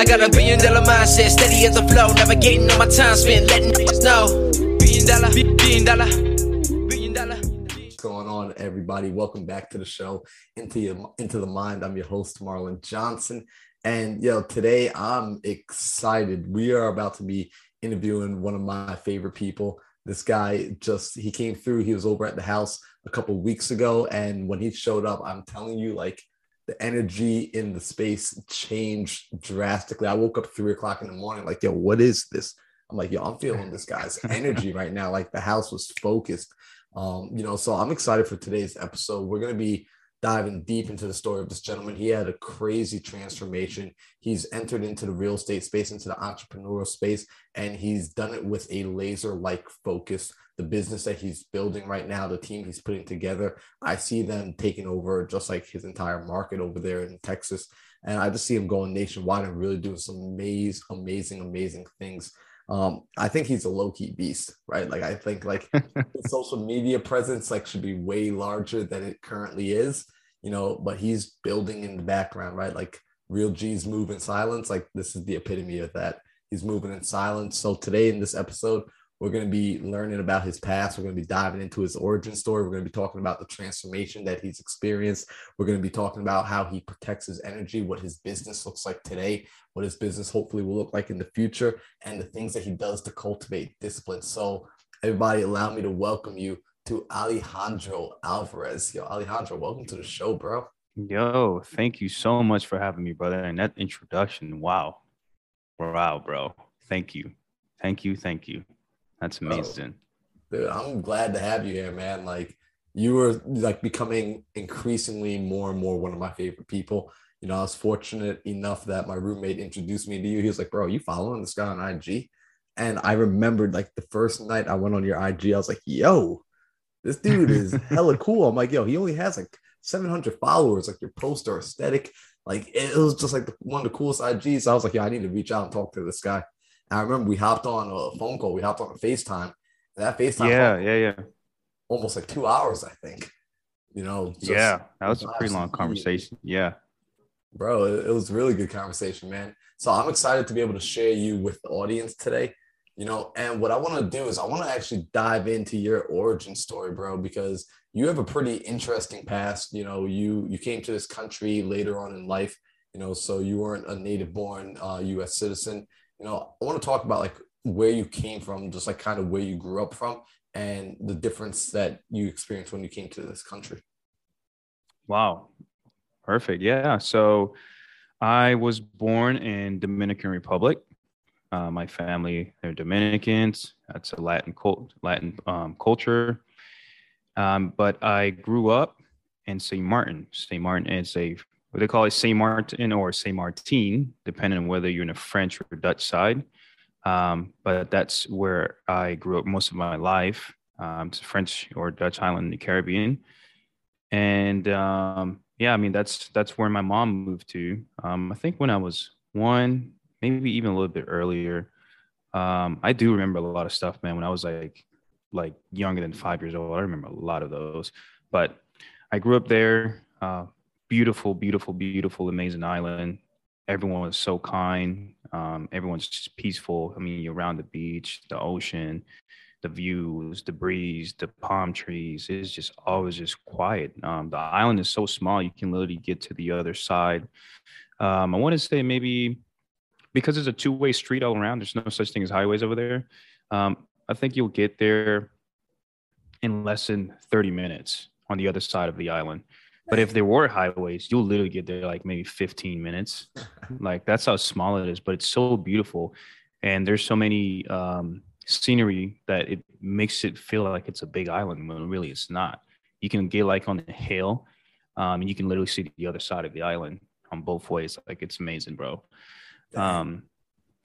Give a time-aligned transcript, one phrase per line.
[0.00, 3.48] I got a billion dollar mindset, steady as the flow, navigating on my time spent,
[3.48, 4.50] letting niggas know.
[4.78, 6.06] Billion dollar, billion dollar,
[6.88, 7.36] billion dollar.
[7.36, 9.10] What's going on, everybody?
[9.10, 10.24] Welcome back to the show,
[10.56, 11.84] into your, into the mind.
[11.84, 13.44] I'm your host, Marlon Johnson,
[13.84, 16.50] and yo, today I'm excited.
[16.50, 19.82] We are about to be interviewing one of my favorite people.
[20.06, 21.84] This guy just he came through.
[21.84, 25.20] He was over at the house a couple weeks ago, and when he showed up,
[25.22, 26.22] I'm telling you, like
[26.70, 30.06] the energy in the space changed drastically.
[30.06, 32.54] I woke up three o'clock in the morning, like, yo, what is this?
[32.88, 35.10] I'm like, yo, I'm feeling this guy's energy right now.
[35.10, 36.54] Like the house was focused.
[36.94, 39.26] Um, you know, so I'm excited for today's episode.
[39.26, 39.88] We're gonna be
[40.22, 41.96] diving deep into the story of this gentleman.
[41.96, 43.92] He had a crazy transformation.
[44.20, 48.44] He's entered into the real estate space, into the entrepreneurial space, and he's done it
[48.44, 50.32] with a laser like focus.
[50.60, 54.52] The business that he's building right now, the team he's putting together, I see them
[54.58, 57.66] taking over just like his entire market over there in Texas.
[58.04, 62.30] And I just see him going nationwide and really doing some amazing, amazing, amazing things.
[62.68, 64.86] Um, I think he's a low key beast, right?
[64.86, 69.22] Like I think like his social media presence like should be way larger than it
[69.22, 70.04] currently is,
[70.42, 70.76] you know.
[70.76, 72.76] But he's building in the background, right?
[72.76, 74.68] Like real G's move in silence.
[74.68, 76.18] Like this is the epitome of that.
[76.50, 77.56] He's moving in silence.
[77.56, 78.82] So today in this episode,
[79.20, 80.96] we're going to be learning about his past.
[80.96, 82.62] We're going to be diving into his origin story.
[82.62, 85.30] We're going to be talking about the transformation that he's experienced.
[85.58, 88.86] We're going to be talking about how he protects his energy, what his business looks
[88.86, 92.54] like today, what his business hopefully will look like in the future, and the things
[92.54, 94.22] that he does to cultivate discipline.
[94.22, 94.66] So,
[95.02, 98.94] everybody, allow me to welcome you to Alejandro Alvarez.
[98.94, 100.66] Yo, Alejandro, welcome to the show, bro.
[100.96, 103.44] Yo, thank you so much for having me, brother.
[103.44, 104.96] And that introduction, wow.
[105.78, 106.54] Wow, bro.
[106.88, 107.32] Thank you.
[107.82, 108.16] Thank you.
[108.16, 108.64] Thank you.
[109.20, 109.94] That's oh, amazing.
[109.96, 112.24] Oh, dude, I'm glad to have you here, man.
[112.24, 112.56] Like
[112.94, 117.12] you were like becoming increasingly more and more one of my favorite people.
[117.40, 120.40] You know, I was fortunate enough that my roommate introduced me to you.
[120.40, 122.28] He was like, bro, you following this guy on IG?
[122.76, 125.80] And I remembered like the first night I went on your IG, I was like,
[125.84, 126.42] yo,
[127.04, 128.48] this dude is hella cool.
[128.48, 130.88] I'm like, yo, he only has like 700 followers.
[130.88, 132.12] Like your posts are aesthetic.
[132.44, 134.62] Like it was just like one of the coolest IGs.
[134.62, 136.42] So I was like, yeah, I need to reach out and talk to this guy.
[136.90, 138.52] I remember we hopped on a phone call.
[138.52, 139.52] We hopped on a FaceTime.
[139.96, 140.48] That FaceTime.
[140.48, 141.24] Yeah, yeah, yeah.
[141.88, 143.30] Almost like two hours, I think.
[143.94, 144.34] You know.
[144.40, 146.38] yeah, that was a pretty long conversation.
[146.42, 146.74] Yeah.
[147.52, 149.54] Bro, it, it was really good conversation, man.
[149.78, 152.54] So I'm excited to be able to share you with the audience today.
[152.96, 155.76] You know, and what I want to do is I want to actually dive into
[155.76, 159.72] your origin story, bro, because you have a pretty interesting past.
[159.72, 162.56] You know, you you came to this country later on in life.
[162.94, 165.38] You know, so you weren't a native born uh, U.S.
[165.38, 165.86] citizen
[166.20, 169.18] you know, I want to talk about like where you came from, just like kind
[169.18, 170.20] of where you grew up from
[170.54, 173.80] and the difference that you experienced when you came to this country.
[175.06, 175.48] Wow.
[176.22, 176.62] Perfect.
[176.62, 176.98] Yeah.
[176.98, 177.54] So
[178.20, 180.78] I was born in Dominican Republic.
[181.52, 183.74] Uh, my family, they're Dominicans.
[183.88, 186.42] That's a Latin cult, Latin um, culture.
[187.36, 189.00] Um, but I grew up
[189.46, 189.82] in St.
[189.82, 190.26] Martin.
[190.32, 190.62] St.
[190.62, 191.36] Martin is a
[191.70, 195.14] what they call it Saint Martin or Sint Maarten, depending on whether you're in the
[195.14, 196.44] French or Dutch side.
[197.04, 200.52] Um, but that's where I grew up most of my life.
[200.78, 203.18] Um, it's a French or Dutch island in the Caribbean,
[204.10, 207.82] and um, yeah, I mean that's that's where my mom moved to.
[208.02, 209.92] Um, I think when I was one,
[210.22, 211.70] maybe even a little bit earlier.
[212.32, 214.14] Um, I do remember a lot of stuff, man.
[214.14, 214.84] When I was like
[215.32, 217.92] like younger than five years old, I remember a lot of those.
[218.30, 218.56] But
[219.12, 220.02] I grew up there.
[220.20, 220.46] Uh,
[220.90, 223.18] beautiful, beautiful, beautiful, amazing island.
[223.68, 225.14] Everyone was so kind.
[225.32, 226.92] Um, everyone's just peaceful.
[226.96, 229.04] I mean, you're around the beach, the ocean,
[229.62, 232.26] the views, the breeze, the palm trees.
[232.28, 233.92] It's just always just quiet.
[234.02, 237.28] Um, the island is so small, you can literally get to the other side.
[238.00, 239.38] Um, I want to say maybe
[240.12, 242.74] because it's a two way street all around, there's no such thing as highways over
[242.74, 243.06] there.
[243.52, 243.76] Um,
[244.08, 245.30] I think you'll get there
[246.42, 249.42] in less than 30 minutes on the other side of the island.
[249.90, 253.26] But if there were highways, you'll literally get there like maybe 15 minutes.
[253.80, 256.14] like that's how small it is, but it's so beautiful.
[256.62, 261.28] And there's so many um, scenery that it makes it feel like it's a big
[261.28, 262.62] island when really it's not.
[263.00, 264.46] You can get like on the hill
[264.96, 267.00] um, and you can literally see the other side of the island
[267.32, 267.98] on both ways.
[268.06, 269.02] Like it's amazing, bro.
[269.74, 270.24] Um,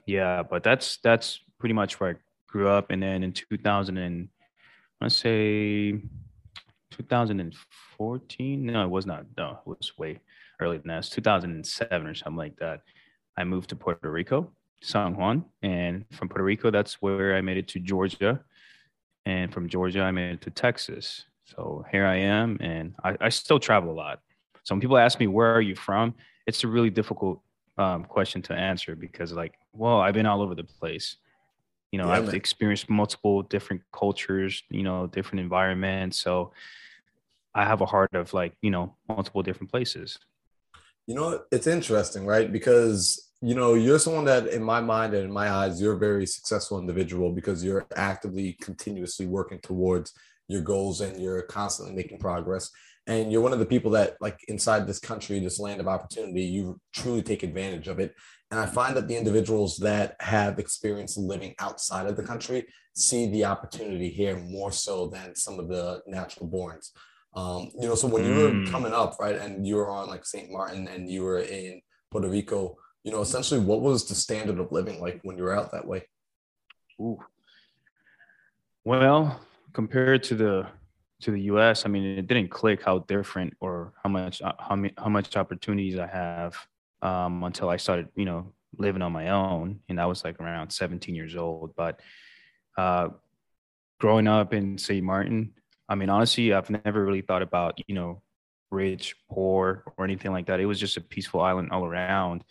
[0.06, 2.16] yeah, but that's that's pretty much where I
[2.48, 2.92] grew up.
[2.92, 4.30] And then in 2000 and
[5.02, 6.00] let's say
[6.98, 8.66] 2014.
[8.66, 9.26] No, it was not.
[9.38, 10.20] No, it was way
[10.60, 11.00] earlier than that.
[11.00, 12.82] It's 2007 or something like that.
[13.38, 14.52] I moved to Puerto Rico,
[14.82, 18.42] San Juan, and from Puerto Rico, that's where I made it to Georgia,
[19.26, 21.26] and from Georgia, I made it to Texas.
[21.44, 24.22] So here I am, and I, I still travel a lot.
[24.64, 26.16] So when people ask me where are you from,
[26.48, 27.42] it's a really difficult
[27.78, 31.18] um, question to answer because like, well, I've been all over the place.
[31.92, 32.36] You know, Yeah, I've man.
[32.36, 36.18] experienced multiple different cultures, you know, different environments.
[36.18, 36.52] So
[37.54, 40.20] I have a heart of like, you know, multiple different places.
[41.08, 42.52] You know, it's interesting, right?
[42.52, 46.00] Because, you know, you're someone that, in my mind and in my eyes, you're a
[46.00, 50.14] very successful individual because you're actively, continuously working towards
[50.48, 52.72] your goals and you're constantly making progress.
[53.08, 56.44] And you're one of the people that, like, inside this country, this land of opportunity,
[56.44, 58.16] you truly take advantage of it.
[58.50, 63.30] And I find that the individuals that have experience living outside of the country see
[63.30, 66.92] the opportunity here more so than some of the natural borns.
[67.36, 68.72] Um, you know, so when you were Mm.
[68.72, 70.50] coming up, right, and you were on like St.
[70.50, 74.72] Martin and you were in Puerto Rico, you know, essentially what was the standard of
[74.72, 76.08] living like when you were out that way?
[77.00, 77.20] Ooh.
[78.86, 79.42] Well,
[79.74, 80.68] compared to the
[81.26, 84.82] to the U.S., I mean, it didn't click how different or how much uh, how
[84.98, 86.56] how much opportunities I have
[87.02, 90.70] um, until I started, you know, living on my own, and I was like around
[90.70, 91.76] 17 years old.
[91.76, 92.00] But
[92.78, 93.10] uh,
[94.00, 95.04] growing up in St.
[95.04, 95.54] Martin,
[95.90, 98.22] I mean, honestly, I've never really thought about, you know,
[98.70, 100.60] rich, poor, or anything like that.
[100.60, 102.44] It was just a peaceful island all around.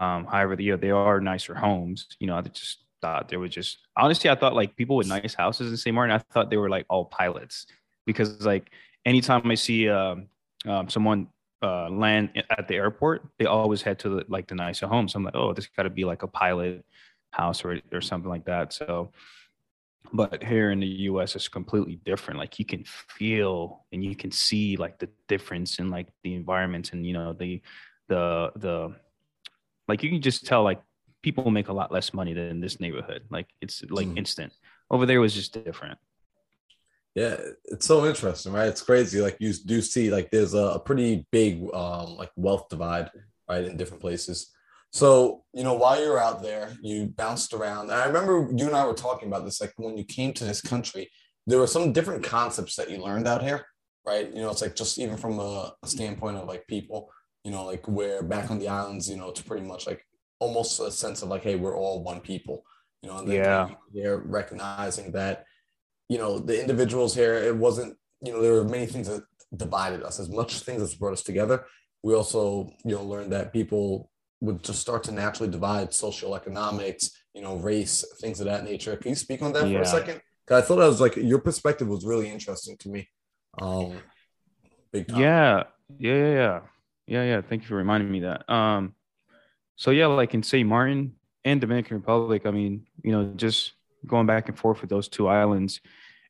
[0.00, 2.08] Um, however, you know, they are nicer homes.
[2.20, 5.32] You know, I just thought there was just honestly, I thought like people with nice
[5.32, 5.94] houses in St.
[5.94, 7.66] Martin, I thought they were like all pilots
[8.06, 8.70] because like
[9.04, 10.28] anytime I see um,
[10.66, 11.28] um, someone
[11.62, 15.14] uh, land at the airport, they always head to the, like the nicer homes.
[15.14, 16.84] I'm like, oh, this got to be like a pilot
[17.30, 18.72] house or or something like that.
[18.72, 19.12] So,
[20.12, 22.38] but here in the U.S., it's completely different.
[22.38, 26.92] Like you can feel and you can see like the difference in like the environment
[26.92, 27.62] and you know the
[28.08, 28.94] the the
[29.88, 30.82] like you can just tell like
[31.22, 33.24] people make a lot less money than this neighborhood.
[33.30, 34.18] Like it's like Mhm.
[34.18, 34.52] instant.
[34.90, 35.98] Over there was just different.
[37.14, 37.36] Yeah,
[37.66, 38.68] it's so interesting, right?
[38.68, 39.20] It's crazy.
[39.20, 43.10] Like you do see like there's a, a pretty big um like wealth divide,
[43.48, 44.50] right, in different places.
[44.92, 47.90] So, you know, while you're out there, you bounced around.
[47.90, 50.44] And I remember you and I were talking about this, like when you came to
[50.44, 51.10] this country,
[51.46, 53.64] there were some different concepts that you learned out here,
[54.06, 54.28] right?
[54.34, 57.10] You know, it's like just even from a, a standpoint of like people,
[57.42, 60.06] you know, like where back on the islands, you know, it's pretty much like
[60.40, 62.64] almost a sense of like, hey, we're all one people,
[63.02, 63.68] you know, and then Yeah.
[63.94, 65.46] they're recognizing that
[66.12, 67.92] you know the individuals here it wasn't
[68.24, 69.22] you know there were many things that
[69.64, 71.56] divided us as much things as brought us together
[72.06, 72.42] we also
[72.88, 73.84] you know learned that people
[74.44, 77.04] would just start to naturally divide social economics
[77.36, 79.88] you know race things of that nature can you speak on that for Yeah.
[79.90, 80.16] a second
[80.46, 83.00] 'Cause i thought that was like your perspective was really interesting to me
[83.66, 83.90] um
[84.92, 85.20] big time.
[85.20, 85.62] Yeah,
[85.98, 86.60] yeah, yeah, yeah,
[87.14, 87.40] yeah, yeah.
[87.48, 88.40] Thank you for reminding me that.
[88.58, 88.94] Um,
[89.76, 90.68] so yeah, like in St.
[90.68, 91.02] Martin
[91.44, 93.72] and Dominican Republic, I mean, you know, just
[94.06, 95.80] going back and forth with those two islands,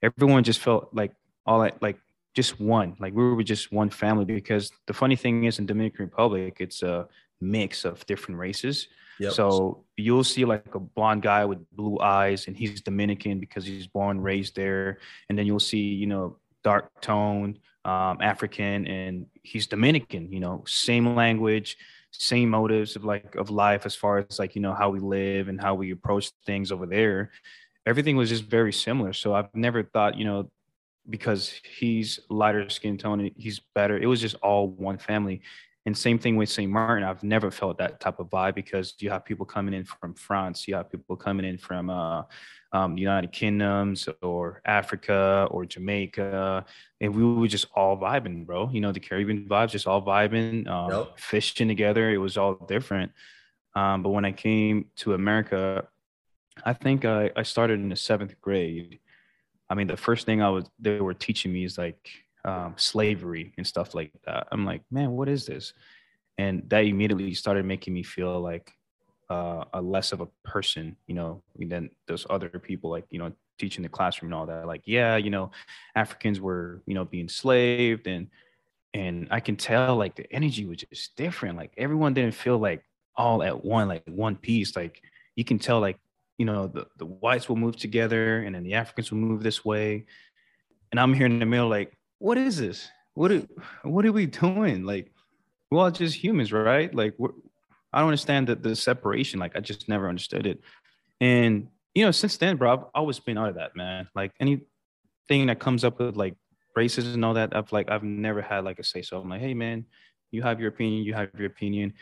[0.02, 1.12] everyone just felt like
[1.46, 1.98] all that, like
[2.34, 4.24] just one, like we were just one family.
[4.24, 7.08] Because the funny thing is, in Dominican Republic, it's a
[7.40, 8.88] mix of different races.
[9.18, 9.32] Yep.
[9.32, 13.86] So you'll see like a blonde guy with blue eyes, and he's Dominican because he's
[13.86, 14.98] born raised there.
[15.28, 20.32] And then you'll see, you know, dark tone, um, African, and he's Dominican.
[20.32, 21.76] You know, same language,
[22.10, 25.48] same motives of like of life as far as like you know how we live
[25.48, 27.30] and how we approach things over there.
[27.86, 29.12] Everything was just very similar.
[29.12, 30.50] So I've never thought, you know,
[31.08, 31.48] because
[31.78, 33.98] he's lighter skin tone, he's better.
[33.98, 35.42] It was just all one family.
[35.84, 36.70] And same thing with St.
[36.70, 37.02] Martin.
[37.02, 40.68] I've never felt that type of vibe because you have people coming in from France,
[40.68, 42.22] you have people coming in from uh,
[42.72, 46.64] um, United Kingdoms or Africa or Jamaica,
[47.00, 48.70] and we were just all vibing, bro.
[48.72, 51.18] You know, the Caribbean vibes, just all vibing, um, Yep.
[51.18, 52.10] fishing together.
[52.12, 53.10] It was all different.
[53.74, 55.88] Um, but when I came to America,
[56.64, 58.98] I think I, I started in the seventh grade.
[59.70, 62.10] I mean, the first thing I was they were teaching me is like
[62.44, 64.48] um, slavery and stuff like that.
[64.52, 65.72] I'm like, man, what is this?
[66.38, 68.72] And that immediately started making me feel like
[69.30, 73.32] uh, a less of a person, you know, than those other people, like you know,
[73.58, 74.66] teaching the classroom and all that.
[74.66, 75.50] Like, yeah, you know,
[75.94, 78.28] Africans were, you know, being enslaved, and
[78.94, 81.56] and I can tell like the energy was just different.
[81.56, 82.84] Like everyone didn't feel like
[83.16, 84.76] all at one, like one piece.
[84.76, 85.00] Like
[85.36, 85.98] you can tell, like
[86.42, 89.64] you know, the the whites will move together, and then the Africans will move this
[89.64, 90.06] way,
[90.90, 92.88] and I'm here in the middle, like, what is this?
[93.14, 93.42] What are,
[93.84, 94.82] what are we doing?
[94.82, 95.12] Like,
[95.70, 96.92] we're all just humans, right?
[96.92, 97.14] Like,
[97.92, 99.38] I don't understand the, the separation.
[99.38, 100.60] Like, I just never understood it.
[101.20, 104.08] And, you know, since then, bro, I've always been out of that, man.
[104.16, 106.34] Like, anything that comes up with like
[106.76, 109.20] racism and all that, I've like, I've never had like a say so.
[109.20, 109.86] I'm like, hey, man,
[110.32, 111.92] you have your opinion, you have your opinion.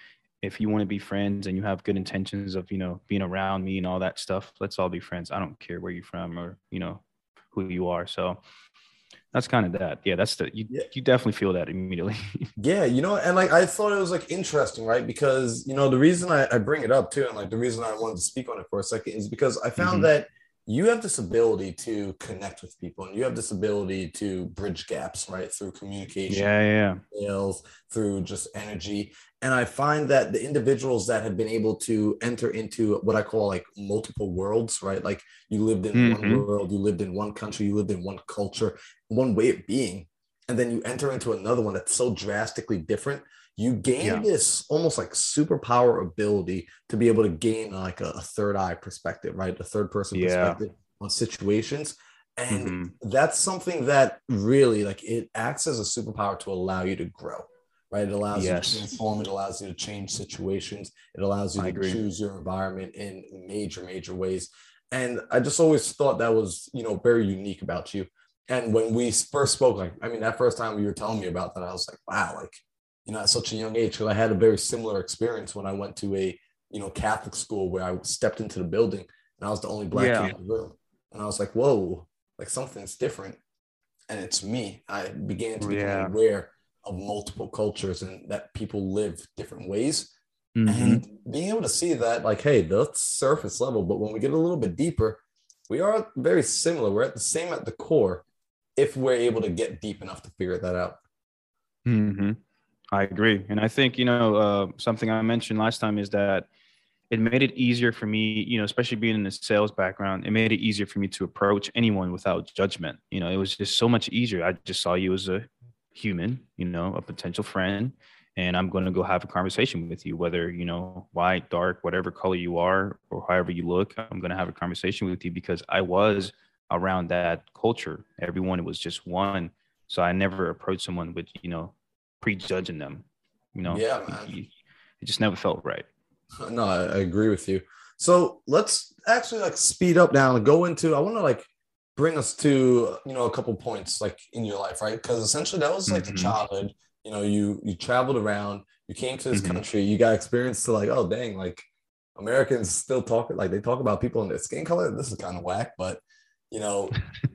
[0.42, 3.22] If you want to be friends and you have good intentions of, you know, being
[3.22, 5.30] around me and all that stuff, let's all be friends.
[5.30, 7.00] I don't care where you're from or, you know,
[7.50, 8.06] who you are.
[8.06, 8.38] So,
[9.32, 10.00] that's kind of that.
[10.04, 10.82] Yeah, that's the you, Yeah.
[10.92, 12.16] you definitely feel that immediately.
[12.62, 15.06] Yeah, you know, and like I thought it was like interesting, right?
[15.06, 17.82] Because you know, the reason I, I bring it up too, and like the reason
[17.84, 20.02] I wanted to speak on it for a second is because I found Mhm.
[20.02, 20.28] that
[20.66, 24.86] you have this ability to connect with people and you have this ability to bridge
[24.86, 25.50] gaps, right?
[25.52, 26.94] Through communication, yeah, yeah.
[27.18, 29.12] sales, through just energy.
[29.42, 33.22] And I find that the individuals that have been able to enter into what I
[33.22, 35.02] call like multiple worlds, right?
[35.02, 36.28] Like you lived in one Mhm.
[36.28, 38.78] world, you lived in one country, you lived in one culture,
[39.08, 40.08] one way of being,
[40.48, 43.22] and then you enter into another one that's so drastically different.
[43.56, 44.22] You gain Yeah.
[44.22, 48.74] this almost like superpower ability to be able to gain like a, a third eye
[48.74, 49.58] perspective, right?
[49.58, 50.26] A third person Yeah.
[50.26, 50.70] perspective
[51.00, 51.96] on situations.
[52.36, 52.92] And Mhm.
[53.02, 57.42] that's something that really like it acts as a superpower to allow you to grow
[57.90, 58.72] right it allows Yes.
[58.72, 61.90] you to transform it allows you to change situations it allows you I to agree.
[61.90, 64.50] choose your environment in major major ways
[64.92, 68.06] and i just always thought that was you know very unique about you
[68.48, 71.28] and when we first spoke like i mean that first time you were telling me
[71.28, 72.52] about that i was like wow like
[73.04, 75.66] you know at such a young age because i had a very similar experience when
[75.66, 76.38] i went to a
[76.70, 79.86] you know catholic school where i stepped into the building and i was the only
[79.86, 80.26] black Yeah.
[80.28, 80.72] kid in the room
[81.12, 82.06] and i was like whoa
[82.38, 83.36] like something's different
[84.08, 86.06] and it's me i began to become Yeah.
[86.06, 86.50] aware
[86.84, 90.10] of multiple cultures and that people live different ways
[90.56, 90.68] Mhm.
[90.68, 94.32] and being able to see that like hey that's surface level but when we get
[94.32, 95.20] a little bit deeper
[95.68, 98.24] we are very similar we're at the same at the core
[98.76, 100.96] if we're able to get deep enough to figure that out
[101.84, 102.32] hmm
[102.92, 106.46] I agree, and I think you know uh, something I mentioned last time is that
[107.08, 110.26] it made it easier for me, you know, especially being in the sales background.
[110.26, 112.98] It made it easier for me to approach anyone without judgment.
[113.12, 114.44] You know, it was just so much easier.
[114.44, 115.44] I just saw you as a
[115.92, 117.92] human, you know, a potential friend,
[118.36, 121.78] and I'm going to go have a conversation with you, whether you know white, dark,
[121.82, 123.94] whatever color you are, or however you look.
[123.98, 126.32] I'm going to have a conversation with you because I was
[126.70, 128.04] around that culture.
[128.20, 129.50] Everyone it was just one,
[129.88, 131.72] so I never approached someone with you know
[132.20, 133.04] prejudging them.
[133.54, 134.00] You know, Yeah.
[135.00, 135.86] It just never felt right.
[136.50, 137.62] no I agree with you
[138.00, 141.44] so let's actually like speed up now and go into i want to like
[142.00, 145.60] bring us to you know a couple points like in your life right because essentially
[145.60, 146.16] that was like the Mhm.
[146.16, 146.72] childhood
[147.04, 149.52] you know you you traveled around you came to this Mhm.
[149.52, 151.62] country you got experience to like oh dang like
[152.18, 155.36] americans still talk like they talk about people in their skin color this is kind
[155.36, 156.00] of whack but
[156.50, 156.90] you know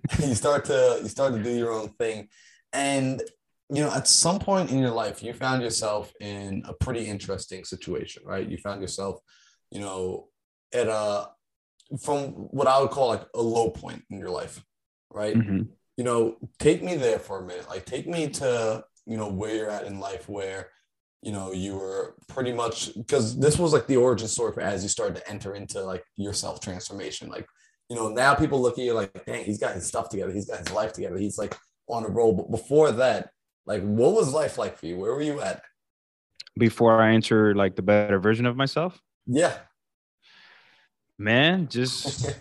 [0.19, 2.27] you start to you start to do your own thing
[2.73, 3.21] and
[3.69, 7.63] you know at some point in your life you found yourself in a pretty interesting
[7.63, 9.19] situation right you found yourself
[9.69, 10.27] you know
[10.73, 11.29] at a
[12.01, 14.63] from what i would call like a low point in your life
[15.15, 15.35] right?
[15.35, 15.69] Mhm.
[15.97, 17.69] you know take me there for a minute.
[17.69, 20.69] Like take me to you know where you're at in life where
[21.21, 24.83] you know you were pretty much because this was like the origin story for as
[24.83, 27.47] you started to enter into like your self transformation like
[27.89, 30.33] you know now people look at you like dang he's got his stuff together.
[30.33, 31.17] He's got his life together.
[31.17, 31.55] He's like
[31.87, 32.33] on a roll.
[32.33, 33.29] But before that
[33.65, 34.97] like what was life like for you?
[34.97, 35.61] Where were you at?
[36.57, 39.57] Before I enter like the better version of myself, yeah
[41.17, 42.33] man, just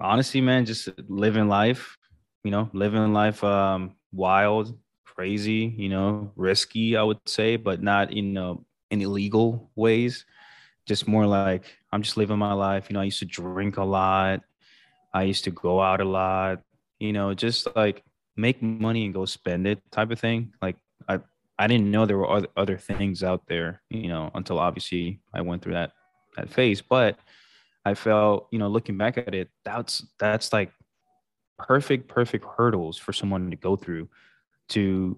[0.00, 1.96] honestly, man, just living life,
[2.44, 8.12] you know, living life um wild, crazy, you know, risky, I would say, but not
[8.12, 8.54] in uh,
[8.90, 10.24] in illegal ways.
[10.86, 12.88] Just more like I'm just living my life.
[12.88, 14.40] You know, I used to drink a lot.
[15.12, 16.62] I used to go out a lot,
[16.98, 18.02] you know, just like
[18.36, 20.52] make money and go spend it type of thing.
[20.62, 20.76] Like
[21.08, 21.20] I
[21.58, 25.40] I didn't know there were other, other things out there, you know, until obviously I
[25.40, 25.92] went through that
[26.36, 26.80] that phase.
[26.80, 27.18] But
[27.88, 30.72] I felt, you know, looking back at it, that's that's like
[31.58, 34.08] perfect, perfect hurdles for someone to go through
[34.70, 35.16] to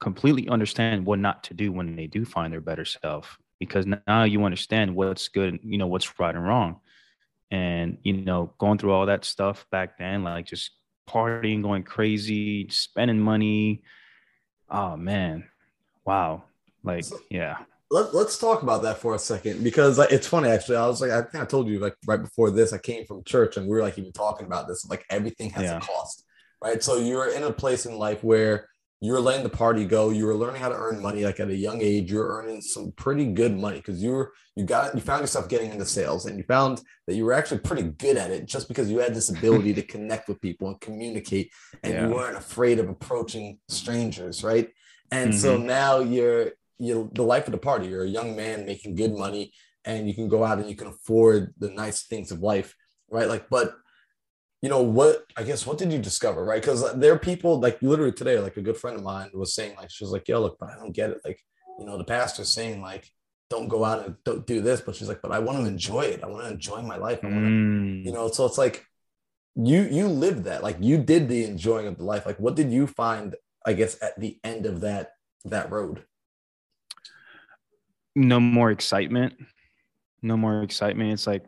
[0.00, 3.38] completely understand what not to do when they do find their better self.
[3.60, 6.80] Because now you understand what's good, you know, what's right and wrong.
[7.50, 10.72] And, you know, going through all that stuff back then, like just
[11.08, 13.82] partying, going crazy, spending money.
[14.68, 15.48] Oh man.
[16.04, 16.44] Wow.
[16.82, 17.58] Like, yeah.
[17.90, 20.76] Let, let's talk about that for a second because like, it's funny actually.
[20.76, 23.24] I was like, I think I told you like right before this, I came from
[23.24, 24.86] church and we were like even talking about this.
[24.86, 25.78] Like everything has Yeah.
[25.78, 26.24] a cost,
[26.62, 26.82] right?
[26.82, 28.68] So you're in a place in life where
[29.00, 30.10] you're letting the party go.
[30.10, 32.10] You were learning how to earn money like at a young age.
[32.10, 35.70] You're earning some pretty good money because you were you got you found yourself getting
[35.70, 38.90] into sales and you found that you were actually pretty good at it just because
[38.90, 41.52] you had this ability to connect with people and communicate
[41.82, 42.08] and Yeah.
[42.08, 44.68] you weren't afraid of approaching strangers, right?
[45.10, 45.66] And so mm-hmm.
[45.66, 47.86] now you're you the life of the party.
[47.88, 49.52] You're a young man making good money,
[49.84, 52.74] and you can go out and you can afford the nice things of life,
[53.10, 53.28] right?
[53.28, 53.74] Like, but
[54.62, 55.24] you know what?
[55.36, 56.60] I guess what did you discover, right?
[56.60, 59.76] Because there are people like literally today, like a good friend of mine was saying,
[59.76, 61.20] like she was like, "Yo, look, but I don't get it.
[61.24, 61.40] Like,
[61.78, 63.08] you know, the pastor's saying like,
[63.50, 66.02] don't go out and don't do this, but she's like, but I want to enjoy
[66.02, 66.22] it.
[66.22, 67.20] I want to enjoy my life.
[67.22, 68.04] I want to Mm.
[68.04, 68.84] you know so it's like
[69.54, 72.70] you you lived that like you did the enjoying of the life like what did
[72.70, 73.34] you find
[73.66, 75.12] i guess at the end of that
[75.44, 76.04] that road
[78.18, 79.34] no more excitement.
[80.22, 81.12] No more excitement.
[81.12, 81.44] It's like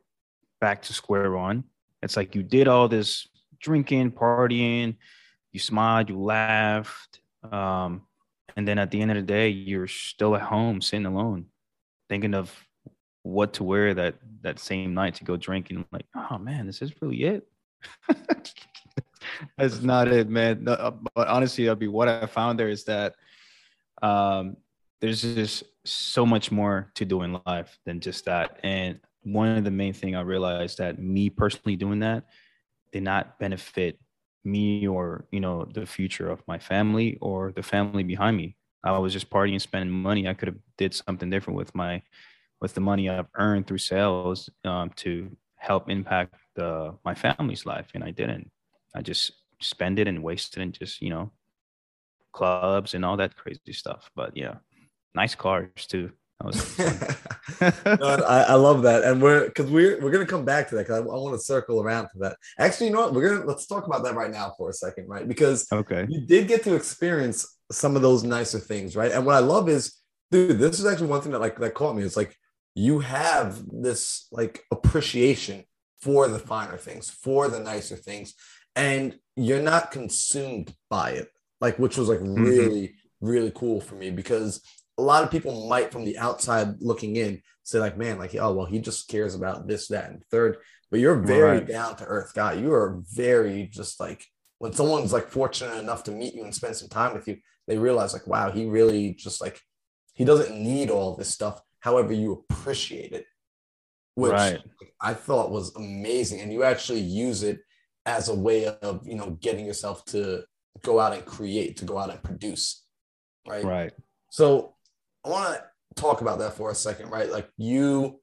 [0.60, 1.64] back to square one.
[2.02, 3.26] It's like you did all this
[3.60, 4.96] drinking partying.
[5.52, 7.20] You smiled you laughed.
[7.50, 8.02] Um,
[8.56, 11.46] and then at the end of the day you're still at home sitting alone
[12.08, 12.54] thinking of
[13.22, 15.78] what to wear that that same night to go drinking.
[15.78, 17.48] I'm like oh man this is really it?
[19.58, 20.64] That's not it, man.
[20.64, 23.14] No, uh, but honestly, I'll be what I found there is that
[24.02, 24.56] um,
[25.00, 28.60] there's just so much more to do in life than just that.
[28.62, 32.24] And one of the main thing I realized that me personally doing that
[32.92, 33.98] did not benefit
[34.44, 38.56] me or you know the future of my family or the family behind me.
[38.82, 40.26] I was just partying, spending money.
[40.26, 42.02] I could have did something different with my
[42.60, 47.88] with the money I've earned through sales um, to help impact the my family's life,
[47.94, 48.50] and I didn't.
[48.94, 51.30] I just spend it and waste it and just you know
[52.32, 54.10] clubs and all that crazy stuff.
[54.14, 54.56] But yeah,
[55.14, 56.12] nice cars too.
[56.80, 60.86] no, I, I, love that, and we're because we're we're gonna come back to that
[60.86, 62.36] because I, I want to circle around to that.
[62.58, 63.12] Actually, you know what?
[63.12, 65.28] We're gonna let's talk about that right now for a second, right?
[65.28, 69.12] Because okay, you did get to experience some of those nicer things, right?
[69.12, 69.96] And what I love is,
[70.30, 72.04] dude, this is actually one thing that like that caught me.
[72.04, 72.34] It's like
[72.74, 75.64] you have this like appreciation
[76.00, 78.34] for the finer things, for the nicer things,
[78.74, 81.28] and you're not consumed by it,
[81.60, 82.42] like which was like mm-hmm.
[82.42, 83.26] really, mm-hmm.
[83.26, 84.62] really cool for me because
[84.98, 88.52] a lot of people might from the outside looking in say like, man, like, oh
[88.52, 90.56] well, he just cares about this, that, and third.
[90.90, 91.66] But you're very right.
[91.66, 92.54] down to earth guy.
[92.54, 94.24] You are very just like
[94.58, 97.78] when someone's like fortunate enough to meet you and spend some time with you, they
[97.78, 99.60] realize like, wow, he really just like
[100.14, 101.62] he doesn't need all this stuff.
[101.80, 103.24] However, you appreciate it
[104.14, 104.60] which right.
[105.00, 106.40] I thought was amazing.
[106.40, 107.60] And you actually use it
[108.06, 110.42] as a way of, you know, getting yourself to
[110.82, 112.84] go out and create, to go out and produce.
[113.48, 113.64] Right.
[113.64, 113.92] Right.
[114.30, 114.74] So
[115.24, 117.30] I want to talk about that for a second, right?
[117.30, 118.20] Like you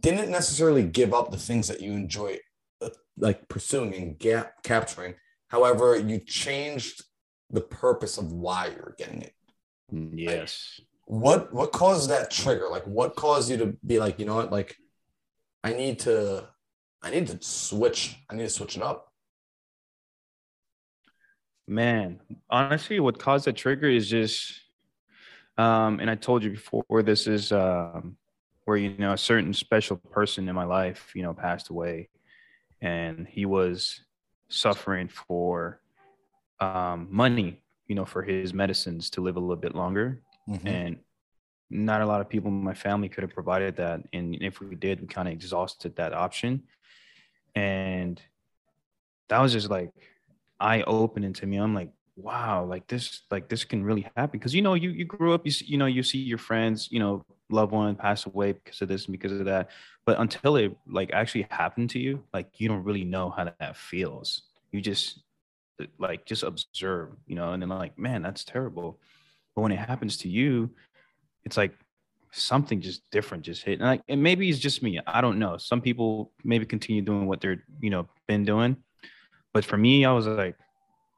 [0.00, 2.38] didn't necessarily give up the things that you enjoy,
[2.82, 5.14] uh, like pursuing and gap capturing.
[5.48, 7.04] However, you changed
[7.50, 9.34] the purpose of why you're getting it.
[9.90, 10.80] Yes.
[10.80, 12.68] Like, what what caused that trigger?
[12.70, 14.76] Like what caused you to be like, you know what, like
[15.62, 16.48] I need to
[17.02, 18.16] I need to switch.
[18.30, 19.12] I need to switch it up.
[21.66, 24.60] Man, honestly, what caused that trigger is just
[25.58, 28.16] um, and I told you before this is um
[28.64, 32.08] where you know a certain special person in my life, you know, passed away
[32.80, 34.00] and he was
[34.48, 35.80] suffering for
[36.60, 40.20] um, money, you know, for his medicines to live a little bit longer.
[40.48, 40.66] Mm-hmm.
[40.66, 40.96] And
[41.70, 44.00] not a lot of people in my family could have provided that.
[44.12, 46.62] And if we did, we kind of exhausted that option.
[47.54, 48.20] And
[49.28, 49.90] that was just like
[50.60, 51.56] eye opening to me.
[51.56, 54.38] I'm like, wow, like this, like this can really happen.
[54.38, 56.98] Cause you know, you, you grew up, you, you know, you see your friends, you
[56.98, 59.70] know, loved one pass away because of this and because of that.
[60.06, 63.76] But until it like actually happened to you, like you don't really know how that
[63.76, 64.42] feels.
[64.72, 65.22] You just
[65.98, 69.00] like just observe, you know, and then like, man, that's terrible.
[69.54, 70.70] But when it happens to you,
[71.44, 71.74] it's like
[72.32, 73.80] something just different just hit.
[73.80, 75.00] And like, and maybe it's just me.
[75.06, 75.56] I don't know.
[75.56, 78.76] Some people maybe continue doing what they're, you know, been doing.
[79.52, 80.56] But for me, I was like,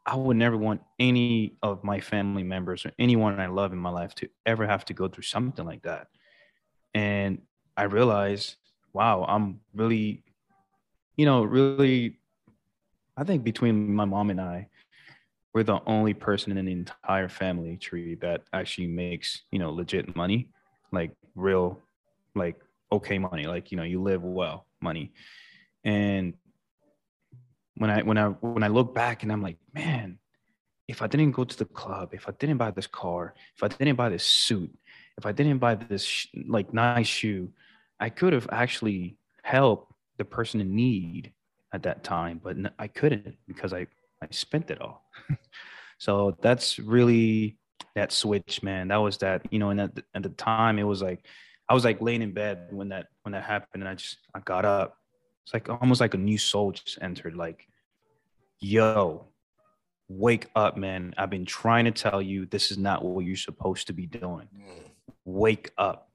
[0.06, 3.90] I would never want any of my family members or anyone I love in my
[3.90, 6.06] life to ever have to go through something like that.
[6.94, 7.42] And
[7.76, 8.56] I realized,
[8.92, 10.22] wow, I'm really,
[11.16, 12.18] you know, really,
[13.16, 14.68] I think between my mom and I,
[15.56, 20.14] we're the only person in the entire family tree that actually makes you know legit
[20.14, 20.50] money
[20.92, 21.80] like real
[22.34, 22.60] like
[22.92, 25.14] okay money like you know you live well money
[25.84, 26.34] and
[27.76, 30.18] when i when i when i look back and i'm like man
[30.88, 33.68] if i didn't go to the club if i didn't buy this car if i
[33.68, 34.72] didn't buy this suit
[35.18, 37.50] if i didn't buy this sh- like nice shoe
[38.00, 41.32] i could have actually helped the person in need
[41.72, 43.86] at that time but i couldn't because i
[44.22, 45.04] I spent it all.
[45.98, 47.58] so that's really
[47.94, 48.88] that switch, man.
[48.88, 51.24] That was that, you know, and at the, at the time it was like
[51.68, 54.40] I was like laying in bed when that when that happened and I just I
[54.40, 54.96] got up.
[55.46, 57.68] It's like almost like a new soul just entered like
[58.58, 59.26] yo,
[60.08, 61.14] wake up, man.
[61.16, 64.48] I've been trying to tell you this is not what you're supposed to be doing.
[65.24, 66.10] Wake up.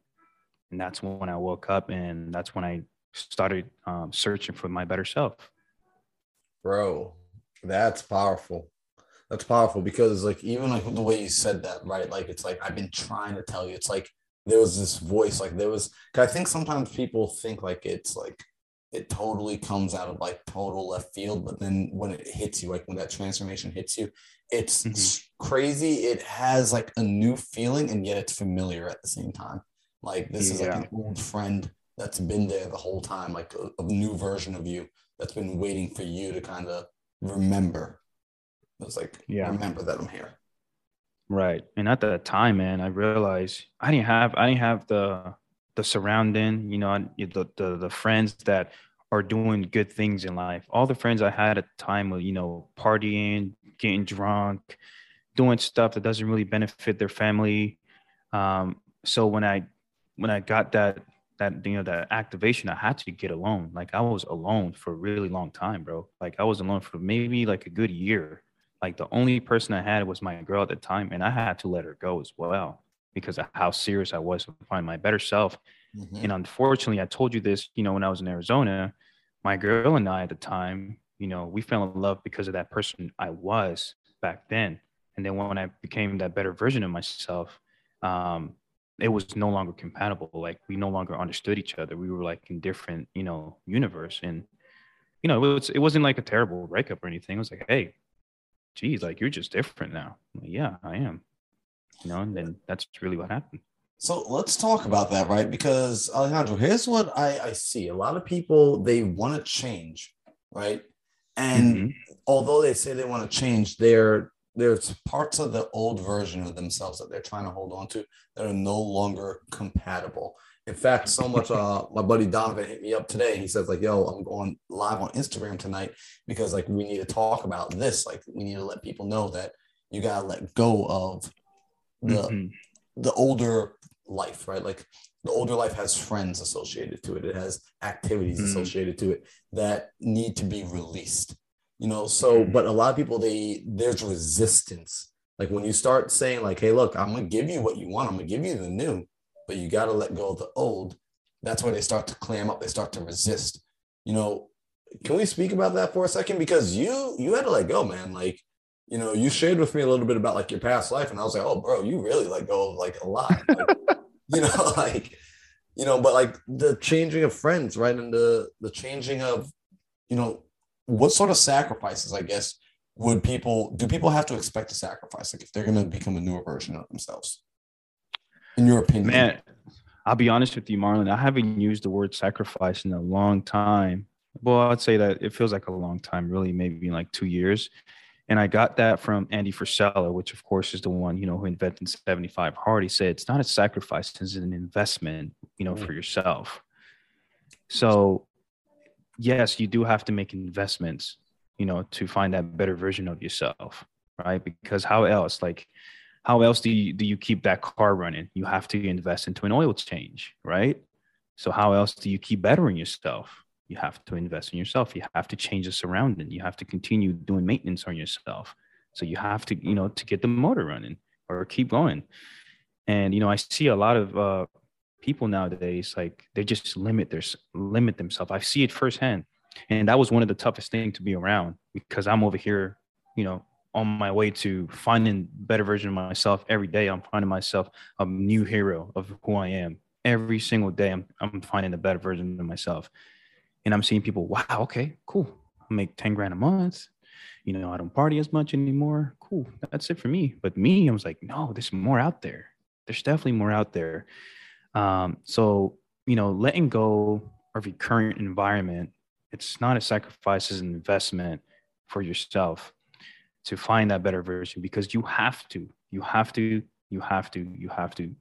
[0.70, 2.82] And that's when I woke up and that's when I
[3.14, 5.36] started um, searching for my better self.
[6.62, 7.14] Bro,
[7.64, 8.70] that's powerful.
[9.30, 12.10] That's powerful because like even like the way you said that, right?
[12.10, 13.76] Like it's like I've been trying to tell you.
[13.76, 14.10] It's like
[14.46, 18.44] there was this voice, like there was I think sometimes people think like it's like
[18.92, 21.46] it totally comes out of like total left field.
[21.46, 24.12] But then when it hits you, like when that transformation hits you,
[24.52, 25.46] it's mm-hmm.
[25.48, 25.94] crazy.
[26.06, 29.62] It has like a new feeling and yet it's familiar at the same time.
[30.04, 30.54] Like this yeah.
[30.54, 34.18] is like an old friend that's been there the whole time, like a, a new
[34.18, 36.86] version of you that's been waiting for you to kind of
[37.22, 38.02] remember.
[38.82, 40.40] It's like, yeah, remember that I'm here.
[41.30, 41.62] Right.
[41.78, 45.36] And at that time, man, I realized I didn't have I didn't have the
[45.76, 48.72] the surrounding, you know, the, the the friends that
[49.12, 50.66] are doing good things in life.
[50.70, 54.78] All the friends I had at the time were, you know, partying, getting drunk,
[55.36, 57.78] doing stuff that doesn't really benefit their family.
[58.32, 59.64] Um, so when I
[60.16, 61.00] when I got that
[61.40, 63.72] that you know that activation, I had to get alone.
[63.74, 66.08] Like I was alone for a really long time, bro.
[66.20, 68.44] Like I was alone for maybe like a good year.
[68.82, 71.60] Like the only person I had was my girl at the time, and I had
[71.60, 72.81] to let her go as well
[73.14, 75.58] because of how serious I was to find my better self.
[75.98, 76.24] Mm-hmm.
[76.24, 78.94] And unfortunately, I told you this, you know, when I was in Arizona,
[79.44, 82.54] my girl and I at the time, you know, we fell in love because of
[82.54, 84.80] that person I was back then.
[85.18, 87.60] And then when I became that better version of myself,
[88.02, 88.54] um,
[89.00, 90.30] it was no longer compatible.
[90.34, 91.98] Like we no longer understood each other.
[91.98, 94.20] We were like in different, you know, universe.
[94.24, 94.46] And,
[95.22, 97.36] you know, it was it wasn't like a terrible breakup or anything.
[97.36, 97.94] It was like, hey,
[98.76, 100.18] geez, like you're just different now.
[100.36, 101.22] Like, yeah, I am
[102.04, 103.62] you know, and then that's really what happened.
[103.98, 105.50] So let's talk about that, right?
[105.50, 107.90] Because Alejandro, here's what I, I see.
[107.90, 110.12] A lot of people they want to change,
[110.52, 110.82] right?
[111.38, 112.14] And mm-hmm.
[112.26, 116.56] although they say they want to change, there there's parts of the old version of
[116.56, 118.04] themselves that they're trying to hold on to
[118.36, 120.36] that are no longer compatible.
[120.68, 123.38] In fact, so much uh my buddy Donovan hit me up today.
[123.38, 125.94] He says, like, yo, I'm going live on Instagram tonight
[126.28, 128.08] because like we need to talk about this.
[128.08, 129.52] Like we need to let people know that
[129.92, 131.32] you gotta let go of
[132.02, 133.02] the mm-hmm.
[133.02, 133.74] the older
[134.08, 134.64] life, right?
[134.64, 134.86] Like
[135.24, 137.26] the older life has friends associated to it.
[137.26, 138.50] It has activities mm-hmm.
[138.50, 141.36] associated to it that need to be released.
[141.80, 142.52] You know, so mm-hmm.
[142.52, 145.12] but a lot of people they there's resistance.
[145.40, 148.10] Like when you start saying like, "Hey, look, I'm gonna give you what you want.
[148.10, 149.08] I'm gonna give you the new,
[149.48, 150.96] but you got to let go of the old."
[151.44, 152.62] That's where they start to clam up.
[152.62, 153.64] They start to resist.
[154.06, 154.50] You know,
[155.04, 156.38] can we speak about that for a second?
[156.38, 158.12] Because you you had to let go, man.
[158.12, 158.40] Like
[158.92, 161.20] you know, you shared with me a little bit about like your past life, and
[161.20, 163.78] I was like, oh, bro, you really let go of like a lot, like,
[164.28, 165.18] you know, like,
[165.76, 169.50] you know, but like the changing of friends, right, and the the changing of,
[170.10, 170.44] you know,
[170.88, 172.56] what sort of sacrifices, I guess,
[172.98, 173.88] would people do?
[173.88, 176.76] People have to expect a sacrifice, like if they're going to become a newer version
[176.76, 177.44] of themselves.
[178.58, 179.42] In your opinion, man,
[180.06, 181.10] I'll be honest with you, Marlon.
[181.10, 184.08] I haven't used the word sacrifice in a long time.
[184.42, 187.70] Well, I'd say that it feels like a long time, really, maybe like two years.
[188.32, 191.38] And I got that from Andy Frisella, which of course is the one, you know,
[191.38, 192.82] who invented 75 hard.
[192.82, 195.84] He said it's not a sacrifice, it's an investment, you know, mm-hmm.
[195.84, 196.62] for yourself.
[197.68, 198.26] So
[199.18, 201.18] yes, you do have to make investments,
[201.58, 203.84] you know, to find that better version of yourself,
[204.24, 204.42] right?
[204.42, 205.68] Because how else, like,
[206.24, 208.30] how else do you do you keep that car running?
[208.34, 210.82] You have to invest into an oil change, right?
[211.36, 213.44] So how else do you keep bettering yourself?
[213.72, 214.96] You have to invest in yourself.
[214.96, 216.30] You have to change the surrounding.
[216.30, 218.54] You have to continue doing maintenance on yourself.
[218.92, 220.98] So you have to you know to get the motor running
[221.30, 222.04] or keep going.
[222.88, 224.46] And you know i see a lot of uh,
[225.02, 227.22] people nowadays like they just limit their
[227.54, 228.32] limit themselves.
[228.32, 229.24] I see it firsthand.
[229.70, 232.78] And that was one of the toughest things to be around because i'm over here
[233.18, 236.88] you know on my way to finding better version of myself every day.
[236.88, 239.78] I'm finding myself a new hero of who i am.
[240.04, 242.90] Every single day i'm, I'm finding a better version of myself
[243.66, 245.28] and I'm seeing people, wow, okay, cool.
[245.60, 246.88] I make 10 grand a month.
[247.44, 249.16] You know, I don't party as much anymore.
[249.20, 249.48] Cool.
[249.72, 250.36] That's it for me.
[250.42, 252.48] But me, I was like, no, there's more out there.
[252.86, 254.06] There's definitely more out there.
[254.74, 257.22] Um, so, you know, letting go
[257.56, 258.92] of your current environment,
[259.32, 261.42] it's not a sacrifice, it's an investment
[261.88, 262.74] for yourself
[263.46, 267.48] to find that better version because you have to, you have to, you have to,
[267.58, 268.14] you have to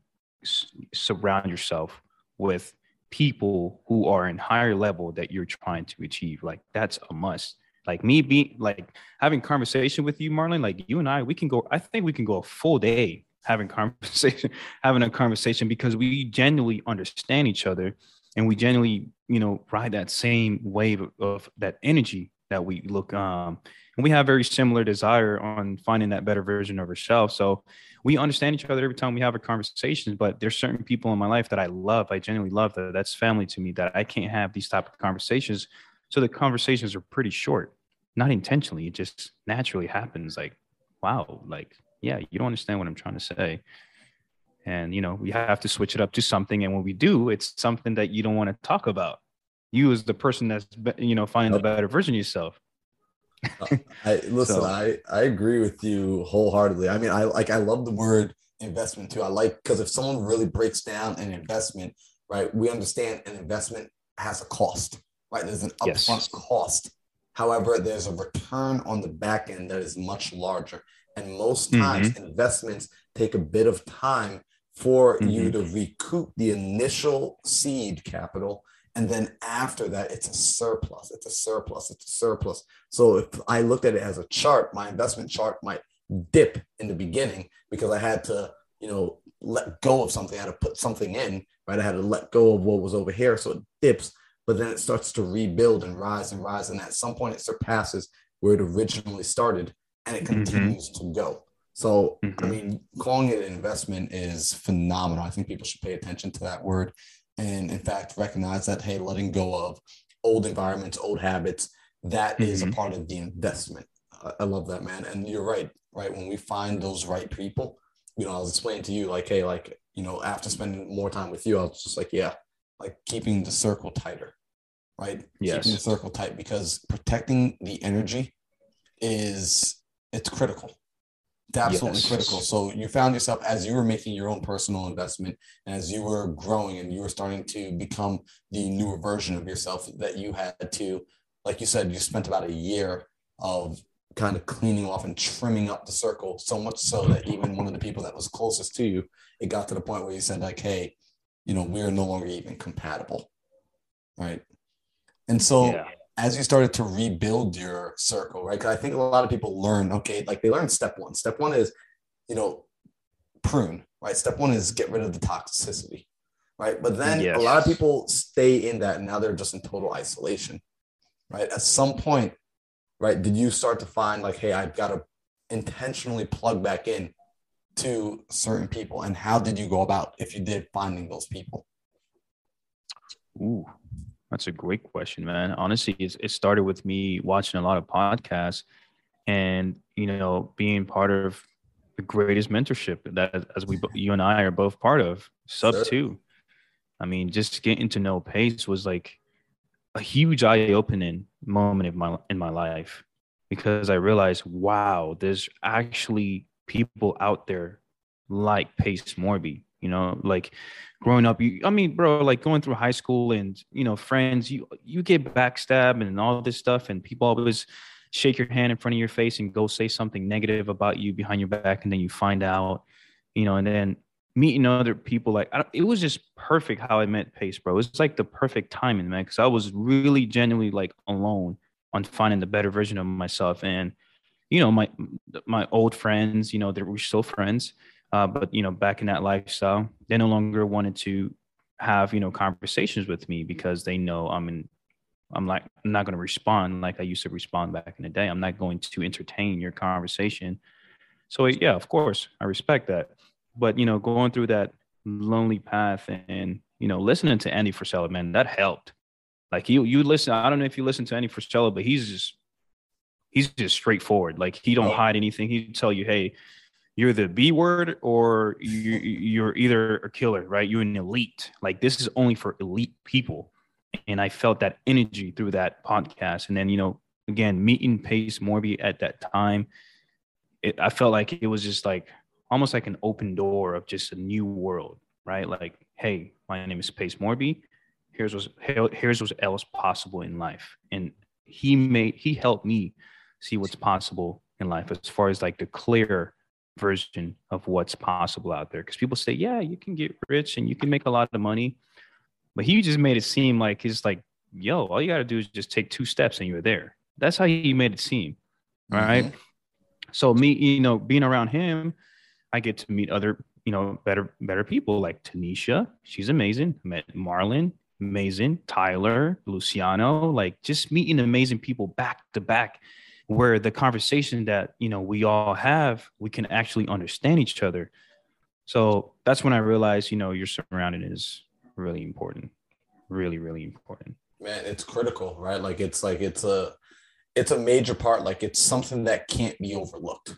[0.94, 2.02] surround yourself
[2.38, 2.72] with
[3.10, 6.42] people who are in higher level that you're trying to achieve.
[6.42, 7.56] Like that's a must.
[7.86, 8.88] Like me being like
[9.20, 12.12] having conversation with you, Marlon, like you and I, we can go, I think we
[12.12, 14.50] can go a full day having conversation,
[14.82, 17.96] having a conversation because we genuinely understand each other
[18.36, 22.82] and we genuinely, you know, ride that same wave of, of that energy that we
[22.82, 23.58] look um
[23.96, 27.34] and we have very similar desire on finding that better version of ourselves.
[27.34, 27.64] So
[28.04, 30.16] we understand each other every time we have a conversation.
[30.16, 32.06] But there's certain people in my life that I love.
[32.10, 32.92] I genuinely love that.
[32.94, 33.72] That's family to me.
[33.72, 35.68] That I can't have these type of conversations.
[36.08, 37.74] So the conversations are pretty short,
[38.16, 38.86] not intentionally.
[38.86, 40.36] It just naturally happens.
[40.36, 40.56] Like,
[41.02, 43.60] wow, like yeah, you don't understand what I'm trying to say.
[44.64, 46.64] And you know, we have to switch it up to something.
[46.64, 49.20] And when we do, it's something that you don't want to talk about.
[49.72, 50.66] You as the person that's
[50.98, 52.60] you know finding the better version of yourself.
[53.60, 56.88] Uh, I listen, So- I I agree with you wholeheartedly.
[56.88, 59.22] I mean, I like I love the word investment too.
[59.22, 61.94] I like because if someone really breaks down an investment,
[62.28, 65.00] right, we understand an investment has a cost,
[65.32, 65.44] right?
[65.44, 66.08] There's an Yes.
[66.08, 66.90] upfront cost.
[67.34, 70.82] However, there's a return on the back end that is much larger.
[71.16, 71.82] And most mm-hmm.
[71.82, 74.42] times investments take a bit of time
[74.74, 75.52] for you mm-hmm.
[75.52, 78.62] to recoup the initial seed capital.
[79.00, 81.10] And then after that, it's a surplus.
[81.10, 81.90] It's a surplus.
[81.90, 82.64] It's a surplus.
[82.90, 85.80] So if I looked at it as a chart, my investment chart might
[86.32, 90.36] dip in the beginning because I had to, you know, let go of something.
[90.38, 91.78] I had to put something in, right?
[91.78, 93.38] I had to let go of what was over here.
[93.38, 94.12] So it dips,
[94.46, 96.68] but then it starts to rebuild and rise and rise.
[96.68, 98.10] And at some point it surpasses
[98.40, 99.72] where it originally started
[100.04, 100.44] and it Mhm.
[100.44, 101.44] continues to go.
[101.72, 102.50] So, I Mhm.
[102.50, 105.24] mean, calling it an investment is phenomenal.
[105.24, 106.92] I think people should pay attention to that word
[107.40, 109.80] and, in fact, recognize that, hey, letting go of
[110.22, 111.70] old environments, old habits,
[112.02, 112.74] that is a Mhm.
[112.74, 113.86] part of the investment.
[114.22, 115.04] I, I love that, man.
[115.04, 116.14] And you're right, right?
[116.14, 117.78] When we find those right people,
[118.16, 121.10] you know, I was explaining to you, like, hey, like, you know, after spending more
[121.10, 122.34] time with you, I was just like, yeah,
[122.78, 124.34] like keeping the circle tighter,
[124.98, 125.24] right?
[125.40, 125.56] Yes.
[125.56, 128.34] Keeping the circle tight because protecting the energy
[129.00, 129.76] is
[130.12, 130.76] it's critical.
[131.56, 132.08] Absolutely Yes.
[132.08, 132.40] critical.
[132.40, 135.36] So you found yourself as you were making your own personal investment
[135.66, 139.48] and as you were growing and you were starting to become the newer version of
[139.48, 141.04] yourself that you had to,
[141.44, 143.06] like you said, you spent about a year
[143.40, 143.80] of
[144.16, 147.66] kind of cleaning off and trimming up the circle so much so that even one
[147.66, 149.04] of the people that was closest to you,
[149.40, 150.94] it got to the point where you said like, hey,
[151.44, 153.30] you know, we're no longer even compatible.
[154.18, 154.42] Right.
[155.28, 155.84] And so yeah.
[156.20, 158.58] As you started to rebuild your circle, right?
[158.58, 161.14] Because I think a lot of people learn, okay, like they learn step one.
[161.14, 161.72] Step one is,
[162.28, 162.66] you know,
[163.42, 164.14] prune, right?
[164.14, 166.06] Step one is get rid of the toxicity,
[166.58, 166.80] right?
[166.82, 169.94] But then a lot of people stay in that and now they're just in total
[169.94, 170.60] isolation,
[171.30, 171.48] right?
[171.48, 172.34] At some point,
[173.00, 175.02] right, did you start to find like, hey, I've got to
[175.48, 177.14] intentionally plug back in
[177.76, 179.02] to certain people?
[179.02, 181.64] And how did you go about, if you did, finding those people?
[183.40, 183.64] Ooh,
[184.30, 185.52] that's a great question, man.
[185.52, 188.62] Honestly, it's, it started with me watching a lot of podcasts
[189.26, 191.42] and, you know, being part of
[191.96, 195.84] the greatest mentorship that as we, you and I are both part of, sub Sure.
[195.84, 196.18] two.
[197.00, 199.18] I mean, just getting to know Pace was like
[199.94, 203.04] a huge eye-opening moment in my in my life
[203.48, 207.80] because I realized, wow, there's actually people out there
[208.28, 209.62] like Pace Morby.
[209.80, 210.52] You know, like
[211.02, 214.50] growing up, you I mean, bro, like going through high school and you know, friends,
[214.50, 217.66] you you get backstabbed and all this stuff, and people always
[218.12, 221.12] shake your hand in front of your face and go say something negative about you
[221.12, 222.84] behind your back, and then you find out,
[223.34, 223.96] you know, and then
[224.36, 227.72] meeting other people like it was just perfect how I met Pace, bro.
[227.72, 231.56] It was like the perfect timing, man, because I was really genuinely like alone
[231.92, 233.92] on finding the better version of myself, and
[234.50, 234.88] you know, my
[235.46, 237.74] my old friends, you know, they were still friends,
[238.12, 241.34] uh, but you know, back in that lifestyle, they no longer wanted to
[241.78, 244.68] have you know conversations with me because they know I'm in.
[245.32, 248.08] I'm like I'm not going to respond like I used to respond back in the
[248.08, 248.26] day.
[248.26, 250.58] I'm not going to entertain your conversation.
[251.28, 253.10] So yeah, of course, I respect that
[253.56, 254.72] but you know going through that
[255.04, 258.92] lonely path and you know listening to andy frisella man that helped
[259.50, 262.08] like you you listen i don't know if you listen to andy frisella but he's
[262.08, 262.36] just
[263.30, 266.34] he's just straightforward like he don't hide anything he tell you hey
[267.00, 270.68] you're the b word or you, you're either a killer right?
[270.68, 271.50] You're an elite.
[271.62, 273.52] Like this is only for elite people.
[274.06, 276.48] And i felt that energy through that podcast.
[276.48, 279.68] And then you know again meeting pace morby at that time
[280.62, 282.08] it, i felt like it was just like
[282.50, 285.48] almost like an open door of just a new world, right?
[285.48, 287.62] Like, hey, my name is Pace Morby.
[288.12, 288.48] Here's what's
[288.92, 291.12] here's what else possible in life, and
[291.44, 292.94] he made he helped me
[293.40, 296.34] see what's possible in life as far as like the clear
[296.78, 298.82] version of what's possible out there.
[298.82, 301.40] Because people say, yeah, you can get rich and you can make a lot of
[301.40, 301.76] money,
[302.54, 305.38] but he just made it seem like it's like, yo, all you got to do
[305.38, 306.96] is just take two steps and you're there.
[307.18, 308.36] That's how he made it seem,
[308.90, 309.26] right?
[309.26, 309.32] Mhm.
[310.12, 311.94] So me, you know, being around him,
[312.52, 315.86] I get to meet other, you know, better better people like Tanisha.
[316.02, 316.74] She's amazing.
[316.84, 318.58] I met Marlon, amazing.
[318.66, 322.80] Tyler, Luciano, like just meeting amazing people back to back,
[323.30, 327.90] where the conversation that you know we all have, we can actually understand each other.
[328.66, 331.44] So that's when I realized, you know, your surrounding is
[331.76, 332.50] really important,
[333.08, 334.16] really, really important.
[334.40, 336.72] man it's critical right like it's like it's a
[337.40, 340.30] it's a major part like it's something that can't be overlooked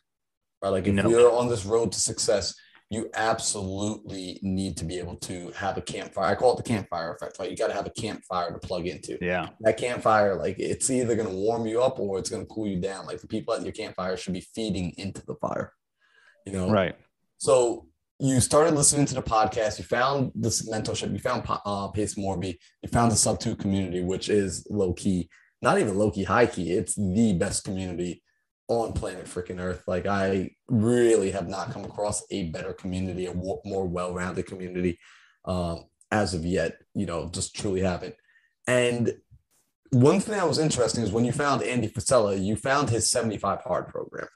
[0.62, 1.08] right like if No.
[1.08, 2.44] we're on this road to success
[2.92, 6.26] you absolutely need to be able to have a campfire.
[6.26, 7.50] I call it the campfire effect, right?
[7.50, 9.16] You got to have a campfire to plug into.
[9.22, 9.48] Yeah.
[9.60, 12.66] That campfire, like it's either going to warm you up or it's going to cool
[12.66, 13.06] you down.
[13.06, 15.72] Like the people at your campfire should be feeding into the fire,
[16.44, 16.70] you know?
[16.70, 16.94] Right.
[17.38, 17.86] So
[18.18, 22.58] you started listening to the podcast, you found this mentorship, you found uh, Pace Morby,
[22.82, 25.30] you found the SubTo community, which is low key,
[25.62, 26.72] not even low key, high key.
[26.72, 28.21] It's the best community
[28.80, 29.84] on planet freaking Earth.
[29.86, 34.98] Like I really have not come across a better community, a more well-rounded community
[35.44, 36.78] um, as of yet.
[36.94, 38.14] You know, just truly haven't.
[38.66, 39.14] And
[39.90, 43.60] one thing that was interesting is when you found Andy Frisella, you found his 75
[43.60, 44.28] hard program,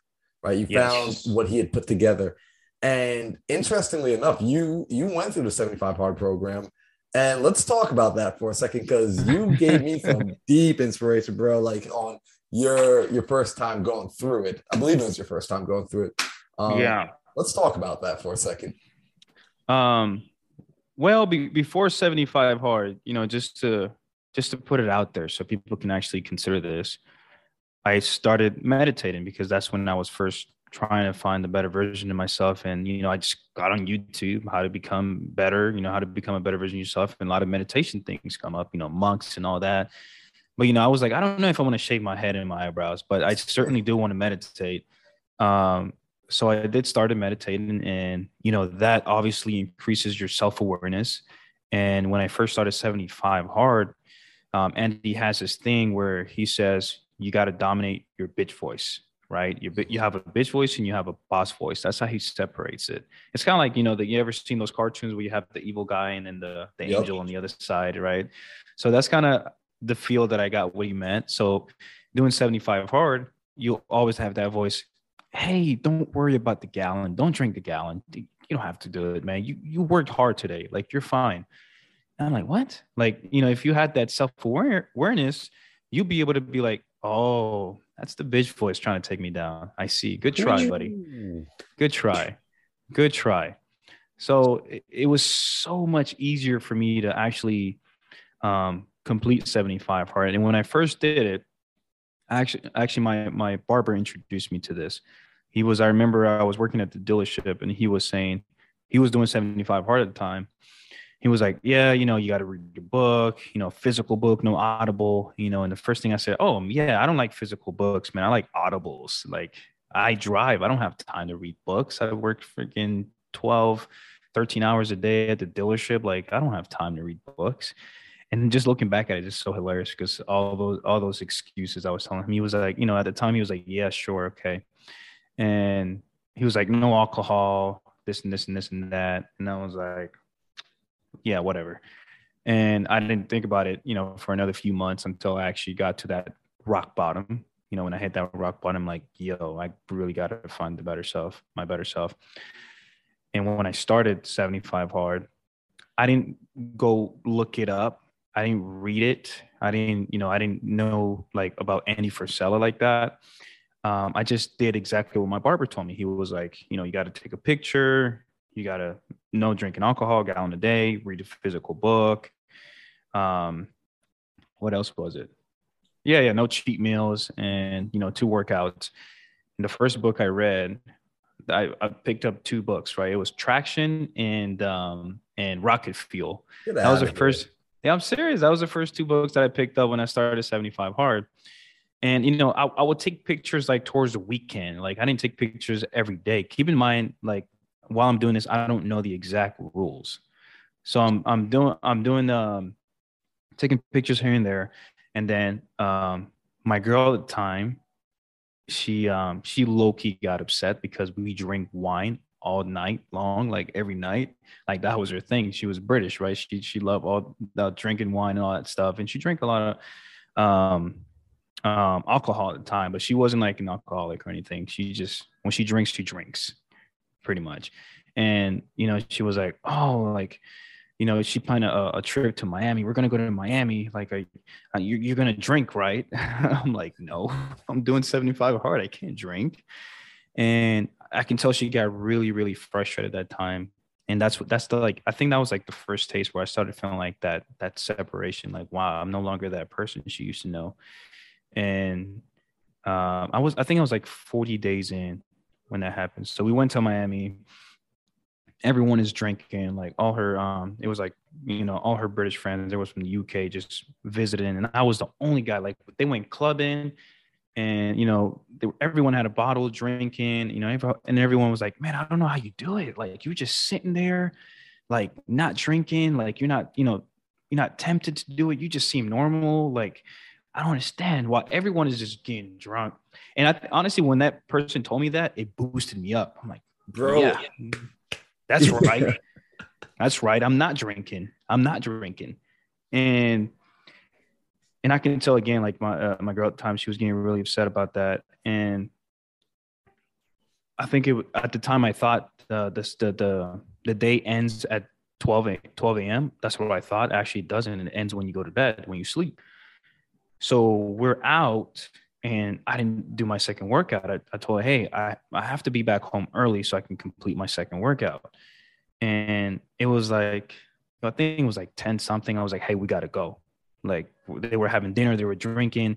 [0.43, 0.59] right?
[0.59, 0.93] You yes.
[0.93, 2.37] found what he had put together.
[2.83, 6.69] And interestingly enough, you you went through the 75 hard program.
[7.15, 11.37] And let's talk about that for a second because you gave me some deep inspiration,
[11.37, 11.61] bro.
[11.61, 12.19] Like on
[12.57, 14.63] your your first time going through it.
[14.73, 16.23] I believe it was your first time going through it.
[16.59, 17.09] Um, yeah.
[17.37, 18.75] Let's talk about that for a second.
[19.69, 20.23] Um,
[20.97, 23.93] well, be, before 75 hard, you know, just to
[24.35, 26.99] just to put it out there so people can actually consider this,
[27.85, 32.11] I started meditating because that's when I was first trying to find a better version
[32.11, 32.65] of myself.
[32.65, 36.01] And, you know, I just got on YouTube how to become better, you know, how
[36.01, 37.17] to become a better version of yourself.
[37.21, 39.91] And a lot of meditation things come up, you know, monks and all that.
[40.57, 42.17] But you know, I was like, I don't know if I want to shave my
[42.17, 44.87] head and my eyebrows, but I certainly do want to meditate.
[45.39, 45.93] Um,
[46.29, 51.23] so I did started meditating, and you know that obviously increases your self awareness.
[51.73, 53.95] And when I first started 75 hard,
[54.53, 59.01] um, Andy has this thing where he says you got to dominate your bitch voice,
[59.29, 59.61] right?
[59.61, 61.83] You you have a bitch voice and you have a boss voice.
[61.83, 63.05] That's how he separates it.
[63.35, 65.47] It's kind of like you know that you ever seen those cartoons where you have
[65.53, 67.01] the evil guy and then the the yep.
[67.01, 68.29] angel on the other side, right?
[68.77, 71.31] So that's kind of the feel that I got what he meant.
[71.31, 71.69] So
[72.15, 74.85] doing 75 hard, you always have that voice.
[75.31, 77.15] Hey, don't worry about the gallon.
[77.15, 78.03] Don't drink the gallon.
[78.15, 79.45] You don't have to do it, man.
[79.45, 80.69] You you worked hard today.
[80.71, 81.45] Like you're fine.
[82.19, 82.83] And I'm like, what?
[82.97, 85.51] Like, you know, if you had that self-awareness,
[85.91, 89.31] you'd be able to be like, oh, that's the bitch voice trying to take me
[89.31, 89.71] down.
[89.77, 90.17] I see.
[90.17, 91.45] Good try, buddy.
[91.79, 92.39] Good try.
[92.93, 93.57] Good try.
[94.19, 97.79] So it, it was so much easier for me to actually
[98.43, 100.35] um, complete 75 hard.
[100.35, 101.45] And when I first did it,
[102.29, 105.01] actually, actually my, my barber introduced me to this.
[105.49, 108.43] He was, I remember I was working at the dealership and he was saying,
[108.89, 110.49] he was doing 75 hard at the time.
[111.21, 114.17] He was like, yeah, you know, you got to read your book, you know, physical
[114.17, 115.63] book, no audible, you know.
[115.63, 118.23] And the first thing I said, oh, yeah, I don't like physical books, man.
[118.23, 119.29] I like audibles.
[119.29, 119.55] Like
[119.95, 120.63] I drive.
[120.63, 122.03] I don't have time to read books.
[122.03, 123.89] I work freaking 12,
[124.35, 126.05] 13 hours a day at the dealership.
[126.05, 127.75] Like I don't have time to read books
[128.33, 131.87] and just looking back at it, it's so hilarious because all those all those excuses
[131.87, 133.65] I was telling him, he was like, you know, at the time he was like,
[133.67, 134.63] yeah, sure, okay,
[135.39, 136.03] and
[136.35, 139.75] he was like, no alcohol, this and this and this and that, and I was
[139.75, 140.13] like,
[141.23, 141.81] yeah, whatever.
[142.45, 145.75] And I didn't think about it, you know, for another few months until I actually
[145.75, 146.35] got to that
[146.65, 147.45] rock bottom.
[147.71, 150.49] You know, when I hit that rock bottom, I'm like, yo, I really got to
[150.49, 152.15] find the better self, my better self.
[153.35, 155.27] And when I started 75 hard,
[155.99, 156.37] I didn't
[156.77, 158.06] go look it up
[158.37, 159.43] I didn't read it.
[159.63, 163.19] I didn't, you know, I didn't know like about Andy Frisella like that.
[163.83, 165.95] Um, I just did exactly what my barber told me.
[165.95, 168.27] He was like, you know, you got to take a picture.
[168.53, 168.97] You got to
[169.33, 172.31] no drinking alcohol, gallon a day, read a physical book.
[173.15, 173.69] Um,
[174.59, 175.31] what else was it?
[176.05, 178.91] Yeah, yeah, no cheat meals and, you know, two workouts.
[179.57, 180.79] And the first book I read,
[181.49, 183.13] I, I picked up two books, right?
[183.13, 186.45] It was Traction and, um, and Rocket Fuel.
[186.67, 187.49] That was the first.
[187.87, 188.41] Yeah, I'm serious.
[188.41, 191.27] That was the first two books that I picked up when I started 75 Hard.
[192.03, 194.83] And you know, I, I would take pictures like towards the weekend.
[194.83, 196.43] Like I didn't take pictures every day.
[196.43, 197.47] Keep in mind, like
[197.87, 200.19] while I'm doing this, I don't know the exact rules.
[200.83, 202.75] So I'm I'm doing I'm doing um
[203.57, 204.73] taking pictures here and there.
[205.15, 206.33] And then um
[206.65, 207.79] my girl at the time,
[208.67, 213.97] she um she low-key got upset because we drink wine all night long, like every
[213.97, 214.33] night.
[214.69, 215.51] Like that was her thing.
[215.51, 216.39] She was British, right?
[216.39, 219.47] She she loved all the drinking wine and all that stuff, and she drank a
[219.47, 219.79] lot
[220.37, 220.95] of um,
[221.65, 224.67] um, alcohol at the time, but she wasn't like an alcoholic or anything.
[224.67, 226.55] She just when she drinks, she drinks,
[227.25, 227.73] pretty much.
[228.15, 230.39] And you know, she was like, oh, like
[230.99, 232.85] you know, she planned a, a, trip to Miami.
[232.85, 233.91] We're gonna go to Miami.
[233.93, 234.23] Like, are,
[234.73, 236.07] are you, you're gonna drink, right?
[236.17, 237.31] I'm like, no,
[237.69, 238.81] I'm doing 75 hard.
[238.81, 239.65] I can't drink.
[240.37, 243.71] And I can tell she got really, really frustrated that time.
[244.09, 246.43] And that's what that's the like I think that was like the first taste where
[246.43, 250.25] I started feeling like that that separation, like wow, I'm no longer that person she
[250.25, 250.77] used to know.
[251.57, 252.23] And
[252.85, 255.23] um, I was I think I was like 40 days in
[255.69, 256.29] when that happened.
[256.29, 257.37] So we went to Miami
[258.63, 259.77] everyone is drinking.
[259.77, 262.71] Like all her, um, it was like you know all her British friends.
[262.71, 265.59] There was from the UK just visiting, and I was the only guy.
[265.59, 266.93] Like they went clubbing,
[267.57, 270.51] and you know they, everyone had a bottle drinking.
[270.51, 272.97] You know, and everyone was like, "Man, I don't know how you do it.
[272.97, 274.33] Like you're just sitting there,
[274.89, 276.17] like not drinking.
[276.17, 277.05] Like you're not, you know,
[277.51, 278.59] you're not tempted to do it.
[278.59, 279.73] You just seem normal.
[279.73, 280.03] Like
[280.55, 282.95] I don't understand why everyone is just getting drunk.
[283.37, 286.39] And I honestly, when that person told me that, it boosted me up.
[286.43, 287.41] I'm like, bro, yeah,
[288.49, 289.19] that's right.
[289.99, 290.43] that's right.
[290.43, 291.31] I'm not drinking.
[291.49, 292.37] I'm not drinking.
[292.93, 293.51] And
[294.87, 296.97] and I can tell again, like my uh, my girl at the time, she was
[296.97, 298.23] getting really upset about that.
[298.45, 298.91] And
[300.79, 304.65] I think it at the time I thought uh, this the the the day ends
[304.67, 304.87] at
[305.19, 306.31] 12 a, 12 a.m.
[306.41, 307.11] That's what I thought.
[307.11, 307.81] Actually, it doesn't.
[307.81, 309.41] It ends when you go to bed, when you sleep.
[310.39, 311.89] So we're out
[312.23, 314.09] and I didn't do my second workout.
[314.09, 316.81] I, I told her, hey, I, I have to be back home early so I
[316.81, 318.37] can complete my second workout.
[319.01, 320.55] And it was like,
[321.03, 322.39] I think it was like 10 something.
[322.39, 323.39] I was like, hey, we got to go.
[323.87, 325.97] Like they were having dinner, they were drinking.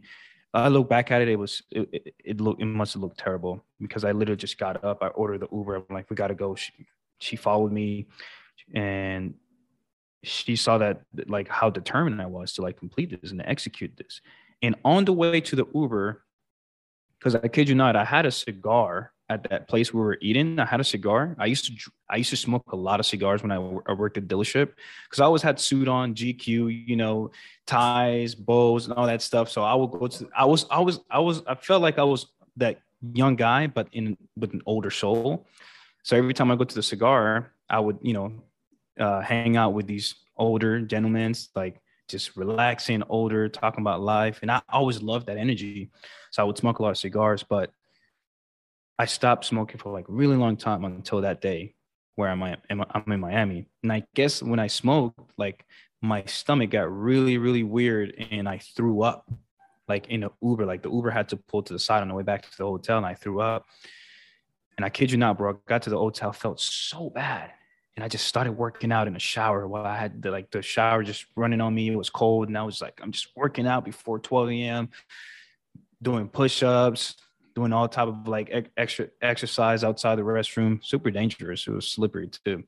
[0.53, 3.19] I look back at it, it was, it, it, it looked, it must have looked
[3.19, 5.03] terrible because I literally just got up.
[5.03, 5.75] I ordered the Uber.
[5.75, 6.55] I'm like, we got to go.
[6.55, 6.73] She,
[7.19, 8.07] she followed me
[8.73, 9.35] and
[10.23, 14.21] she saw that like how determined I was to like complete this and execute this.
[14.61, 16.23] And on the way to the Uber,
[17.17, 20.59] because I kid you not, I had a cigar at that place we were eating.
[20.59, 21.35] I had a cigar.
[21.37, 24.27] I used to I used to smoke a lot of cigars when I, worked at
[24.27, 24.71] dealership
[25.03, 27.31] because I always had suit on, GQ, you know,
[27.67, 29.49] ties, bows, and all that stuff.
[29.49, 30.29] So I would go to.
[30.35, 32.27] I was I was I was I felt like I was
[32.57, 32.81] that
[33.13, 35.45] young guy, but in with an older soul.
[36.03, 38.33] So every time I go to the cigar, I would you know
[38.99, 44.39] uh, hang out with these older gentlemen, like just relaxing, older, talking about life.
[44.41, 45.91] And I always loved that energy.
[46.31, 47.71] So I would smoke a lot of cigars, but
[48.99, 51.73] I stopped smoking for like really long time until that day
[52.15, 53.65] where I'm, I'm in Miami.
[53.81, 55.65] And I guess when I smoked, like
[56.01, 59.31] my stomach got really, really weird and I threw up
[59.87, 60.65] like in an Uber.
[60.65, 62.65] Like the Uber had to pull to the side on the way back to the
[62.65, 63.65] hotel and I threw up.
[64.77, 67.51] And I kid you not, bro, I got to the hotel, felt so bad
[67.99, 70.61] and I just started working out in the shower while I had the like the
[70.61, 71.89] shower just running on me.
[71.89, 74.89] It was cold, and I was like, I'm just working out before 12 a.m.,
[76.01, 77.17] doing push-ups,
[77.59, 80.83] doing all type of like extra exercise outside the restroom.
[80.83, 81.67] Super dangerous.
[81.67, 82.63] It was slippery too.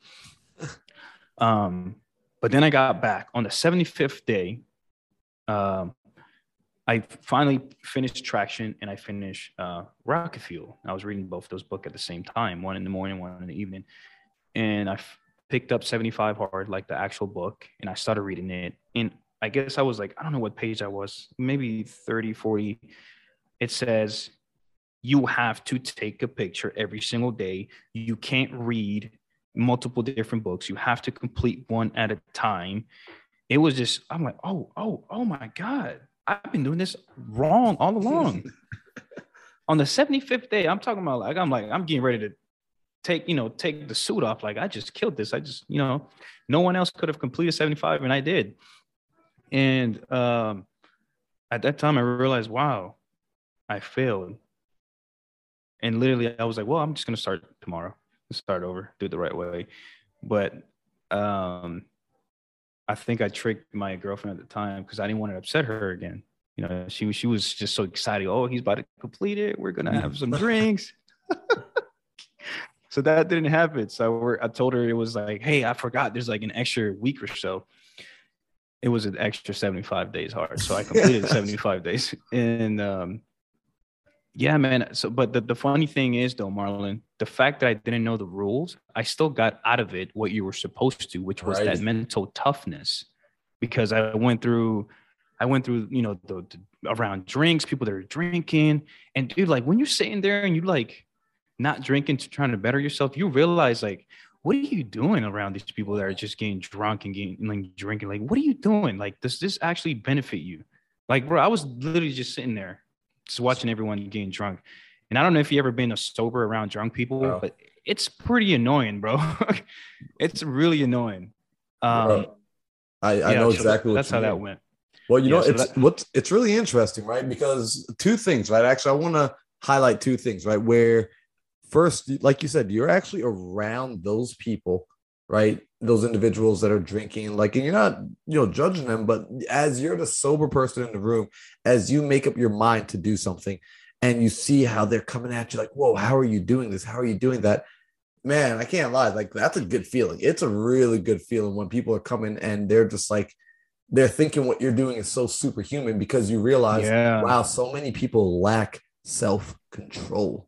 [1.38, 1.96] um,
[2.42, 4.62] but then I got back on the 75th day.
[5.48, 5.96] Um,
[6.88, 10.80] I finally finished Traction and I finished uh, Rocket Fuel.
[10.86, 13.42] I was reading both those books at the same time, one in the morning, one
[13.42, 13.86] in the evening
[14.56, 15.20] and I f-
[15.50, 18.74] picked up 75 hard, like the actual book, and I started reading it.
[18.96, 19.12] And
[19.42, 22.80] I guess I was like, I don't know what page I was, maybe 30, 40.
[23.60, 24.30] It says,
[25.02, 27.70] you have to take a picture every single day.
[27.94, 29.12] You can't read
[29.56, 30.70] multiple different books.
[30.70, 32.86] You have to complete one at a time.
[33.50, 36.00] It was just, I'm like, oh, oh, oh my God.
[36.28, 36.96] I've been doing this
[37.30, 38.44] wrong all along.
[39.68, 42.34] On the 75th day, I'm talking about like, I'm like, I'm getting ready to
[43.04, 45.78] take you know take the suit off like i just killed this i just you
[45.78, 46.08] know
[46.48, 48.56] no one else could have completed 75 and i did
[49.52, 50.66] and um
[51.50, 52.96] at that time i realized wow
[53.68, 54.36] i failed
[55.82, 57.94] and literally i was like well i'm just going to start tomorrow
[58.32, 59.68] start over do it the right way
[60.24, 60.54] but
[61.12, 61.84] um
[62.88, 65.66] i think i tricked my girlfriend at the time because i didn't want to upset
[65.66, 66.24] her again
[66.56, 69.72] you know she, she was just so excited oh he's about to complete it we're
[69.72, 70.94] going to have some drinks
[72.92, 73.88] so that didn't happen.
[73.88, 77.24] So I told her it was like, hey, I forgot there's like an extra week
[77.24, 77.66] or so.
[78.82, 80.60] It was an extra 75 days hard.
[80.60, 82.14] So I completed 75 days.
[82.34, 83.22] And um,
[84.34, 84.90] yeah, man.
[84.94, 88.18] So, but the, the funny thing is, though, Marlon, the fact that I didn't know
[88.18, 91.58] the rules, I still got out of it what you were supposed to, which was
[91.58, 91.66] right.
[91.66, 93.06] that mental toughness.
[93.60, 94.88] Because I went through,
[95.40, 98.84] I went through, you know, the, the around drinks, people that are drinking,
[99.16, 101.06] and dude, like when you're sitting there and you like,
[101.60, 104.08] not drinking to trying to better yourself, you realize like,
[104.42, 107.76] what are you doing around these people that are just getting drunk and getting like
[107.76, 108.10] drinking?
[108.10, 108.98] Like, what are you doing?
[108.98, 110.64] Like, does this actually benefit you?
[111.08, 112.81] Like, bro, I was literally just sitting there,
[113.32, 114.60] just watching everyone getting drunk.
[115.10, 117.56] And I don't know if you ever been a sober around drunk people, but
[117.86, 119.20] it's pretty annoying, bro.
[120.20, 121.32] it's really annoying.
[121.82, 122.28] Um,
[123.02, 124.30] I, I yeah, know exactly so that's how mean.
[124.30, 124.60] that went.
[125.10, 127.28] Well, you yeah, know, so it's that, what's it's really interesting, right?
[127.28, 128.64] Because two things, right?
[128.64, 130.62] Actually, I want to highlight two things, right?
[130.62, 131.10] Where
[131.70, 134.88] first, like you said, you're actually around those people,
[135.28, 135.60] right?
[135.82, 139.82] Those individuals that are drinking, like, and you're not, you know, judging them, but as
[139.82, 141.28] you're the sober person in the room,
[141.66, 143.58] as you make up your mind to do something
[144.04, 146.84] and you see how they're coming at you, like, whoa, how are you doing this?
[146.84, 147.66] How are you doing that?
[148.24, 149.10] man, I can't lie.
[149.10, 150.20] Like that's a good feeling.
[150.22, 153.34] It's a really good feeling when people are coming and they're just like
[153.90, 157.24] they're thinking what you're doing is so superhuman because you realize, Yeah.
[157.24, 160.48] wow, so many people lack self-control.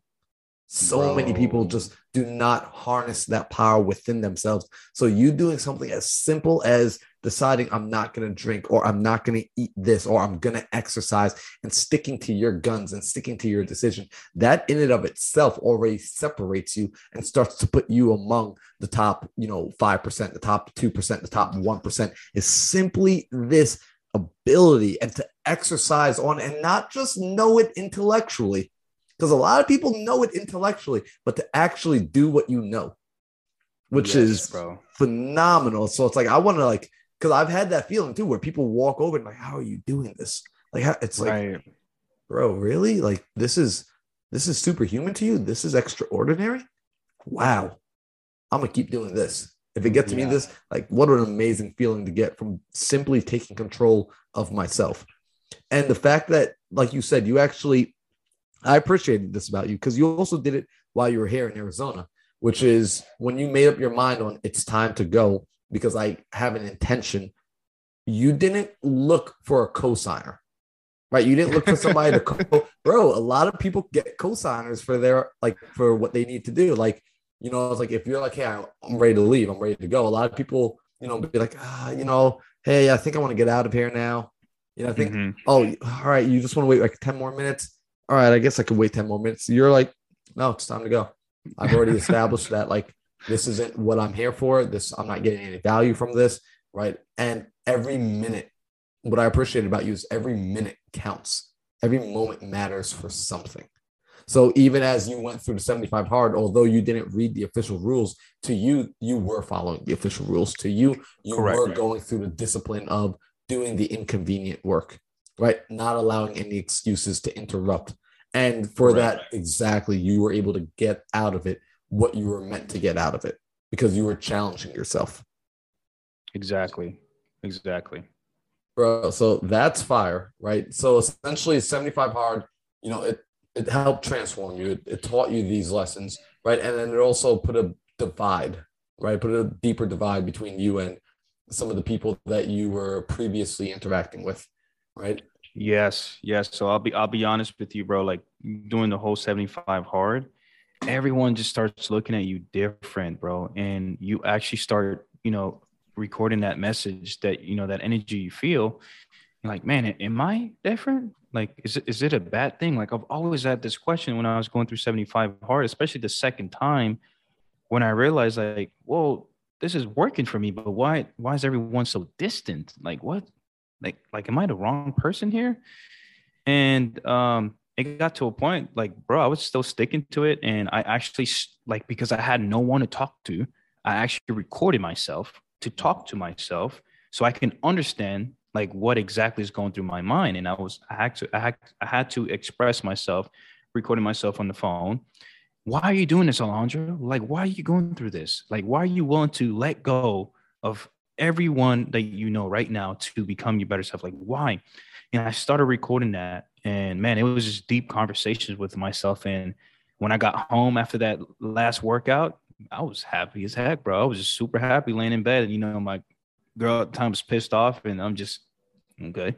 [0.74, 1.14] So Bro.
[1.14, 4.68] many people just do not harness that power within themselves.
[4.92, 9.00] So you doing something as simple as deciding I'm not going to drink or I'm
[9.00, 12.92] not going to eat this or I'm going to exercise and sticking to your guns
[12.92, 17.56] and sticking to your decision, that in and of itself already separates you and starts
[17.58, 22.14] to put you among the top, you know, 5%, the top 2%, the top 1%
[22.34, 23.78] is simply this
[24.12, 28.72] ability and to exercise on and not just know it intellectually
[29.24, 32.94] because a lot of people know it intellectually but to actually do what you know
[33.88, 34.80] which Yes, is bro.
[34.90, 35.86] phenomenal.
[35.86, 38.68] So it's like i want to like because i've had that feeling too where people
[38.68, 40.42] walk over and like how are you doing this?
[40.72, 41.64] Like how, it's like
[42.28, 43.00] bro really?
[43.00, 43.84] Like this is
[44.32, 45.38] this is superhuman to you?
[45.38, 46.62] This is extraordinary?
[47.24, 47.78] Wow.
[48.50, 49.54] I'm gonna keep doing this.
[49.76, 53.56] If it gets me this like what an amazing feeling to get from simply taking
[53.56, 55.06] control of myself.
[55.70, 57.93] And the fact that like you said you actually
[58.64, 61.56] i appreciated this about you because you also did it while you were here in
[61.58, 62.06] arizona
[62.40, 66.16] which is when you made up your mind on it's time to go because i
[66.32, 67.32] have an intention
[68.06, 70.38] you didn't look for a cosigner
[71.10, 71.26] right?
[71.26, 74.98] You didn't look for somebody to co- bro a lot of people get cosigners for
[74.98, 76.74] their like for what they need to do.
[76.74, 77.00] Like
[77.40, 79.86] you know it's like if you're like hey i'm ready to leave i'm ready to
[79.86, 83.14] go a lot of people you know be like ah you know hey i think
[83.14, 84.30] i want to get out of here now.
[84.76, 85.34] You know i think Mhm.
[85.46, 87.73] oh all right you just want to wait like 10 more minutes
[88.08, 89.48] all right i guess i could wait 10 more minutes.
[89.48, 89.92] You're like
[90.36, 91.10] no it's time to go.
[91.58, 92.92] I've already established that like
[93.28, 94.64] this isn't what i'm here for.
[94.64, 96.40] This i'm not getting any value from this
[96.74, 96.96] right?
[97.16, 98.50] And every minute
[99.02, 101.52] what i appreciate about you is every minute counts.
[101.82, 103.66] Every moment matters for something.
[104.26, 107.78] So even as you went through the 75 hard although you didn't read the official
[107.78, 110.54] rules to you you were following the official rules.
[110.54, 111.58] To you you Correct.
[111.58, 113.16] were going through the discipline of
[113.48, 114.98] doing the inconvenient work
[115.38, 115.60] right?
[115.70, 117.94] Not allowing any excuses to interrupt.
[118.32, 119.22] And for Correct.
[119.30, 122.78] that exactly you were able to get out of it what you were meant to
[122.78, 123.38] get out of it
[123.70, 125.24] because you were challenging yourself.
[126.34, 126.98] Exactly.
[127.44, 128.02] Exactly.
[128.74, 130.72] bro so that's fire right?
[130.72, 132.44] So essentially 75 hard
[132.82, 133.20] you know it
[133.54, 134.72] it helped transform you.
[134.72, 136.58] It, it taught you these lessons right?
[136.58, 138.64] And then it also put a divide
[138.98, 139.20] right?
[139.20, 140.98] Put a deeper divide between you and
[141.50, 144.46] some of the people that you were previously interacting with
[144.96, 145.22] right
[145.54, 146.50] Yes, yes.
[146.52, 148.04] So I'll be I'll be honest with you, bro.
[148.04, 148.20] Like
[148.68, 150.26] doing the whole 75 hard,
[150.86, 153.52] everyone just starts looking at you different, bro.
[153.54, 155.62] And you actually start, you know,
[155.96, 158.80] recording that message that you know that energy you feel.
[159.42, 161.12] You're like, man, am I different?
[161.32, 162.76] Like, is it is it a bad thing?
[162.76, 166.08] Like I've always had this question when I was going through 75 hard, especially the
[166.08, 166.98] second time
[167.68, 169.28] when I realized like, whoa,
[169.60, 172.74] this is working for me, but why why is everyone so distant?
[172.82, 173.24] Like what?
[173.84, 175.58] Like like am I the wrong person here?
[176.46, 180.38] And um it got to a point like, bro, I was still sticking to it
[180.42, 181.28] and I actually
[181.66, 183.46] like because I had no one to talk to,
[183.84, 189.42] I actually recorded myself to talk to myself so I can understand like what exactly
[189.42, 192.10] is going through my mind and I was I had to I had, I had
[192.10, 193.28] to express myself
[193.74, 195.00] recording myself on the phone
[195.64, 196.96] why are you doing this, Alejandro?
[197.00, 198.44] Like, why are you going through this?
[198.50, 200.32] Like, why are you willing to let go
[200.62, 200.88] of
[201.18, 204.02] everyone that you know right now to become your better self?
[204.02, 204.60] Like, why?
[205.12, 209.26] And I started recording that, and man, it was just deep conversations with myself.
[209.26, 209.54] And
[209.98, 212.38] when I got home after that last workout,
[212.70, 214.02] I was happy as heck, bro.
[214.02, 215.44] I was just super happy laying in bed.
[215.44, 216.02] And, you know, my
[216.58, 218.40] girl at the time was pissed off, and I'm just,
[219.00, 219.36] okay,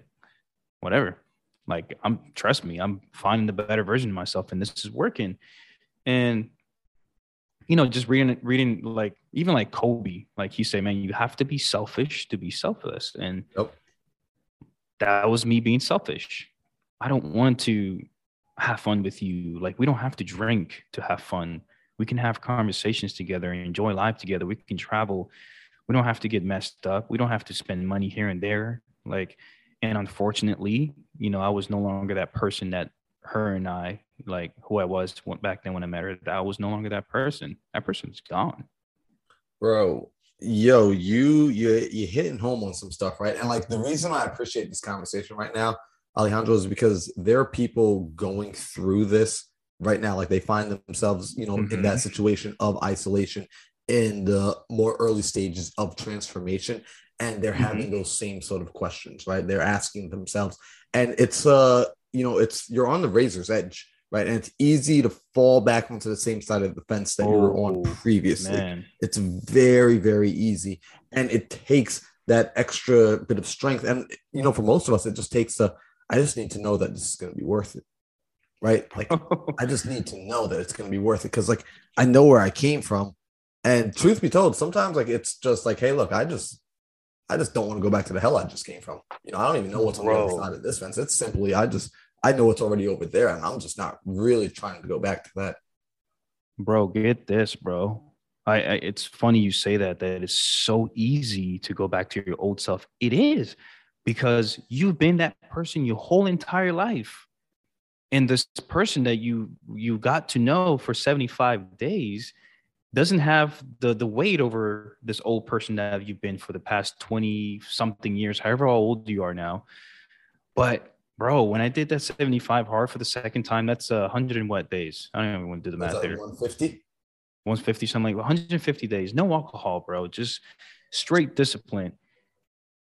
[0.81, 1.19] whatever.
[1.67, 5.37] Like, I'm, trust me, I'm finding the better version of myself, and this is working
[6.07, 6.49] and
[7.67, 11.37] you know just reading reading like even like kobe like he say man you have
[11.37, 13.15] to be selfish to be selfless.
[13.15, 13.73] And Yep.
[15.01, 16.49] that was me being selfish.
[17.01, 18.03] I don't want to
[18.59, 19.61] have fun with you.
[19.61, 21.61] Like we don't have to drink to have fun.
[21.99, 24.47] We can have conversations together and enjoy life together.
[24.47, 25.31] We can travel.
[25.87, 27.11] We don't have to get messed up.
[27.11, 28.83] We don't have to spend money here and there.
[29.05, 29.37] Like
[29.83, 34.53] and unfortunately you know i was no longer that person that her and i like
[34.63, 37.07] who i was went back then when i met her i was no longer that
[37.09, 37.59] person.
[37.75, 38.65] That person's gone
[39.61, 43.37] bro yo you you you hitting home on some stuff right?
[43.37, 45.77] And like the reason i appreciate this conversation right now
[46.17, 49.49] alejandro is because there are people going through this
[49.81, 50.17] right now.
[50.17, 53.47] Like they find themselves you know in that situation of isolation
[53.89, 56.83] in the more early stages of transformation
[57.21, 59.47] and they're having those same sort of questions right?
[59.47, 60.59] They're asking themselves
[60.93, 64.27] and it's uh you know it's you're on the razor's edge right?
[64.27, 67.31] And it's easy to fall back onto the same side of the fence that you
[67.31, 68.57] were on Oh, previously.
[68.57, 68.87] Man.
[69.01, 70.81] It's very, very easy.
[71.13, 73.85] And it takes that extra bit of strength.
[73.85, 75.75] And, you know, for most of us, it just takes the,
[76.09, 77.85] I just need to know that this is going to be worth it.
[78.63, 78.85] Right.
[78.97, 79.13] Like,
[79.61, 81.65] I just need to know that it's going to be worth it because, like,
[81.99, 83.15] I know where I came from.
[83.65, 86.61] And truth be told, sometimes, like, it's just like, hey, look, I just,
[87.29, 89.01] I just don't want to go back to the hell I just came from.
[89.25, 90.97] You know, I don't even know what's on the other side of this fence.
[90.97, 91.93] It's simply, I just,
[92.23, 95.25] I know it's already over there, and I'm just not really trying to go back
[95.25, 95.57] to that.
[96.59, 98.03] bro get this bro.
[98.47, 102.25] I, I it's funny you say that that it's so easy to go back to
[102.25, 102.87] your old self.
[103.01, 103.57] It is
[104.05, 107.27] because you've been that person your whole entire life.
[108.13, 112.33] And this person that you you got to know for 75 days
[112.95, 117.01] doesn't have the the weight over this old person that you've been for the past
[117.01, 119.65] 20 something years however old you are now.
[120.55, 124.37] But bro when i did that 75 hard for the second time that's uh, 100
[124.37, 125.11] and what days.
[125.15, 126.83] I don't even want to do the math there 150?
[127.45, 129.15] 150 something like 150 days.
[129.15, 130.09] No alcohol bro.
[130.09, 130.41] Just
[130.91, 131.93] straight discipline.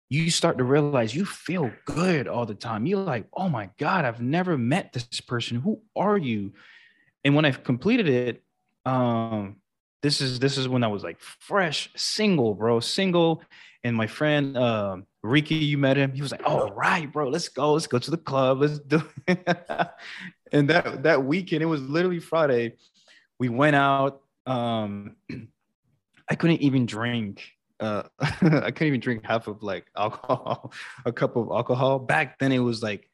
[0.09, 2.85] You start to realize you feel good all the time.
[2.85, 5.59] You're like oh my god i've never met this person.
[5.59, 6.53] Who are you?
[7.23, 8.43] And when i've completed it
[8.85, 9.57] um
[10.05, 13.41] this is this is when i was like fresh single bro single
[13.83, 16.13] and my friend um Ricky, you met him.
[16.13, 17.73] He was like, "All right, bro, let's go.
[17.73, 18.61] Let's go to the club.
[18.61, 19.01] Let's do."
[20.51, 22.75] And that that weekend, it was literally Friday.
[23.39, 24.21] We went out.
[24.45, 25.15] Um,
[26.29, 27.43] I couldn't even drink.
[27.79, 30.71] Uh, I couldn't even drink half of like alcohol,
[31.05, 31.99] a cup of alcohol.
[31.99, 33.09] Back then, it was like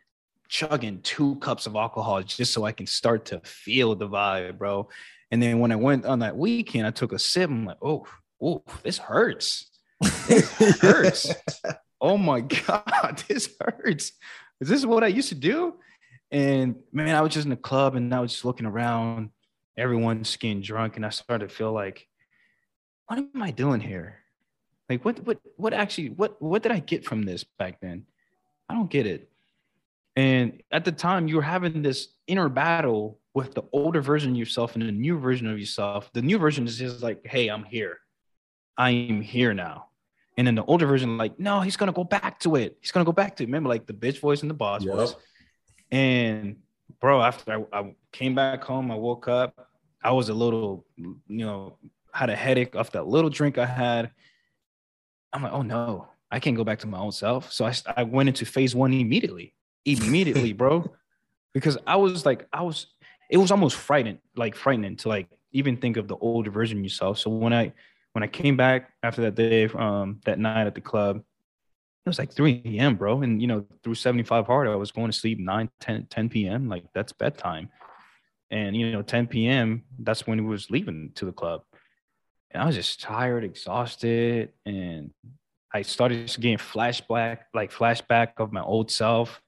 [0.50, 4.90] chugging two cups of alcohol just so I can start to feel the vibe, bro.
[5.32, 7.50] And then when I went on that weekend, I took a sip.
[7.50, 8.06] I'm like, oh,
[8.42, 9.72] oh, this hurts.
[10.28, 10.52] This
[10.82, 11.34] hurts.
[12.02, 14.12] oh my god, this hurts.
[14.60, 15.76] Is this what I used to do?
[16.32, 19.30] And man, I was just in the club and I was just looking around.
[19.78, 22.08] Everyone's getting drunk, and I started to feel like,
[23.08, 24.18] what am I doing here?
[24.90, 28.06] Like, what, what, what actually, what, what did I get from this back then?
[28.68, 29.30] I don't get it.
[30.18, 34.38] And at the time, you were having this inner battle with the older version of
[34.38, 36.12] yourself and the new version of yourself.
[36.14, 38.00] The new version is just like, hey, I'm here.
[38.78, 39.88] I am here now.
[40.38, 42.78] And then the older version, like, no, he's gonna go back to it.
[42.82, 43.48] He's gonna go back to it.
[43.48, 44.96] Remember, like the bitch voice and the boss Yep.
[44.96, 45.16] voice.
[45.92, 46.58] And
[47.00, 49.68] bro, after I, I came back home, I woke up.
[50.04, 51.78] I was a little, you know,
[52.14, 54.12] had a headache off that little drink I had.
[55.34, 57.52] I'm like, oh no, I can't go back to my own self.
[57.52, 59.54] So I, I went into phase one immediately,
[59.86, 60.90] immediately, bro,
[61.54, 62.88] because I was like, I was,
[63.32, 66.84] it was almost frightening, like frightening to like even think of the older version of
[66.84, 67.18] yourself.
[67.18, 67.72] So when I,
[68.12, 71.24] when I came back after that day, um, that night at the club,
[72.06, 73.22] it was like 3 a.m., bro.
[73.22, 76.68] And, you know, through 75 hard, I was going to sleep 9, 10, 10 p.m.
[76.68, 77.70] Like that's bedtime.
[78.50, 81.62] And, you know, 10 p.m., that's when he was leaving to the club.
[82.50, 84.50] And I was just tired, exhausted.
[84.66, 85.12] And
[85.74, 89.42] I started getting flashback, like flashback of my old self.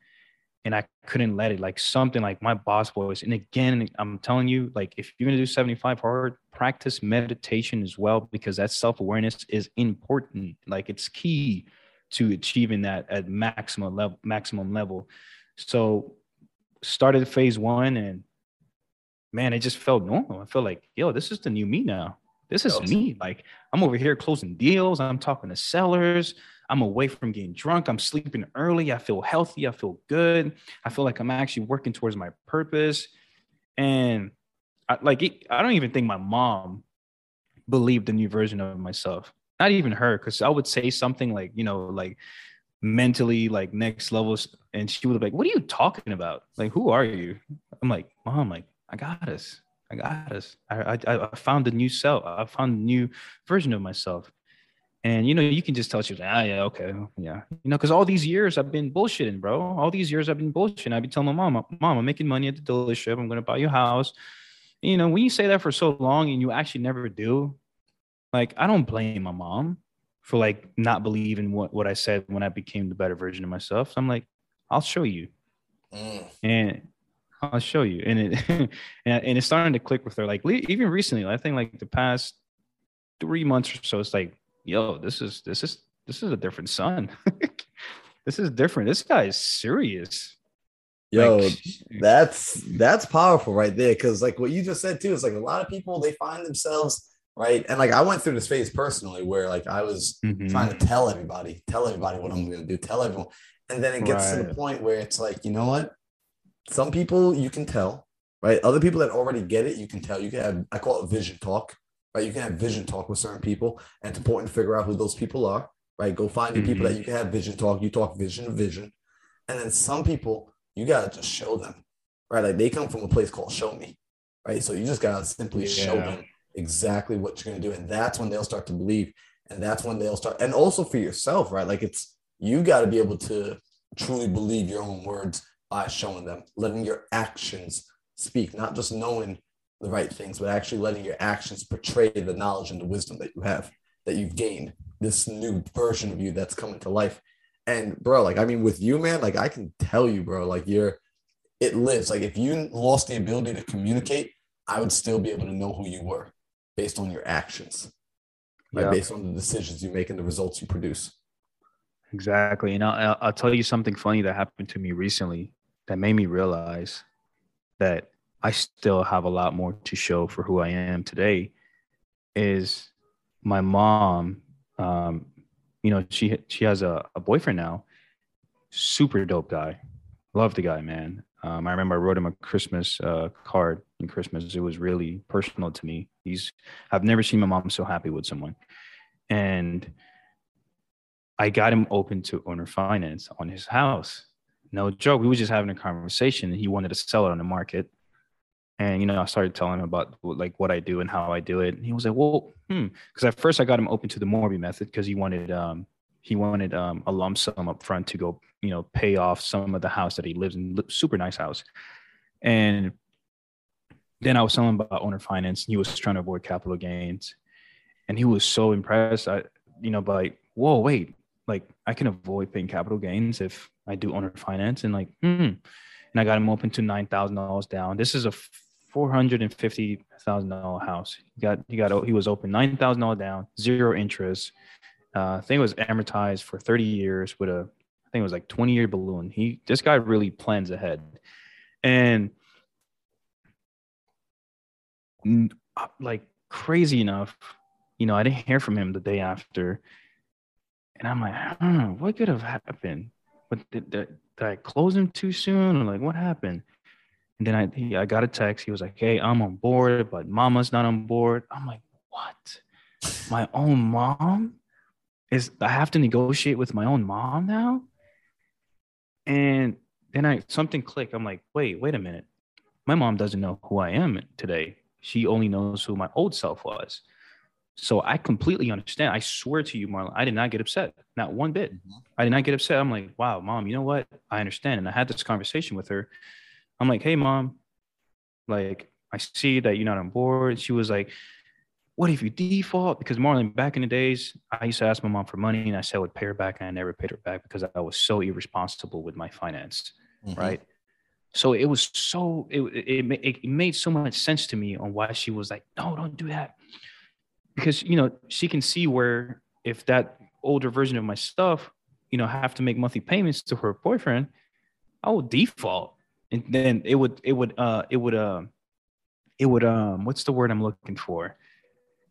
[0.65, 3.23] And I couldn't let it, like something like my boss voice.
[3.23, 7.97] And again, I'm telling you, like, if you're to do 75 hard, practice meditation as
[7.97, 10.55] well, because that self awareness is important.
[10.65, 11.65] Like, it's key
[12.13, 15.09] to achieving that at maximum level maximum level
[15.57, 16.13] so
[16.83, 18.23] started phase one and
[19.31, 22.17] man it just felt normal i felt like yo this is the new me now
[22.49, 23.43] this is me like
[23.73, 26.35] i'm over here closing deals i'm talking to sellers
[26.69, 27.87] i'm away from getting drunk.
[27.87, 28.91] I'm sleeping early.
[28.91, 29.67] I feel healthy.
[29.67, 30.53] I feel good.
[30.85, 33.07] I feel like i'm actually working towards my purpose.
[33.77, 34.31] And
[34.87, 36.83] I, like it, i don't even think my mom
[37.69, 39.33] believed the new version of myself.
[39.59, 42.17] Not even her because i would say something like you know like
[42.81, 46.43] mentally like next levels and she would be like what are you talking about?
[46.57, 47.39] Like who are you?
[47.81, 49.61] I'm like mom like i got us.
[49.91, 50.57] I got us.
[50.69, 52.23] I i, I found a new self.
[52.25, 53.09] I found a new
[53.47, 54.31] version of myself
[55.03, 57.41] and you know you can just tell she's like ah yeah okay yeah.
[57.63, 59.61] You know because all these years i've been bullshitting bro.
[59.61, 60.93] All these years i've been bullshitting.
[60.93, 63.13] I've been telling my mom mom i'm making money at the dealership.
[63.13, 64.13] I'm going to buy you a house.
[64.81, 67.55] You know when you say that for so long and you actually never do
[68.31, 69.77] like i don't blame my mom
[70.21, 73.49] for like not believing what, what i said when i became the better version of
[73.49, 73.89] myself.
[73.89, 74.25] So i'm like
[74.69, 75.27] i'll show you.
[75.93, 76.25] Mm.
[76.41, 76.87] and
[77.41, 78.03] i'll show you.
[78.05, 78.69] And it and,
[79.05, 80.25] and it's starting to click with her.
[80.25, 82.35] Like le- even recently i think like the past
[83.19, 84.33] three months or so it's like
[84.63, 87.09] yo this is this is this is a different son
[88.25, 90.37] this is different this guy is serious
[91.11, 91.53] Yo, Like,
[91.99, 93.93] that's that's powerful right there.
[93.93, 96.43] Cause like what you just said too is like a lot of people they find
[96.43, 97.63] themselves right.
[97.69, 100.49] And like I went through this phase personally where like I was Mhm.
[100.49, 103.27] trying to tell everybody, tell everybody what I'm gonna do, tell everyone.
[103.69, 105.91] And then it gets to the point where it's like, you know what?
[106.71, 108.07] Some people you can tell,
[108.41, 108.59] right?
[108.63, 110.19] Other people that already get it, you can tell.
[110.19, 111.75] You can have I call it vision talk,
[112.13, 112.25] right?
[112.25, 114.95] You can have vision talk with certain people, and it's important to figure out who
[114.95, 116.15] those people are, right?
[116.15, 116.65] Go find mm-hmm.
[116.65, 117.81] people that you can have vision talk.
[117.81, 118.91] You talk vision of vision,
[119.47, 121.75] and then some people you gotta just show them,
[122.29, 122.43] right?
[122.43, 123.97] Like they come from a place called show me,
[124.47, 124.63] right?
[124.63, 125.85] So you just gotta simply yeah.
[125.85, 129.13] show them exactly what you're gonna do, and that's when they'll start to believe,
[129.49, 130.41] and that's when they'll start.
[130.41, 131.67] And also for yourself, right?
[131.67, 133.57] Like it's you got to be able to
[133.95, 139.37] truly believe your own words by showing them, letting your actions speak, not just knowing
[139.83, 143.35] the right things, but actually letting your actions portray the knowledge and the wisdom that
[143.35, 143.71] you have,
[144.05, 147.21] that you've gained, this new version of you that's coming to life.
[147.67, 150.67] And bro, like, I mean, with you, man, like, I can tell you, bro, like,
[150.67, 150.97] you're,
[151.59, 152.09] it lives.
[152.09, 154.31] Like, if you lost the ability to communicate,
[154.67, 156.31] I would still be able to know who you were
[156.75, 157.91] based on your actions,
[158.73, 158.83] right?
[158.83, 158.89] Yeah.
[158.89, 161.11] Based on the decisions you make and the results you produce.
[162.13, 162.75] Exactly.
[162.75, 165.51] And I'll, I'll tell you something funny that happened to me recently
[165.87, 167.03] that made me realize
[167.79, 168.12] that
[168.43, 171.53] I still have a lot more to show for who I am today
[172.35, 172.89] is
[173.41, 174.41] my mom
[174.77, 175.25] um,
[175.81, 177.85] you know she she has a, a boyfriend now.
[178.69, 179.79] Super dope guy.
[180.33, 181.23] Love the guy man.
[181.43, 184.55] Um, i remember i wrote him a christmas uh, card in christmas.
[184.55, 186.09] It was really personal to me.
[186.23, 186.51] He's
[186.91, 188.55] i've never seen my mom so happy with someone.
[189.29, 189.91] And
[191.37, 194.25] i got him open to owner finance on his house.
[194.71, 195.21] No joke.
[195.21, 196.51] We were just having a conversation.
[196.51, 197.89] He wanted to sell it on the market.
[198.79, 201.39] And, you know, I started telling him about like what I do and how I
[201.39, 201.75] do it.
[201.75, 202.87] And he was like, well, hmm.
[203.13, 205.85] Cause at first I got him open to the Morby method because he wanted, um,
[206.21, 209.75] he wanted um, a lump sum up front to go, you know, pay off some
[209.75, 211.63] of the house that he lives in, super nice house.
[212.41, 212.93] And
[214.21, 215.65] then I was telling him about owner finance.
[215.65, 217.35] and He was trying to avoid capital gains.
[218.07, 219.27] And he was so impressed.
[219.27, 219.43] I,
[219.81, 221.13] you know, by, whoa, wait,
[221.47, 225.51] like I can avoid paying capital gains if I do owner finance and like, hmm.
[226.13, 227.97] And I got him open to nine thousand dollars down.
[227.97, 228.31] This is a
[228.93, 231.17] four hundred and fifty thousand dollar house.
[231.35, 234.51] He got he got he was open nine thousand dollars down, zero interest.
[235.15, 237.67] Uh, I think was amortized for thirty years with a
[238.07, 239.29] I think it was like twenty year balloon.
[239.29, 241.01] He this guy really plans ahead,
[241.83, 242.29] and
[245.75, 247.35] uh, like crazy enough,
[247.97, 249.81] you know, I didn't hear from him the day after,
[250.97, 253.09] and I'm like, I don't know what could have happened
[253.53, 255.77] but did, did, did I close him too soon?
[255.77, 256.63] Or like, what happened?
[257.43, 258.63] And then I, he, I got a text.
[258.63, 261.43] He was like, hey, I'm on board, but mama's not on board.
[261.51, 262.61] I'm like, what?
[263.29, 264.53] My own mom?
[265.29, 267.81] Is I have to negotiate with my own mom now?
[269.25, 269.75] And
[270.13, 271.13] then I something clicked.
[271.13, 272.23] I'm like, wait, wait a minute.
[272.85, 274.77] My mom doesn't know who I am today.
[275.01, 277.01] She only knows who my old self was.
[277.75, 279.13] So I completely understand.
[279.13, 281.73] I swear to you, Marlon, I did not get upset, not one bit.
[281.73, 281.97] Mm-hmm.
[282.17, 282.79] I did not get upset.
[282.79, 284.07] I'm like, wow, mom, you know what?
[284.31, 284.77] I understand.
[284.77, 286.07] And I had this conversation with her.
[286.79, 287.55] I'm like, hey, mom,
[288.47, 290.59] like, I see that you're not on board.
[290.59, 291.09] She was like,
[291.95, 292.97] what if you default?
[292.97, 295.77] Because Marlon, back in the days, I used to ask my mom for money and
[295.77, 297.79] I said I would pay her back and I never paid her back because I
[297.79, 299.93] was so irresponsible with my finance.
[300.27, 300.39] Mm-hmm.
[300.39, 300.61] Right.
[301.35, 305.11] So it was so, it, it, it made so much sense to me on why
[305.13, 306.55] she was like, no, don't do that
[307.55, 311.71] because you know she can see where if that older version of my stuff
[312.09, 314.27] you know have to make monthly payments to her boyfriend
[315.03, 315.92] i will default
[316.33, 318.41] and then it would it would uh it would uh
[319.39, 321.35] it would um what's the word i'm looking for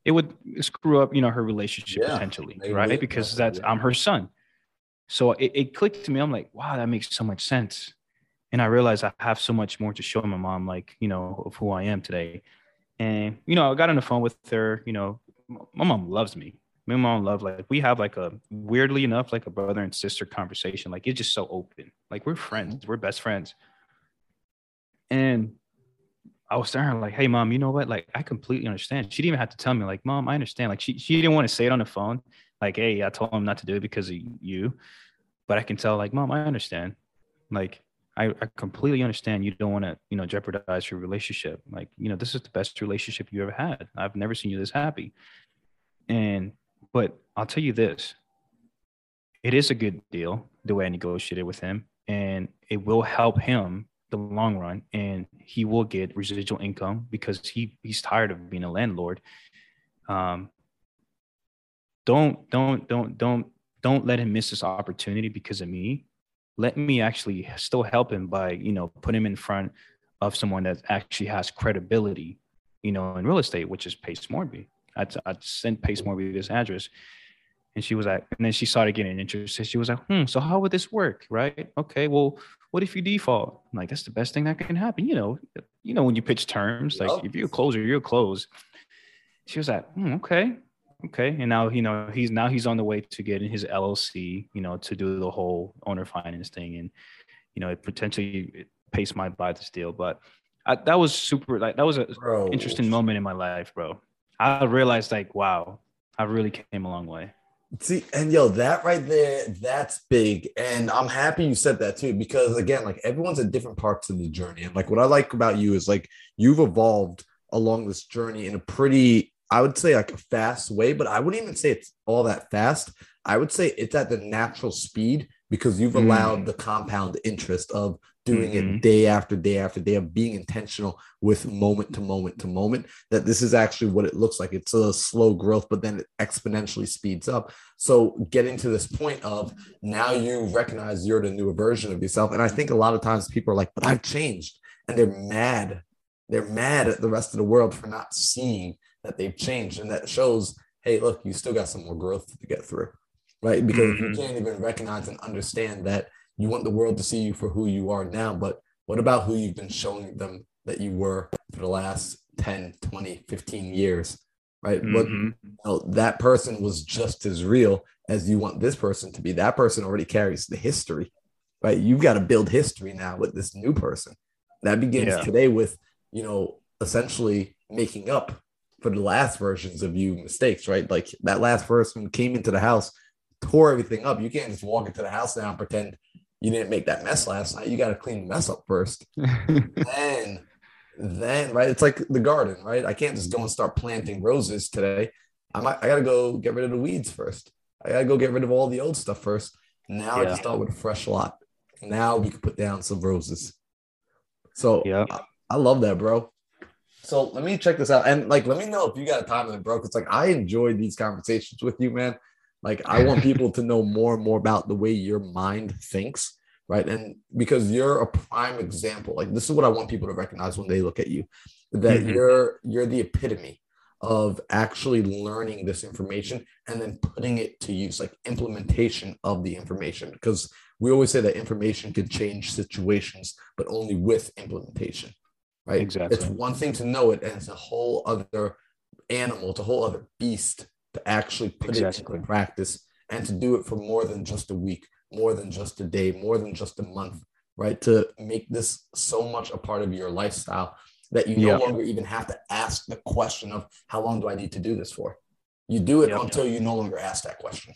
[0.04, 3.92] it would screw up you know her relationship yeah, potentially right because that's i'm her
[3.92, 4.28] son
[5.08, 7.92] so it, it clicked to me i'm like wow that makes so much sense
[8.52, 11.42] and i realized i have so much more to show my mom like you know
[11.44, 12.42] of who i am today
[12.98, 15.20] and you know i got on the phone with her you know
[15.74, 16.58] my mom loves me.
[16.86, 20.26] My mom love like we have like a weirdly enough like a brother and sister
[20.26, 20.90] conversation.
[20.90, 21.92] Like it's just so open.
[22.10, 22.86] Like we're friends.
[22.86, 23.54] We're best friends.
[25.12, 25.52] And
[26.50, 27.86] I was telling her like, "Hey, mom, you know what?
[27.86, 30.70] Like I completely understand." She didn't even have to tell me like, "Mom, I understand."
[30.70, 32.22] Like she she didn't want to say it on the phone.
[32.62, 34.72] Like, "Hey, I told him not to do it because of you,"
[35.48, 36.96] but I can tell like, "Mom, I understand."
[37.50, 37.82] Like
[38.16, 41.60] I, I completely understand you don't want to, you know, jeopardize your relationship.
[41.70, 43.88] Like, you know, this is the best relationship you ever had.
[43.96, 45.12] I've never seen you this happy.
[46.08, 46.52] And,
[46.92, 48.14] but I'll tell you this
[49.42, 53.40] it is a good deal the way I negotiated with him, and it will help
[53.40, 54.82] him the long run.
[54.92, 59.20] And he will get residual income because he he's tired of being a landlord.
[60.08, 60.50] Um,
[62.04, 63.46] don't, don't, don't, don't,
[63.80, 66.04] don't let him miss this opportunity because of me
[66.58, 69.72] let me actually still help him by you know put him in front
[70.20, 72.38] of someone that actually has credibility
[72.82, 76.50] you know in real estate which is pace morby i'd, I'd send pace morby this
[76.50, 76.88] address
[77.74, 80.40] and she was like and then she started getting interested she was like hmm so
[80.40, 82.38] how would this work right okay well
[82.70, 85.38] what if you default I'm like that's the best thing that can happen you know
[85.82, 87.24] you know, when you pitch terms, like Yup.
[87.24, 88.46] if you're a closer, you're a close.
[89.46, 90.56] She was like, "Hmm, okay,
[91.06, 91.28] okay.
[91.28, 94.60] And now, you know, he's now he's on the way to getting his LLC, you
[94.60, 96.76] know, to do the whole owner finance thing.
[96.76, 96.90] And,
[97.54, 99.92] you know, it potentially it Pace might buy this deal.
[99.92, 100.20] But
[100.64, 102.14] I, that was super, like, that was an
[102.52, 104.00] interesting moment in my life, bro.
[104.38, 105.80] I realized, like, wow,
[106.18, 107.32] I really came a long way.
[107.80, 110.48] See, and yo, that right there, that's big.
[110.58, 114.18] And I'm happy you said that too, because again, like everyone's at different parts of
[114.18, 114.64] the journey.
[114.64, 118.54] And like what I like about you is like you've evolved along this journey in
[118.54, 121.92] a pretty, I would say, like a fast way, but I wouldn't even say it's
[122.04, 122.92] all that fast.
[123.24, 126.04] I would say it's at the natural speed because you've Mm.
[126.04, 128.80] allowed the compound interest of doing it Mhm.
[128.82, 133.26] day after day after day of being intentional with moment to moment to moment that
[133.26, 134.52] this is actually what it looks like.
[134.52, 137.52] It's a slow growth but then it exponentially speeds up.
[137.76, 139.52] So getting to this point of
[139.82, 142.32] now you recognize you're the newer version of yourself.
[142.32, 144.56] And i think a lot of times people are like but i've changed
[144.88, 145.82] and they're mad.
[146.28, 149.80] They're mad at the rest of the world for not seeing that they've changed.
[149.80, 152.88] And that shows hey look you still got some more growth to get through
[153.42, 153.66] right?
[153.66, 156.06] Because if you can't even recognize and understand that
[156.38, 159.24] you want the world to see you for who you are now but what about
[159.24, 164.18] who you've been showing them that you were for the last 10 20 15 years
[164.62, 164.82] right?
[164.82, 165.34] Mhm.
[165.42, 169.32] you know, that person was just as real as you want this person to be.
[169.32, 171.12] That person already carries the history
[171.62, 171.78] right?
[171.78, 174.14] You've got to build history now with this new person.
[174.62, 175.20] That begins Yeah.
[175.22, 175.76] today with
[176.12, 178.32] you know essentially making up
[178.80, 180.90] for the last versions of you mistakes right?
[180.90, 182.90] Like that last person came into the house
[183.40, 184.20] tore everything up.
[184.20, 185.96] You can't just walk into the house now and pretend
[186.42, 189.06] you didn't make that mess last night you got to clean the mess up first.
[189.16, 190.46] Then
[190.98, 192.84] then right it's like the garden right?
[192.84, 195.10] I can't just go and start planting roses today.
[195.54, 197.50] I might i gotta go get rid of the weeds first.
[197.84, 199.56] I gotta go get rid of all the old stuff first.
[199.88, 200.28] Now i Yeah.
[200.28, 201.38] can start with a fresh lot.
[201.80, 203.54] Now we can put down some roses.
[204.54, 205.06] So Yeah.
[205.10, 205.20] I,
[205.50, 206.30] I love that bro.
[207.04, 208.06] So let me check this out.
[208.06, 210.26] And like let me know if you got a time limit bro because like i
[210.26, 212.16] enjoy these conversations with you man
[212.62, 216.38] like i want people to know more and more about the way your mind thinks
[216.68, 216.88] right?
[216.88, 220.56] And because you're a prime example, like this is what I want people to recognize
[220.56, 221.24] when they look at you,
[221.72, 222.14] that Mhm.
[222.14, 223.60] you're you're the epitome
[224.00, 229.54] of actually learning this information and then putting it to use, like implementation of the
[229.54, 230.10] information.
[230.10, 230.50] Because
[230.80, 235.10] we always say that information can change situations, but only with implementation,
[235.66, 235.82] right?
[235.82, 236.16] Exactly.
[236.16, 238.56] It's one thing to know it, and it's a whole other
[239.10, 243.56] animal, it's a whole other beast to actually put it into practice and to do
[243.56, 246.78] it for more than just a week, more than just a day, more than just
[246.80, 247.22] a month,
[247.56, 247.80] right?
[247.82, 250.76] To make this so much a part of your lifestyle
[251.10, 251.56] that you no Yeah.
[251.58, 254.76] longer even have to ask the question of how long do I need to do
[254.76, 255.18] this for?
[255.68, 256.20] You do it Yep.
[256.22, 257.74] until you no longer ask that question.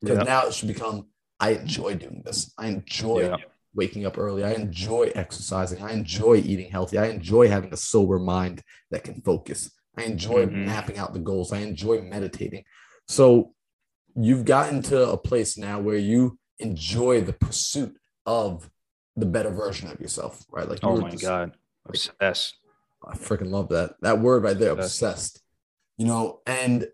[0.00, 0.24] Because Yeah.
[0.24, 1.08] now it should become
[1.40, 2.52] I enjoy doing this.
[2.56, 3.36] I enjoy Yeah.
[3.74, 4.44] waking up early.
[4.44, 5.82] I enjoy exercising.
[5.82, 6.98] I enjoy eating healthy.
[6.98, 8.62] I enjoy having a sober mind
[8.92, 9.70] that can focus.
[9.96, 10.64] I enjoy Mhm.
[10.66, 11.52] mapping out the goals.
[11.52, 12.64] I enjoy meditating.
[13.08, 13.54] So
[14.14, 18.70] you've gotten to a place now where you enjoy the pursuit of
[19.16, 20.68] the better version of yourself, right?
[20.68, 22.54] Like, Oh my just- god, obsessed.
[23.04, 23.96] I freaking love that.
[24.00, 25.02] That word right there, Obsessed.
[25.02, 25.42] obsessed.
[25.98, 26.88] You know, and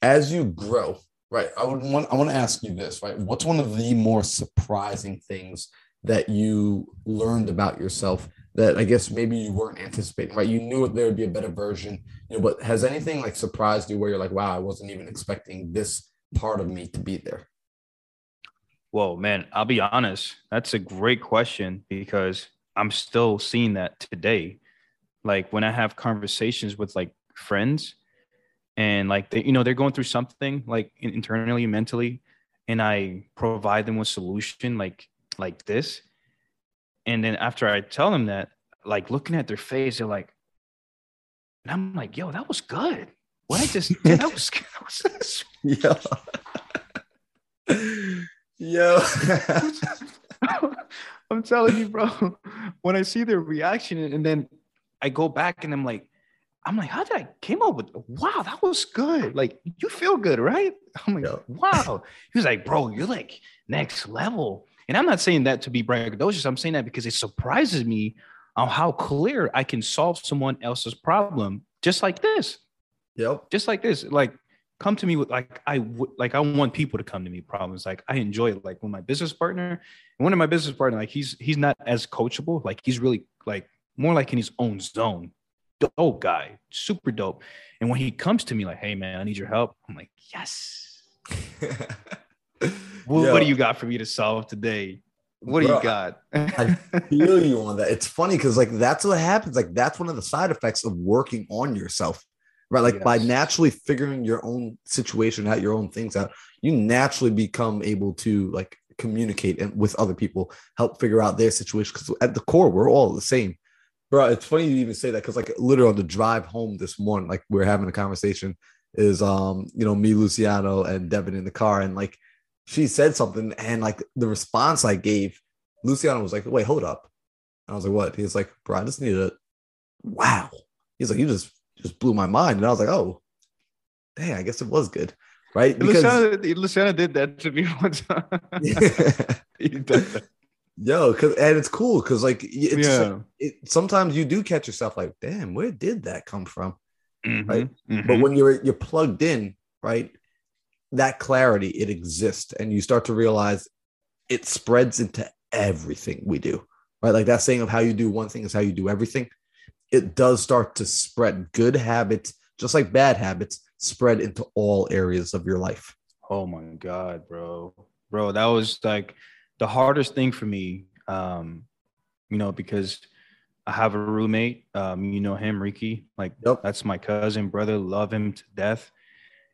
[0.00, 0.98] as you grow,
[1.30, 1.50] right?
[1.58, 3.18] I would want I want to ask you this, right?
[3.18, 5.68] What's one of the more surprising things
[6.04, 8.28] that you learned about yourself
[8.58, 10.48] that I guess maybe you weren't anticipating, right?
[10.48, 13.88] You knew there would be a better version, you know, but has anything like surprised
[13.88, 17.18] you where you're like, wow, I wasn't even expecting this part of me to be
[17.18, 17.46] there?
[18.90, 20.34] Whoa, man, I'll be honest.
[20.50, 24.58] That's a great question because I'm still seeing that today.
[25.22, 27.94] Like when I have conversations with like friends
[28.76, 32.22] and like they, you know, they're going through something like internally, mentally,
[32.66, 35.06] and I provide them with solution like
[35.38, 36.02] like this.
[37.08, 38.50] And then after I tell them that,
[38.84, 40.28] like looking at their face, they're like,
[41.64, 43.08] and I'm like, yo, that was good.
[43.46, 45.94] What I just did, that was, that was Yo.
[48.58, 49.00] Yo.
[51.30, 52.36] I'm telling you, bro.
[52.82, 54.48] When I see their reaction, and then
[55.00, 56.06] I go back and I'm like,
[56.66, 57.86] I'm like, how did I came up with?
[57.94, 59.34] Wow, that was good.
[59.34, 60.74] Like, you feel good, right?
[61.06, 61.36] I'm like, Yeah.
[61.46, 62.02] wow.
[62.32, 64.66] He was like, bro, you're like next level.
[64.88, 66.46] And I'm not saying that to be braggadocious.
[66.46, 68.16] I'm saying that because it surprises me
[68.56, 72.58] on how clear I can solve someone else's problem, just like this.
[73.16, 73.50] Yep.
[73.50, 74.04] just like this.
[74.04, 74.32] Like
[74.80, 77.40] come to me with like i would like i want people to come to me
[77.40, 77.84] problems.
[77.84, 79.70] Like i enjoy it like when my business partner.
[79.70, 82.64] And one of my business partner like he's he's not as coachable.
[82.64, 85.32] Like he's really like more like in his own zone.
[85.80, 86.58] Dope guy.
[86.70, 87.42] Super dope.
[87.80, 89.76] And when he comes to me like hey man i need your help.
[89.88, 91.02] I'm like yes
[93.06, 93.32] what, Yo.
[93.32, 95.00] what do you got for me to solve today
[95.40, 96.20] what do you got?
[96.32, 96.74] I
[97.08, 97.90] feel you on that.
[97.90, 99.56] It's funny because like that's what happens.
[99.56, 102.24] Like that's one of the side effects of working on yourself,
[102.70, 102.80] right?
[102.80, 107.82] Like by naturally figuring your own situation out, your own things out, you naturally become
[107.84, 111.92] able to like communicate and with other people, help figure out their situation.
[111.94, 113.56] Because at the core, we're all the same,
[114.10, 114.26] bro.
[114.26, 117.28] It's funny you even say that because like literally on the drive home this morning,
[117.28, 118.56] like we're having a conversation.
[118.94, 122.18] Is um you know me, Luciano, and Devin in the car, and like
[122.68, 125.40] she said something, and like the response I gave,
[125.84, 127.10] Luciano was like, "Wait, hold up."
[127.66, 129.32] And I was like, "What?" He's like, "Bro, I just need a
[130.02, 130.50] wow."
[130.98, 133.22] He's like, "You just just blew my mind," and I was like, "Oh,
[134.16, 135.14] dang, I guess it was good,
[135.54, 138.24] right?" Because Luciana, Luciana did that to me one time.
[139.58, 140.28] He that.
[140.76, 142.98] yo, because and it's cool because like it's yeah.
[142.98, 146.76] like, it, sometimes you do catch yourself like, "Damn, where did that come from?"
[147.24, 147.70] right?
[147.90, 150.12] Mhm, But when you're you're plugged in, right?
[150.92, 153.68] That clarity it exists, and you start to realize
[154.28, 156.66] it spreads into everything we do,
[157.02, 157.12] right?
[157.12, 159.28] Like that saying of how you do one thing is how you do everything.
[159.90, 161.50] It does start to spread.
[161.52, 165.94] Good habits, just like bad habits, spread into all areas of your life.
[166.30, 167.74] Oh my god, bro.
[168.10, 169.14] Bro, that was like
[169.58, 170.86] the hardest thing for me.
[171.06, 171.64] Um,
[172.30, 173.00] you know, because
[173.66, 174.64] I have a roommate.
[174.74, 176.06] Um, you know him, Ricky.
[176.16, 176.62] Like Yep.
[176.62, 178.90] that's my cousin, brother, love him to death.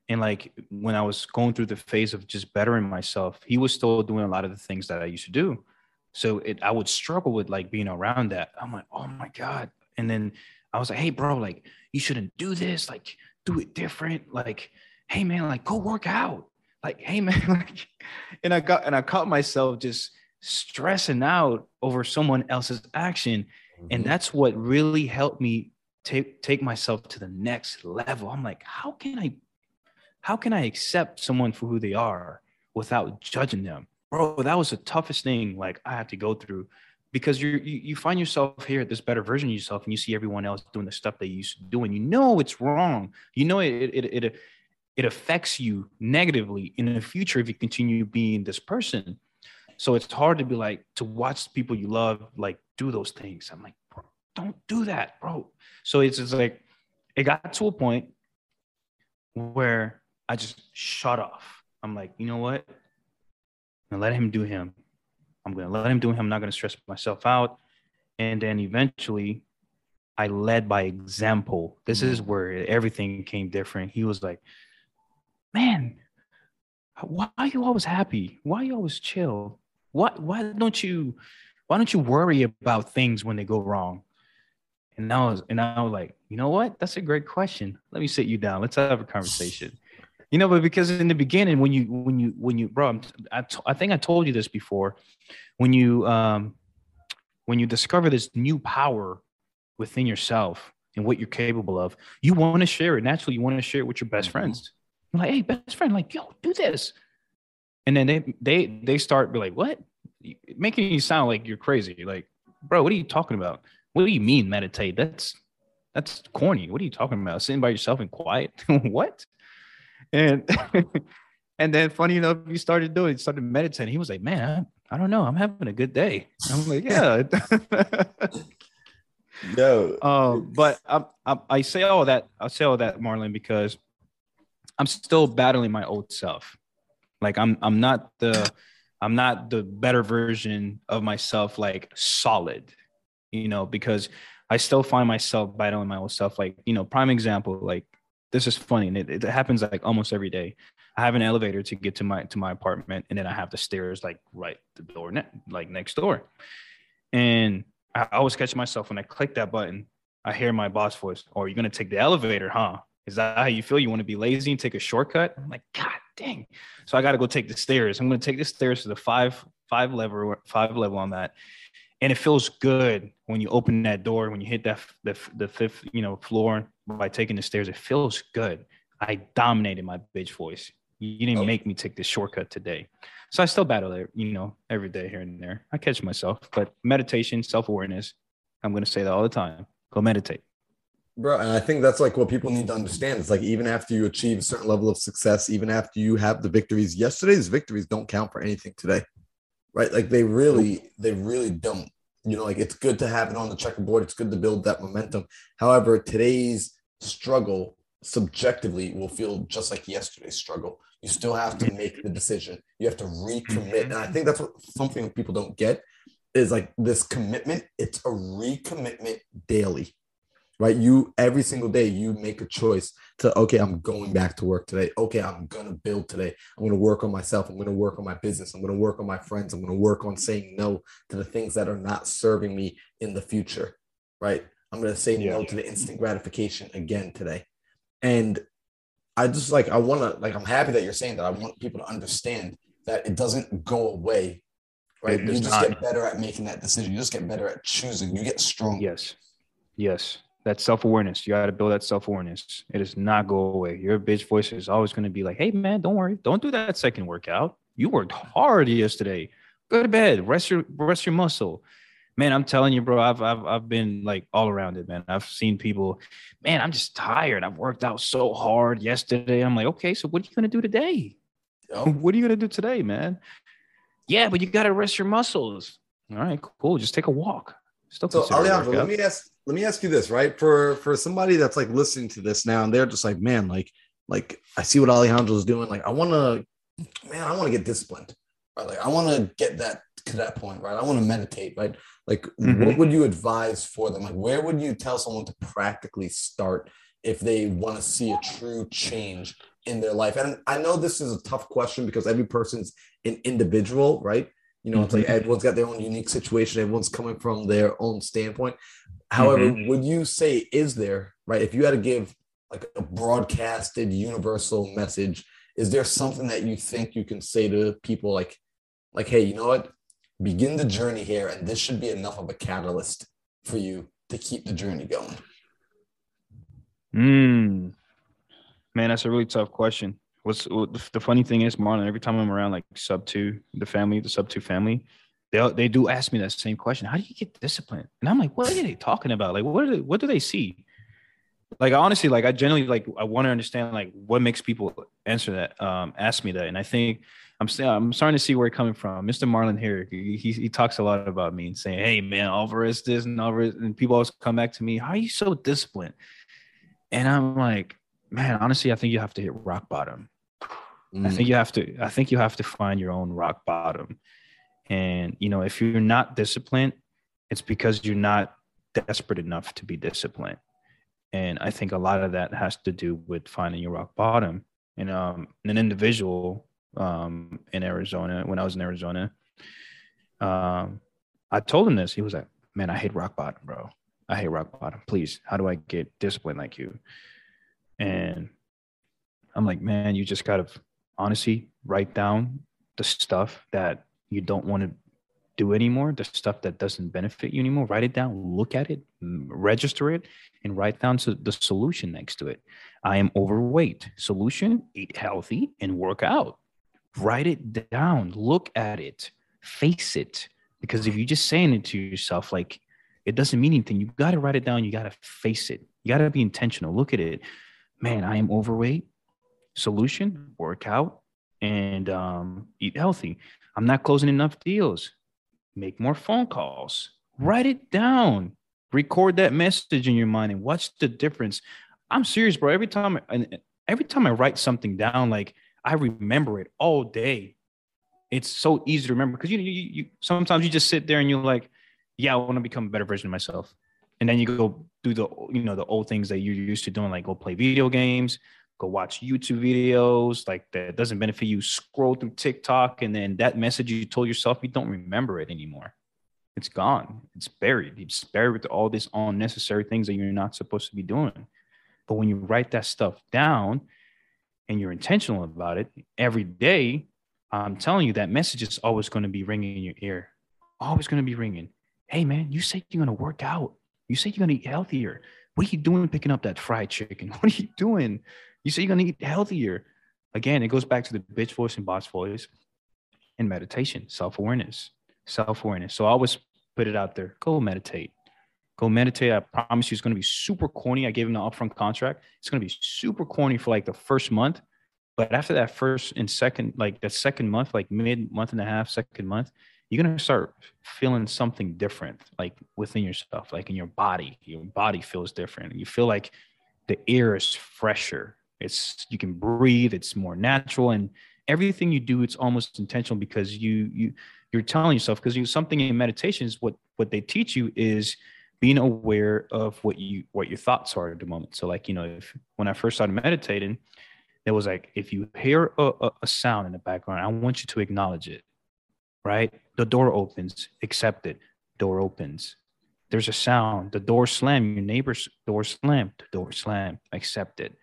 [0.09, 3.73] And like when I was going through the phase of just bettering myself, he was
[3.73, 5.65] still doing a lot of the things that I used to do.
[6.13, 8.51] So it I would struggle with like being around that.
[8.61, 9.71] I'm like, oh my God.
[9.97, 10.33] And then
[10.73, 14.33] I was like, hey, bro, like you shouldn't do this, like do it different.
[14.33, 14.71] Like,
[15.09, 16.49] hey man, like go work out
[16.85, 17.89] like hey man like
[18.45, 23.47] and i got and i caught myself just stressing out over someone else's action
[23.91, 24.09] and mm-hmm.
[24.09, 25.73] that's what really helped me
[26.05, 29.33] take take myself to the next level i'm like how can i
[30.25, 32.41] how can i accept someone for who they are
[32.75, 36.67] without judging them bro that was the toughest thing like i had to go through
[37.13, 40.15] because you you find yourself here at this better version of yourself and you see
[40.15, 43.45] everyone else doing the stuff they used to do and you know it's wrong you
[43.45, 44.37] know it it, it, it
[44.97, 49.19] it affects you negatively in the future if you continue being this person.
[49.77, 53.51] So it's hard to be like to watch people you love like do those things.
[53.53, 54.05] I'm like, bro,
[54.37, 55.49] don't do that, bro.
[55.83, 56.63] So it's just like
[57.17, 58.11] it got to a point
[59.35, 61.63] where I just shut off.
[61.83, 62.65] I'm like, you know what?
[62.69, 64.75] I'm gonna let him do him.
[65.45, 66.21] I'm gonna let him do him.
[66.21, 67.59] I'm not gonna stress myself out.
[68.19, 69.43] And then eventually
[70.17, 71.79] I led by example.
[71.85, 72.27] This is mm.
[72.27, 73.91] where everything came different.
[73.93, 74.41] He was like,
[75.53, 75.97] man,
[77.03, 78.41] why are you always happy?
[78.45, 79.59] Why are you always chill?
[79.93, 81.17] Why why don't you
[81.67, 84.03] why don't you worry about things when they go wrong?
[84.97, 86.79] And I was and I was like, you know what?
[86.79, 87.79] That's a great question.
[87.91, 88.61] Let me sit you down.
[88.61, 89.77] Let's have a conversation.
[90.35, 93.03] You know, but because in the beginning, when you when you when you bro, I'm-
[93.31, 94.97] I, t- I think I told you this before.
[95.59, 96.57] When you um
[97.45, 99.23] when you discover this new power
[99.79, 103.05] within yourself and what you're capable of, you want to share it.
[103.05, 104.33] Naturally, you want to share it with your best Mhm.
[104.33, 104.73] friends.
[105.13, 106.95] I'm like, hey, best friend, like, yo, do this.
[107.87, 109.79] And then they they they start be like, what?
[110.57, 112.03] Making you sound like you're crazy.
[112.05, 112.27] Like,
[112.61, 113.63] bro, what are you talking about?
[113.93, 114.97] What do you mean meditate?
[114.97, 115.33] That's
[115.95, 116.69] that's corny.
[116.71, 117.41] What are you talking about?
[117.41, 118.51] Sitting by yourself and quiet?
[118.69, 119.25] what?
[120.15, 120.49] And
[121.59, 123.93] and then funny enough, he started doing, started meditating.
[123.93, 125.23] He was like, man, I, I don't know.
[125.23, 126.29] I'm having a good day.
[126.51, 127.25] I'm like, yeah.
[129.57, 129.99] no.
[130.01, 132.29] Um, but I, I, I say all that.
[132.41, 133.77] I say all that, Marlon, because
[134.79, 136.57] I'm still battling my old self.
[137.21, 138.49] Like I'm, I'm not the,
[139.01, 141.59] I'm not the better version of myself.
[141.59, 142.71] Like solid,
[143.33, 144.11] you know, because
[144.49, 146.39] I still find myself battling my old self.
[146.39, 147.59] Like you know, prime example.
[147.61, 147.85] Like
[148.35, 150.57] this is funny, and it, it happens like almost every day.
[150.97, 153.49] I have an elevator to get to my to my apartment, and then I have
[153.51, 156.25] the stairs like right the door, ne- like next door,
[157.13, 157.63] and
[157.95, 159.87] I always catch myself when I click that button.
[160.25, 162.79] I hear my boss voice, "Oh, you're gonna take the elevator, huh?
[163.07, 163.79] Is that how you feel?
[163.79, 166.49] You want to be lazy and take a shortcut?" I'm like, God dang!
[166.87, 168.01] So I got to go take the stairs.
[168.01, 171.35] I'm gonna take the stairs to the five five level five level on that,
[172.01, 175.47] and it feels good when you open that door when you hit that the, the
[175.47, 177.69] fifth you know floor by taking the stairs.
[177.69, 178.65] It feels good.
[179.01, 180.71] I dominated my bitch voice.
[180.99, 181.45] You didn't Oh.
[181.45, 182.89] make me take this shortcut today.
[183.31, 185.67] So I still battle it, you know, every day here and there.
[185.73, 188.15] I catch myself, but meditation, self awareness,
[188.63, 189.67] I'm going to say that all the time.
[189.93, 190.43] Go meditate.
[191.17, 193.21] Bro, and I think that's like what people need to understand.
[193.21, 196.43] It's like even after you achieve a certain level of success, even after you have
[196.43, 199.03] the victories, yesterday's victories don't count for anything today.
[199.75, 199.93] Right?
[199.93, 201.89] Like they really, they really don't.
[202.25, 204.03] You know, like it's good to have it on the checkerboard.
[204.03, 205.27] It's good to build that momentum.
[205.59, 206.73] However, today's
[207.05, 210.81] struggle subjectively will feel just like yesterday's struggle.
[211.03, 212.59] You still have to make the decision.
[212.79, 213.71] You have to recommit.
[213.71, 213.93] Mm-hmm.
[213.93, 215.83] And I think that's what something people don't get
[216.35, 217.65] is like this commitment.
[217.79, 219.95] It's a recommitment daily,
[220.59, 220.77] right?
[220.77, 224.67] You every single day you make a choice to okay, I'm going back to work
[224.67, 224.91] today.
[224.99, 226.35] Okay, I'm gonna build today.
[226.59, 227.49] I'm gonna work on myself.
[227.49, 228.55] I'm gonna work on my business.
[228.55, 229.55] I'm gonna work on my friends.
[229.55, 233.15] I'm gonna work on saying no to the things that are not serving me in
[233.15, 233.77] the future,
[234.21, 234.45] right?
[234.75, 235.31] I'm gonna say yeah.
[235.31, 237.47] no to the instant gratification again today.
[238.03, 238.39] And
[239.17, 241.25] I just like I wanna like I'm happy that you're saying that.
[241.25, 242.57] I want people to understand
[242.87, 244.43] that it doesn't go away
[245.05, 245.21] right?
[245.21, 245.69] you just not.
[245.69, 246.93] get better at making that decision.
[246.93, 248.17] You just get better at choosing.
[248.17, 248.81] You get strong.
[248.81, 249.15] Yes.
[249.77, 250.19] Yes.
[250.45, 251.27] That self awareness.
[251.27, 252.65] You got to build that self awareness.
[252.73, 253.77] It does not go away.
[253.77, 256.19] Your bitch voice is always going to be like, hey, man, don't worry.
[256.23, 257.57] Don't do that second workout.
[257.77, 259.31] You worked hard yesterday.
[259.71, 260.27] Go to bed.
[260.27, 261.63] Rest your rest your muscle.
[262.17, 265.05] Man, I'm telling you, bro, I've, I've I've been like all around it, man.
[265.09, 266.01] I've seen people,
[266.43, 267.43] man, I'm just tired.
[267.43, 269.41] I've worked out so hard yesterday.
[269.41, 271.17] I'm like, okay, so what are you gonna do today?
[271.75, 273.19] What are you gonna do today, man?
[274.07, 275.79] Yeah, but you got to rest your muscles.
[276.13, 276.79] All right, cool.
[276.79, 277.57] Just take a walk.
[277.89, 280.39] Still so Alejandro, let me ask let me ask you this, right?
[280.39, 283.71] For for somebody that's like listening to this now and they're just like, man, like
[284.09, 285.69] like I see what Alejandro is doing.
[285.69, 286.45] Like I want to,
[287.09, 288.15] man, I want to get disciplined.
[288.57, 288.67] Right?
[288.67, 290.77] Like I want to get that to that point, right?
[290.77, 291.77] I want to meditate, right?
[292.07, 292.65] Like mm-hmm.
[292.65, 294.03] what would you advise for them?
[294.03, 296.71] Like where would you tell someone to practically start
[297.03, 299.37] if they want to see a true change
[299.67, 300.17] in their life?
[300.17, 302.73] And I know this is a tough question because every person's
[303.05, 304.29] an individual, right?
[304.63, 304.85] You know, mm-hmm.
[304.85, 306.63] it's like everyone's got their own unique situation.
[306.63, 308.57] Everyone's coming from their own standpoint.
[309.11, 309.69] However, mm-hmm.
[309.69, 311.43] would you say is there right?
[311.43, 312.15] If you had to give
[312.51, 315.25] like a broadcasted universal message,
[315.57, 318.37] is there something that you think you can say to people like,
[318.93, 319.73] like, hey, you know what?
[320.25, 323.07] Begin the journey here, and this should be enough of a catalyst
[323.45, 325.17] for you to keep the journey going.
[326.95, 327.69] Hmm.
[328.75, 330.01] Man, that's a really tough question.
[330.23, 331.87] What's the funny thing is, Marlon?
[331.87, 334.87] Every time I'm around like SubTo, the family, the SubTo family,
[335.31, 336.87] they they do ask me that same question.
[336.87, 337.89] How do you get disciplined?
[338.01, 339.35] And I'm like, what are they talking about?
[339.35, 340.65] Like, what they, what do they see?
[341.61, 344.73] Like honestly, like I generally like I want to understand like what makes people
[345.05, 347.03] answer that, um, ask me that, and I think
[347.45, 349.07] I'm I'm starting to see where it's coming from.
[349.07, 349.29] Mr.
[349.29, 352.83] Marlon here, he, he, he talks a lot about me and saying, "Hey man, Alvarez
[352.83, 355.95] this and Alvarez," and people always come back to me, "How are you so disciplined?"
[356.93, 357.77] And I'm like,
[358.11, 360.09] man, honestly, I think you have to hit rock bottom.
[360.95, 361.07] Mm.
[361.07, 363.99] I think you have to I think you have to find your own rock bottom.
[364.67, 366.73] And you know, if you're not disciplined,
[367.31, 368.35] it's because you're not
[368.75, 370.39] desperate enough to be disciplined.
[371.13, 374.45] And I think a lot of that has to do with finding your rock bottom.
[374.77, 379.13] And um, an individual um, in Arizona, when I was in Arizona,
[380.21, 380.81] um,
[381.31, 381.93] I told him this.
[381.93, 383.71] He was like, "Man, I hate rock bottom, bro.
[384.09, 384.83] I hate rock bottom.
[384.87, 386.79] Please, how do I get disciplined like you?"
[387.79, 388.31] And
[389.35, 390.47] I'm like, "Man, you just gotta
[390.97, 392.41] honestly write down
[392.77, 394.71] the stuff that you don't want to
[395.37, 397.67] do anymore, the stuff that doesn't benefit you anymore.
[397.67, 400.07] Write it down, look at it, register it,
[400.45, 402.41] and write down the solution next to it.
[402.85, 403.91] I am overweight.
[403.97, 406.39] Solution eat healthy and work out.
[406.99, 410.29] Write it down, look at it, face it.
[410.61, 412.61] Because if you're just saying it to yourself, like
[413.05, 414.65] it doesn't mean anything, you got to write it down.
[414.65, 415.63] You got to face it.
[415.83, 416.75] You got to be intentional.
[416.75, 417.21] Look at it.
[417.81, 418.87] Man, I am overweight
[419.55, 421.01] solution work out
[421.41, 423.19] and um, eat healthy
[423.57, 424.93] i'm not closing enough deals
[425.55, 428.33] make more phone calls write it down
[428.73, 431.41] record that message in your mind and watch the difference
[431.91, 432.99] i'm serious bro every time
[433.69, 435.35] every time i write something down like
[435.65, 437.35] i remember it all day
[438.11, 441.09] it's so easy to remember because you, you you sometimes you just sit there and
[441.09, 441.49] you're like
[441.97, 443.55] yeah i want to become a better version of myself
[444.01, 446.71] and then you go do the you know the old things that you're used to
[446.71, 448.19] doing like go play video games
[448.59, 451.43] go watch YouTube videos like that doesn't benefit you.
[451.43, 455.75] Scroll through TikTok, and then that message you told yourself, you don't remember it anymore.
[456.37, 457.03] It's gone.
[457.15, 457.75] It's buried.
[457.79, 461.27] It's buried with all these unnecessary things that you're not supposed to be doing.
[461.87, 463.63] But when you write that stuff down
[464.49, 466.87] and you're intentional about it every day,
[467.33, 470.09] I'm telling you that message is always going to be ringing in your ear.
[470.61, 471.49] Always going to be ringing.
[471.89, 473.55] Hey, man, you said you're going to work out.
[473.89, 475.03] You said you're going to eat healthier.
[475.35, 477.09] What are you doing picking up that fried chicken?
[477.21, 478.01] What are you doing?
[478.45, 479.65] You say you're gonna eat healthier.
[480.15, 482.29] Again, it goes back to the bitch voice and boss voice
[483.19, 484.71] and meditation, self-awareness,
[485.07, 485.75] self-awareness.
[485.75, 486.19] So I always
[486.55, 487.17] put it out there.
[487.21, 487.93] Go meditate.
[488.57, 489.13] Go meditate.
[489.13, 490.87] I promise you it's gonna be super corny.
[490.87, 492.03] I gave him the upfront contract.
[492.19, 494.41] It's gonna be super corny for like the first month.
[494.97, 498.45] But after that first and second, like that second month, like mid month and a
[498.45, 499.33] half, second month,
[499.69, 504.19] you're gonna start feeling something different, like within yourself, like in your body.
[504.23, 505.55] Your body feels different.
[505.57, 506.13] You feel like
[506.69, 508.17] the air is fresher.
[508.41, 509.75] It's you can breathe.
[509.75, 510.91] It's more natural, and
[511.29, 513.93] everything you do, it's almost intentional because you you
[514.33, 517.97] you're telling yourself because you something in meditation is what what they teach you is
[518.45, 521.35] being aware of what you what your thoughts are at the moment.
[521.35, 523.57] So like you know, if when I first started meditating,
[524.27, 527.41] it was like if you hear a, a, a sound in the background, I want
[527.41, 528.23] you to acknowledge it.
[529.03, 531.21] Right, the door opens, accept it.
[531.57, 532.37] Door opens.
[532.91, 533.73] There's a sound.
[533.73, 534.53] The door slam.
[534.57, 535.93] Your neighbor's door slam.
[535.99, 536.81] The door slam.
[536.93, 537.57] Accept it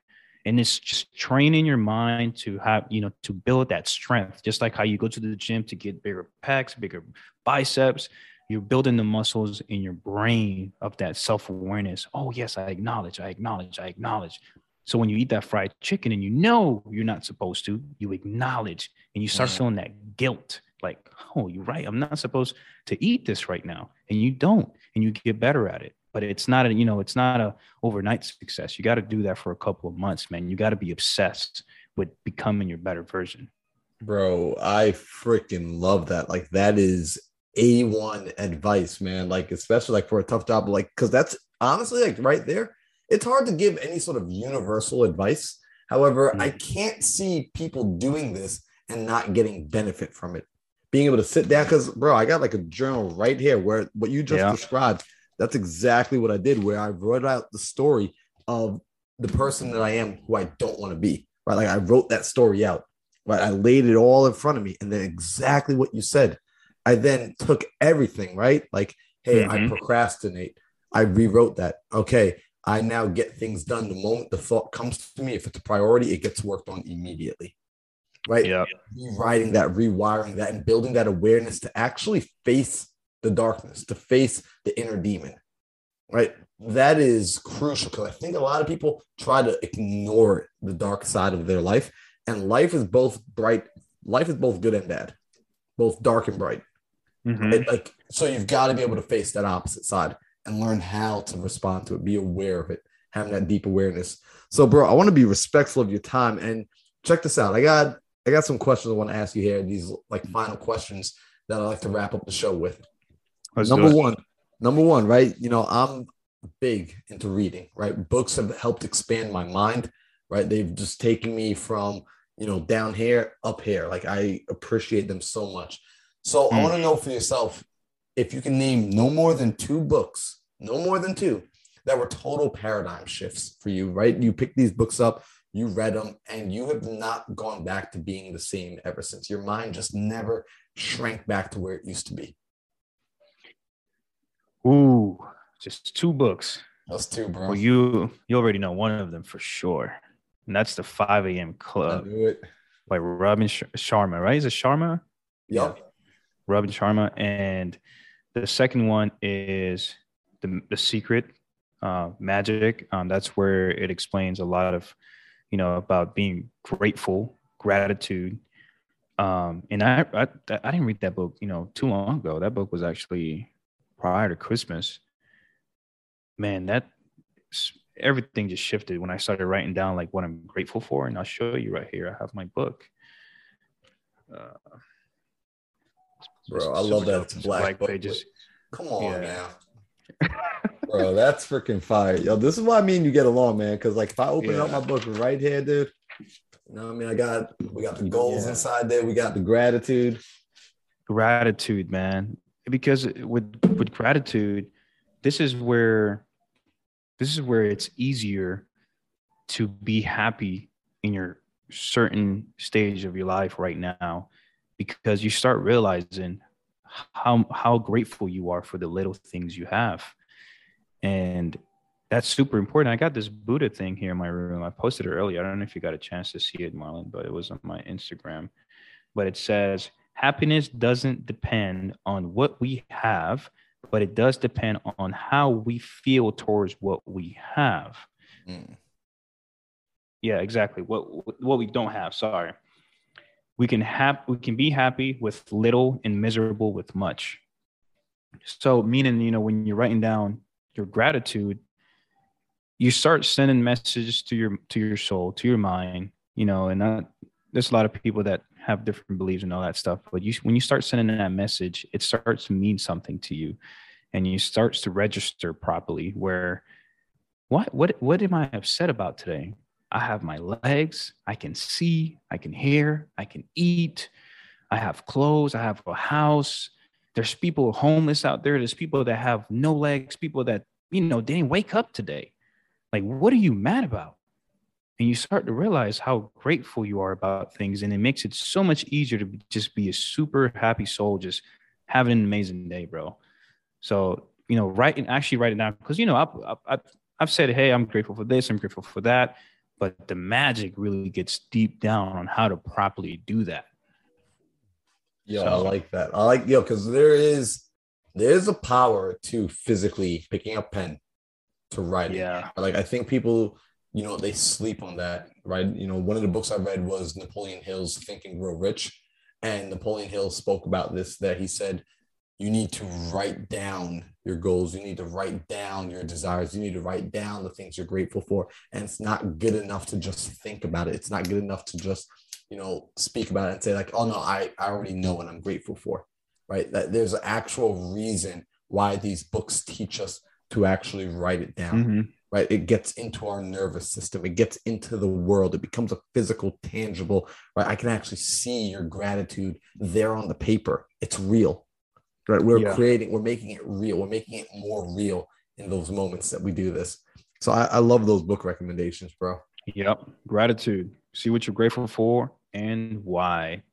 [0.45, 4.60] and it's just training your mind to have you know to build that strength just
[4.60, 7.03] like how you go to the gym to get bigger pecs bigger
[7.45, 8.10] biceps
[8.52, 12.07] you're building the muscles in your brain of that self-awareness.
[12.14, 14.40] Oh yes i acknowledge i acknowledge i acknowledge.
[14.86, 18.11] So when you eat that fried chicken and you know you're not supposed to you
[18.11, 19.57] acknowledge and you start mm.
[19.57, 20.61] feeling that guilt.
[20.84, 21.86] Like oh you're right.
[21.86, 22.56] I'm not supposed
[22.88, 23.91] to eat this right now.
[24.10, 25.95] And you don't and you get better at it.
[26.14, 28.78] But it's not a you know it's not a overnight success.
[28.78, 30.49] You got to do that for a couple of months man.
[30.49, 31.64] You got to be obsessed
[31.95, 33.49] with becoming your better version.
[34.02, 36.28] Bro i freaking love that.
[36.28, 37.19] Like that is
[37.57, 42.15] a1 advice man like especially like for a tough job like because that's honestly like
[42.19, 42.76] right there
[43.10, 45.60] it's hard to give any sort of universal advice
[45.90, 46.41] however mm-hmm.
[46.41, 50.45] i can't see people doing this and not getting benefit from it
[50.91, 53.90] being able to sit down because bro i got like a journal right here where
[53.94, 54.52] what you just yeah.
[54.52, 55.03] described
[55.41, 58.14] that's exactly what I did, where I wrote out the story
[58.48, 58.80] of
[59.18, 61.28] the person that I am who I don't want to be.
[61.48, 61.56] Right.
[61.56, 62.84] Like I wrote that story out.
[63.26, 63.41] Right.
[63.41, 64.78] I laid it all in front of me.
[64.80, 66.38] And then exactly what you said.
[66.86, 68.64] I then took everything, right?
[68.72, 69.52] Like, hey, mm-hmm.
[69.52, 70.58] I procrastinate.
[70.91, 71.76] I rewrote that.
[71.94, 72.41] Okay.
[72.66, 75.34] I now get things done the moment the thought comes to me.
[75.34, 77.56] If it's a priority, it gets worked on immediately.
[78.28, 78.45] Right.
[78.45, 78.66] Yeah.
[78.95, 82.88] Rewriting that, rewiring that, and building that awareness to actually face
[83.24, 85.36] the darkness, to face the inner demon,
[86.12, 86.36] right?
[86.60, 91.06] That is crucial because I think a lot of people try to ignore the dark
[91.06, 91.91] side of their life,
[92.28, 93.66] and life is both bright.
[94.06, 95.16] Life is both good and bad,
[95.78, 96.62] both dark and bright.
[97.27, 97.69] Mm-hmm.
[97.69, 100.15] like so, you've got to be able to face that opposite side
[100.45, 102.81] and learn how to respond to it, be aware of it,
[103.11, 104.18] having that deep awareness.
[104.49, 106.65] So, bro, I want to be respectful of your time and
[107.03, 107.56] check this out.
[107.56, 109.64] I got I got some questions I want to ask you here.
[109.64, 111.15] These like final questions
[111.48, 112.81] that I like to wrap up the show with.
[113.56, 114.15] Let's number one,
[114.60, 115.34] number one, right?
[115.39, 116.07] You know, I'm
[116.60, 118.10] big into reading, right?
[118.10, 119.91] Books have helped expand my mind,
[120.30, 120.48] right?
[120.48, 122.03] They've just taken me from,
[122.38, 123.88] you know, down here, up here.
[123.88, 125.81] Like I appreciate them so much.
[126.23, 126.53] So mm.
[126.53, 127.64] I want to know for yourself
[128.15, 131.43] if you can name no more than two books, no more than two,
[131.85, 134.15] that were total paradigm shifts for you, right?
[134.15, 135.23] You picked these books up,
[135.53, 139.30] you read them, and you have not gone back to being the same ever since.
[139.30, 140.45] Your mind just never
[140.76, 142.35] shrank back to where it used to be.
[144.65, 145.18] Ooh,
[145.60, 146.61] just two books.
[146.88, 147.48] That's two, bro.
[147.48, 149.95] Well, you you already know one of them for sure,
[150.45, 151.53] and that's the 5 a.m.
[151.53, 152.07] Club
[152.88, 154.38] by Robin Sharma, right?
[154.38, 155.02] Is it Sharma?
[155.48, 155.77] Yep.
[155.77, 155.84] Yeah.
[156.47, 157.77] Robin Sharma, and
[158.34, 159.95] the second one is
[160.41, 161.26] the the Secret
[161.81, 162.88] uh, Magic.
[162.91, 164.93] Um, that's where it explains a lot of,
[165.49, 168.39] you know, about being grateful, gratitude.
[169.18, 172.39] Um, and I, I I didn't read that book, you know, too long ago.
[172.39, 173.51] That book was actually
[173.97, 174.99] prior to Christmas,
[176.38, 176.89] man, that
[177.97, 181.07] everything just shifted when I started writing down like what I'm grateful for.
[181.07, 182.15] And I'll show you right here.
[182.15, 182.84] I have my book.
[184.34, 184.53] Uh,
[186.52, 188.26] Bro, I love that it's black, black pages.
[188.72, 189.48] Come on yeah.
[190.22, 190.30] now.
[190.90, 192.18] Bro, that's freaking fire.
[192.18, 193.78] Yo, this is why I mean you get along, man.
[193.80, 194.64] Cause like if I open yeah.
[194.64, 197.10] up my book right here, dude, you know what I mean?
[197.10, 198.49] I got we got the mm, goals yeah.
[198.52, 200.19] inside there, we got the gratitude.
[201.07, 202.38] Gratitude, man
[202.69, 204.68] because with with gratitude
[205.22, 206.26] this is where
[207.19, 208.65] this is where it's easier
[209.48, 210.69] to be happy
[211.03, 214.30] in your certain stage of your life right now
[214.86, 216.40] because you start realizing
[217.14, 220.03] how how grateful you are for the little things you have
[221.03, 221.58] and
[222.10, 225.10] that's super important i got this buddha thing here in my room i posted it
[225.10, 227.32] earlier i don't know if you got a chance to see it marlon but it
[227.32, 228.49] was on my instagram
[229.16, 233.49] but it says happiness doesn't depend on what we have,
[233.90, 237.98] but it does depend on how we feel towards what we have.
[238.48, 238.78] Mm.
[240.22, 240.84] Yeah, exactly.
[240.84, 242.14] What what we don't have.
[242.14, 242.53] Sorry.
[243.57, 247.40] We can have we can be happy with little and miserable with much.
[248.45, 250.41] So meaning, you know, when you're writing down
[250.76, 251.60] your gratitude,
[252.80, 256.82] you start sending messages to your to your soul, to your mind, you know, and
[256.82, 257.06] that,
[257.53, 260.32] there's a lot of people that have different beliefs and all that stuff but you
[260.44, 263.57] when you start sending that message it starts to mean something to you
[264.14, 266.64] and you starts to register properly where
[267.52, 269.53] what what what am I upset about today?
[269.91, 274.09] I have my legs, I can see, I can hear, I can eat,
[274.69, 276.69] I have clothes, I have a house.
[277.13, 278.57] There's people homeless out there.
[278.57, 282.31] There's people that have no legs, people that, you know, didn't wake up today.
[282.93, 284.15] Like, what are you mad about?
[284.97, 287.84] And you start to realize how grateful you are about things.
[287.84, 291.41] And it makes it so much easier to just be a super happy soul, just
[291.88, 293.18] having an amazing day, bro.
[293.81, 296.77] So, you know, write and actually write it down because, you know, I, I,
[297.19, 299.35] I've said, hey, I'm grateful for this, I'm grateful for that.
[299.82, 303.66] But the magic really gets deep down on how to properly do that.
[305.26, 305.48] Yeah, so.
[305.48, 306.12] I like that.
[306.14, 307.64] I like yo, because there is
[308.14, 310.99] there's a power to physically picking up pen
[311.72, 312.12] to write.
[312.12, 312.49] Yeah.
[312.56, 313.58] Like I think people,
[313.91, 315.66] you know, they sleep on that, right?
[315.66, 319.02] You know, one of the books I read was Napoleon Hill's Think and Grow Rich.
[319.41, 321.84] And Napoleon Hill spoke about this that he said
[322.41, 324.73] you need to write down your goals.
[324.73, 326.55] You need to write down your desires.
[326.55, 328.47] You need to write down the things you're grateful for.
[328.72, 330.95] And it's not good enough to just think about it.
[330.95, 332.07] It's not good enough to just,
[332.49, 335.27] you know, speak about it and say, like, oh no, I, I already know what
[335.27, 336.05] I'm grateful for.
[336.47, 336.72] Right.
[336.72, 340.19] That there's an actual reason why these books teach us
[340.51, 341.84] to actually write it down.
[341.84, 342.01] Mm-hmm.
[342.31, 342.47] Right.
[342.49, 344.26] It gets into our nervous system.
[344.26, 345.53] It gets into the world.
[345.53, 347.68] It becomes a physical, tangible, right?
[347.68, 350.88] I can actually see your gratitude there on the paper.
[351.01, 351.65] It's real
[352.27, 352.41] right?
[352.41, 352.73] We're yeah.
[352.73, 353.98] creating, we're making it real.
[353.98, 355.27] We're making it more real
[355.57, 356.98] in those moments that we do this.
[357.41, 359.39] So I, I love those book recommendations, bro.
[359.73, 360.10] Yep.
[360.27, 360.91] Gratitude.
[361.14, 363.64] See what you're grateful for and why.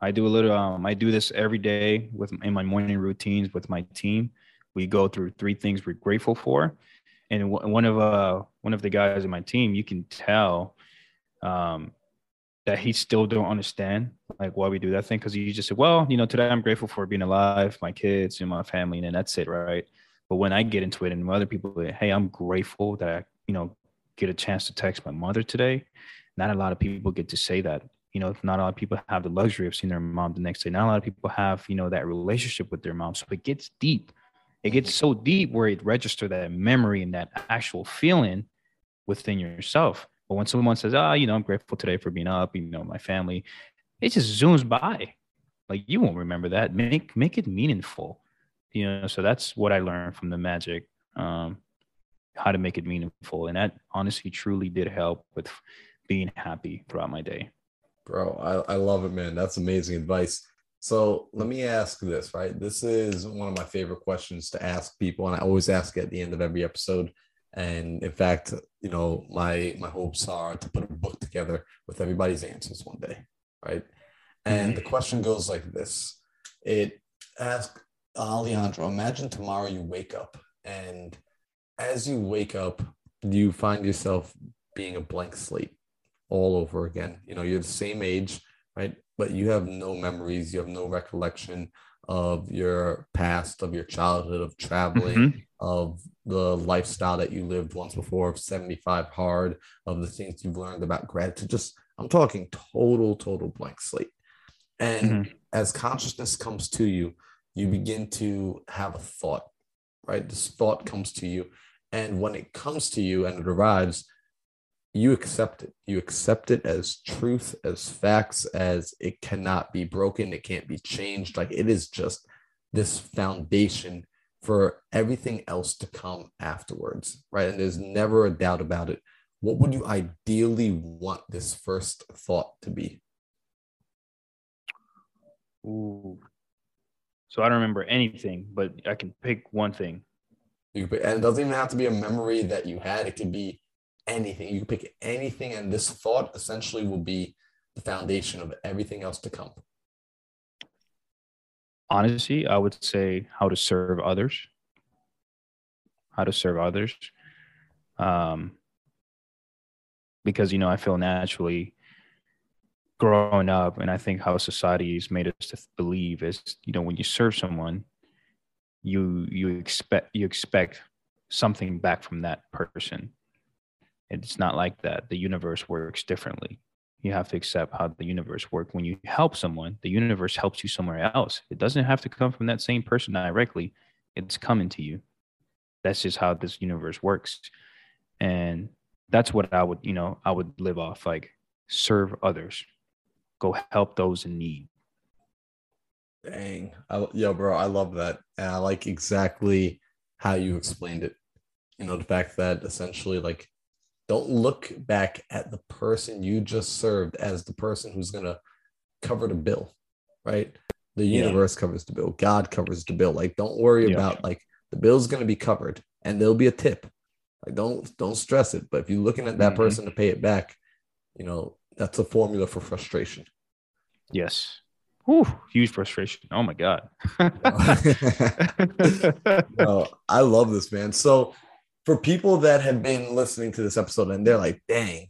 [0.00, 3.52] I do a little, um, I do this every day with in my morning routines
[3.52, 4.30] with my team.
[4.74, 6.76] We go through three things we're grateful for.
[7.30, 10.76] And one of uh one of the guys in my team, you can tell
[11.42, 11.92] um,
[12.68, 15.78] that he still don't understand like why we do that thing because he just said,
[15.78, 19.14] well, you know, today I'm grateful for being alive, my kids and my family, and
[19.14, 19.86] that's it, right?
[20.28, 23.24] But when I get into it and other people, say, hey, I'm grateful that I,
[23.46, 23.74] you know,
[24.16, 25.84] get a chance to text my mother today.
[26.36, 27.84] Not a lot of people get to say that.
[28.12, 30.40] You know, not a lot of people have the luxury of seeing their mom the
[30.40, 30.68] next day.
[30.68, 33.14] Not a lot of people have, you know, that relationship with their mom.
[33.14, 34.12] So it gets deep.
[34.62, 38.44] It gets so deep where it registers that memory and that actual feeling
[39.06, 40.06] within yourself.
[40.28, 42.62] But when someone says, "Ah, oh, you know, I'm grateful today for being up," you
[42.62, 43.44] know, my family,
[44.00, 45.14] it just zooms by.
[45.68, 46.74] Like you won't remember that.
[46.74, 48.20] Make make it meaningful.
[48.72, 50.86] You know, so that's what I learned from the magic.
[51.16, 51.58] Um,
[52.36, 55.48] how to make it meaningful, and that honestly, truly did help with
[56.08, 57.50] being happy throughout my day.
[58.06, 59.34] Bro, I, I love it, man.
[59.34, 60.46] That's amazing advice.
[60.80, 62.58] So let me ask this, right?
[62.58, 66.10] This is one of my favorite questions to ask people, and I always ask at
[66.10, 67.12] the end of every episode.
[67.54, 72.00] And in fact, you know, my my hopes are to put a book together with
[72.00, 73.18] everybody's answers one day,
[73.64, 73.84] right?
[74.44, 74.90] And the mm-hmm.
[74.90, 76.20] question goes like this:
[76.62, 77.00] It
[77.38, 77.80] asks
[78.16, 81.16] Alejandro, imagine tomorrow you wake up, and
[81.78, 82.82] as you wake up,
[83.22, 84.32] you find yourself
[84.74, 85.76] being a blank slate
[86.28, 87.20] all over again.
[87.26, 88.40] You know, you're the same age,
[88.76, 88.94] right?
[89.16, 91.70] But you have no memories, you have no recollection
[92.08, 95.38] of your past, of your childhood, of traveling, mm-hmm.
[95.60, 99.56] of the lifestyle that you lived once before, of 75 hard,
[99.86, 101.50] of the things you've learned about gratitude.
[101.50, 104.10] Just, I'm talking total, total blank slate.
[104.78, 105.32] And mm-hmm.
[105.52, 107.14] as consciousness comes to you,
[107.54, 109.44] you begin to have a thought,
[110.06, 110.28] right?
[110.28, 111.46] This thought comes to you.
[111.90, 114.04] And when it comes to you and it arrives,
[114.92, 115.72] you accept it.
[115.86, 120.78] You accept it as truth, as facts, as it cannot be broken, it can't be
[120.78, 121.36] changed.
[121.36, 122.26] Like it is just
[122.72, 124.04] this foundation
[124.42, 127.48] for everything else to come afterwards, right?
[127.48, 129.02] And there's never a doubt about it.
[129.40, 133.00] What would you ideally want this first thought to be?
[135.66, 136.18] Ooh.
[137.28, 140.02] So I don't remember anything, but I can pick one thing.
[140.74, 143.06] You pick, and it doesn't even have to be a memory that you had.
[143.06, 143.60] It could be
[144.06, 144.52] anything.
[144.52, 147.36] You can pick anything, and this thought essentially will be
[147.74, 149.50] the foundation of everything else to come.
[151.90, 154.46] Honestly, I would say how to serve others.
[156.10, 156.94] How to serve others.
[157.98, 158.52] Um,
[160.24, 161.74] because you know, I feel naturally
[162.98, 166.96] growing up, and I think how society's made us to believe is, you know, when
[166.96, 167.84] you serve someone,
[168.82, 170.82] you you expect you expect
[171.30, 173.12] something back from that person
[174.10, 175.08] it's not like that.
[175.08, 176.58] The universe works differently.
[177.02, 178.74] You have to accept how the universe works.
[178.74, 181.42] When you help someone, the universe helps you somewhere else.
[181.50, 183.72] It doesn't have to come from that same person directly.
[184.16, 185.00] It's coming to you.
[185.84, 187.40] That's just how this universe works.
[188.20, 188.70] And
[189.10, 191.30] that's what I would, you know, I would live off like
[191.68, 192.64] serve others,
[193.38, 194.68] go help those in need.
[196.24, 196.72] Dang.
[196.90, 198.18] I, yo, bro, I love that.
[198.36, 199.80] And I like exactly
[200.16, 201.14] how you explained it
[201.78, 203.48] you know, the fact that essentially like
[204.08, 208.40] don't look back at the person you just served as the person who's gonna
[209.02, 209.74] cover the bill,
[210.24, 210.54] right?
[210.96, 211.24] The Yeah.
[211.24, 213.12] universe covers the bill, God covers the bill.
[213.12, 213.94] Like, don't worry Yeah.
[213.94, 216.86] about like the bill's gonna be covered and there'll be a tip.
[217.46, 218.68] Like, don't don't stress it.
[218.70, 219.56] But if you're looking at that Mhm.
[219.56, 220.56] person to pay it back,
[221.16, 223.26] you know, that's a formula for frustration.
[224.10, 224.62] Yes.
[225.04, 226.28] Whew, huge frustration.
[226.32, 226.88] Oh my god.
[229.60, 230.92] Oh, I love this, man.
[230.92, 231.34] So,
[231.88, 235.06] for people that have been listening to this episode and they're like, dang,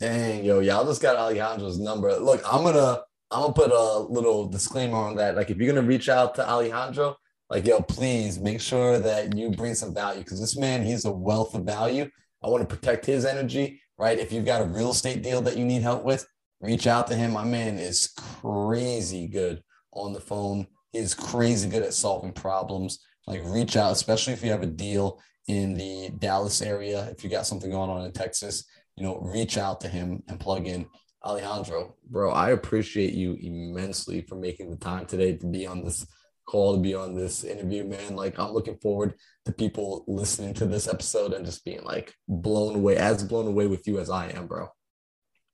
[0.00, 2.16] Dang, yo, y'all just got Alejandro's number.
[2.16, 5.36] Look, I'm gonna I'm gonna put a little disclaimer on that.
[5.36, 7.16] Like, if you're gonna reach out to Alejandro,
[7.54, 11.12] like, yo, please make sure that you bring some value because this man, he's a
[11.12, 12.10] wealth of value.
[12.42, 14.18] I want to protect his energy, right?
[14.18, 16.26] If you've got a real estate deal that you need help with,
[16.60, 17.30] reach out to him.
[17.30, 19.62] My man is crazy good
[19.92, 20.66] on the phone.
[20.90, 22.98] He's crazy good at solving problems.
[23.28, 27.08] Like, reach out, especially if you have a deal in the Dallas area.
[27.16, 28.64] If you got something going on in Texas,
[28.96, 30.86] you know, reach out to him and plug in
[31.24, 31.94] Alejandro.
[32.10, 36.04] Bro, I appreciate you immensely for making the time today to be on this
[36.46, 38.16] call, to be on this interview, man.
[38.16, 39.14] Like, I'm looking forward
[39.44, 43.66] to people listening to this episode and just being like blown away, as blown away
[43.66, 44.68] with you as I am, bro.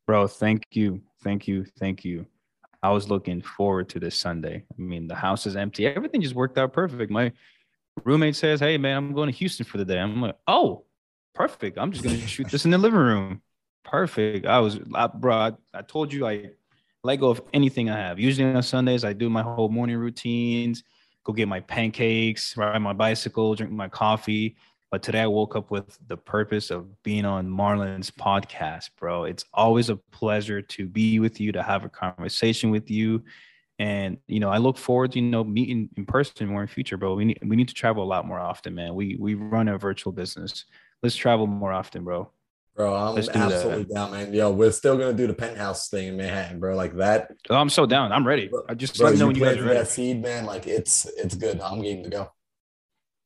[0.07, 1.03] Bro, thank you.
[1.23, 1.65] Thank you.
[1.79, 2.27] Thank you.
[2.83, 4.65] I was looking forward to this Sunday.
[4.71, 5.87] I mean, the house is empty.
[5.87, 7.11] Everything just worked out perfect.
[7.11, 7.33] My
[8.05, 9.99] roommate says, Hey, man, I'm going to Houston for the day.
[9.99, 10.85] I'm like, Oh,
[11.35, 11.79] perfect.
[11.79, 13.43] I'm just going to shoot this in the living room.
[13.85, 14.47] Perfect.
[14.47, 16.51] I was, I, bro, I, I told you I
[17.03, 18.19] let go of anything I have.
[18.19, 20.83] Usually on Sundays, I do my whole morning routines,
[21.25, 24.57] go get my pancakes, ride my bicycle, drink my coffee.
[24.91, 29.25] But today I woke up with the purpose of being on Marlon's podcast, bro.
[29.25, 33.23] It's always a pleasure to be with you, to have a conversation with you.
[33.79, 36.97] And you know, I look forward to you know meeting in person more in future,
[36.97, 37.15] bro.
[37.15, 38.95] We need we need to travel a lot more often, man.
[38.95, 40.67] We we run a virtual business.
[41.03, 42.31] Let's travel more often, bro.
[42.81, 43.37] Bro, I'm do that.
[43.37, 44.33] absolutely down, man.
[44.33, 46.75] Yo, we're still gonna do the penthouse thing in Manhattan, bro.
[46.75, 48.11] Like that, Oh, I'm so down.
[48.11, 48.49] I'm ready.
[48.49, 49.07] Bro, I just bro.
[49.09, 49.79] let me know You when you guys are ready.
[49.81, 50.47] that seed, man.
[50.47, 51.61] Like it's it's good.
[51.61, 52.33] I'm game to go.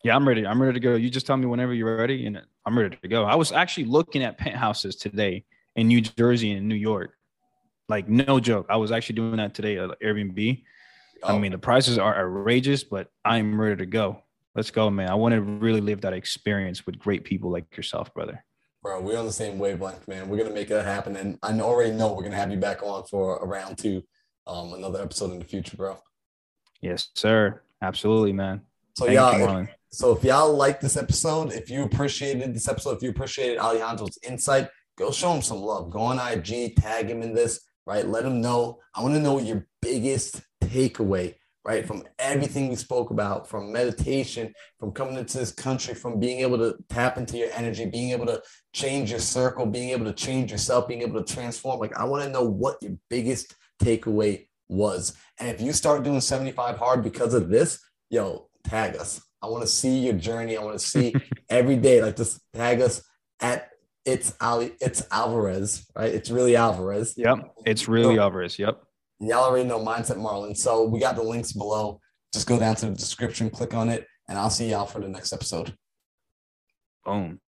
[0.02, 0.44] Yeah, I'm ready.
[0.44, 0.97] I'm ready to go.
[0.97, 3.24] You just tell me whenever you're ready, and I'm ready to go.
[3.24, 5.44] I was actually looking at penthouses today
[5.76, 7.12] in New Jersey and New York.
[7.89, 10.62] Like no joke, I was actually doing that today at Airbnb.
[11.22, 14.18] I Oh, mean, the prices are outrageous, but I'm ready to go.
[14.56, 15.09] Let's go, man.
[15.10, 18.44] I want to really live that experience with great people like yourself, brother.
[18.85, 20.28] Bro, we're on the same wavelength, man.
[20.28, 23.05] We're gonna make that happen, and I already know we're gonna have you back on
[23.05, 24.02] for a round two,
[24.47, 25.97] um, another episode in the future, bro.
[26.82, 27.62] Yes, sir.
[27.81, 28.61] Absolutely, man.
[28.93, 29.69] So Thank you, Marlon.
[29.90, 34.19] so if y'all like this episode, if you appreciated this episode, if you appreciated Alejandro's
[34.23, 35.89] insight, go show him some love.
[35.89, 38.06] Go on IG, tag him in this, right?
[38.06, 38.81] Let him know.
[38.94, 43.72] I want to know what your biggest takeaway, right, from everything we spoke about, from
[43.72, 48.10] meditation, from coming into this country, from being able to tap into your energy, being
[48.10, 48.42] able to
[48.74, 51.80] change your circle, being able to change yourself, being able to transform.
[51.80, 55.16] Like, I want to know what your biggest takeaway was.
[55.38, 57.80] And if you start doing 75 hard because of this,
[58.10, 59.22] yo, tag us.
[59.42, 60.56] I want to see your journey.
[60.56, 61.14] I want to see
[61.48, 62.02] every day.
[62.02, 63.02] Like just tag us
[63.40, 63.70] at
[64.04, 66.12] it's Ali, it's Alvarez, right?
[66.14, 67.14] It's really Alvarez.
[67.16, 67.54] Yep.
[67.64, 68.58] It's really So- Alvarez.
[68.58, 68.82] Yep.
[69.20, 70.56] Y'all already know Mindset Marlon.
[70.56, 72.00] So we got the links below.
[72.32, 75.08] Just go down to the description, click on it, and I'll see y'all for the
[75.08, 75.74] next episode.
[77.04, 77.40] Boom.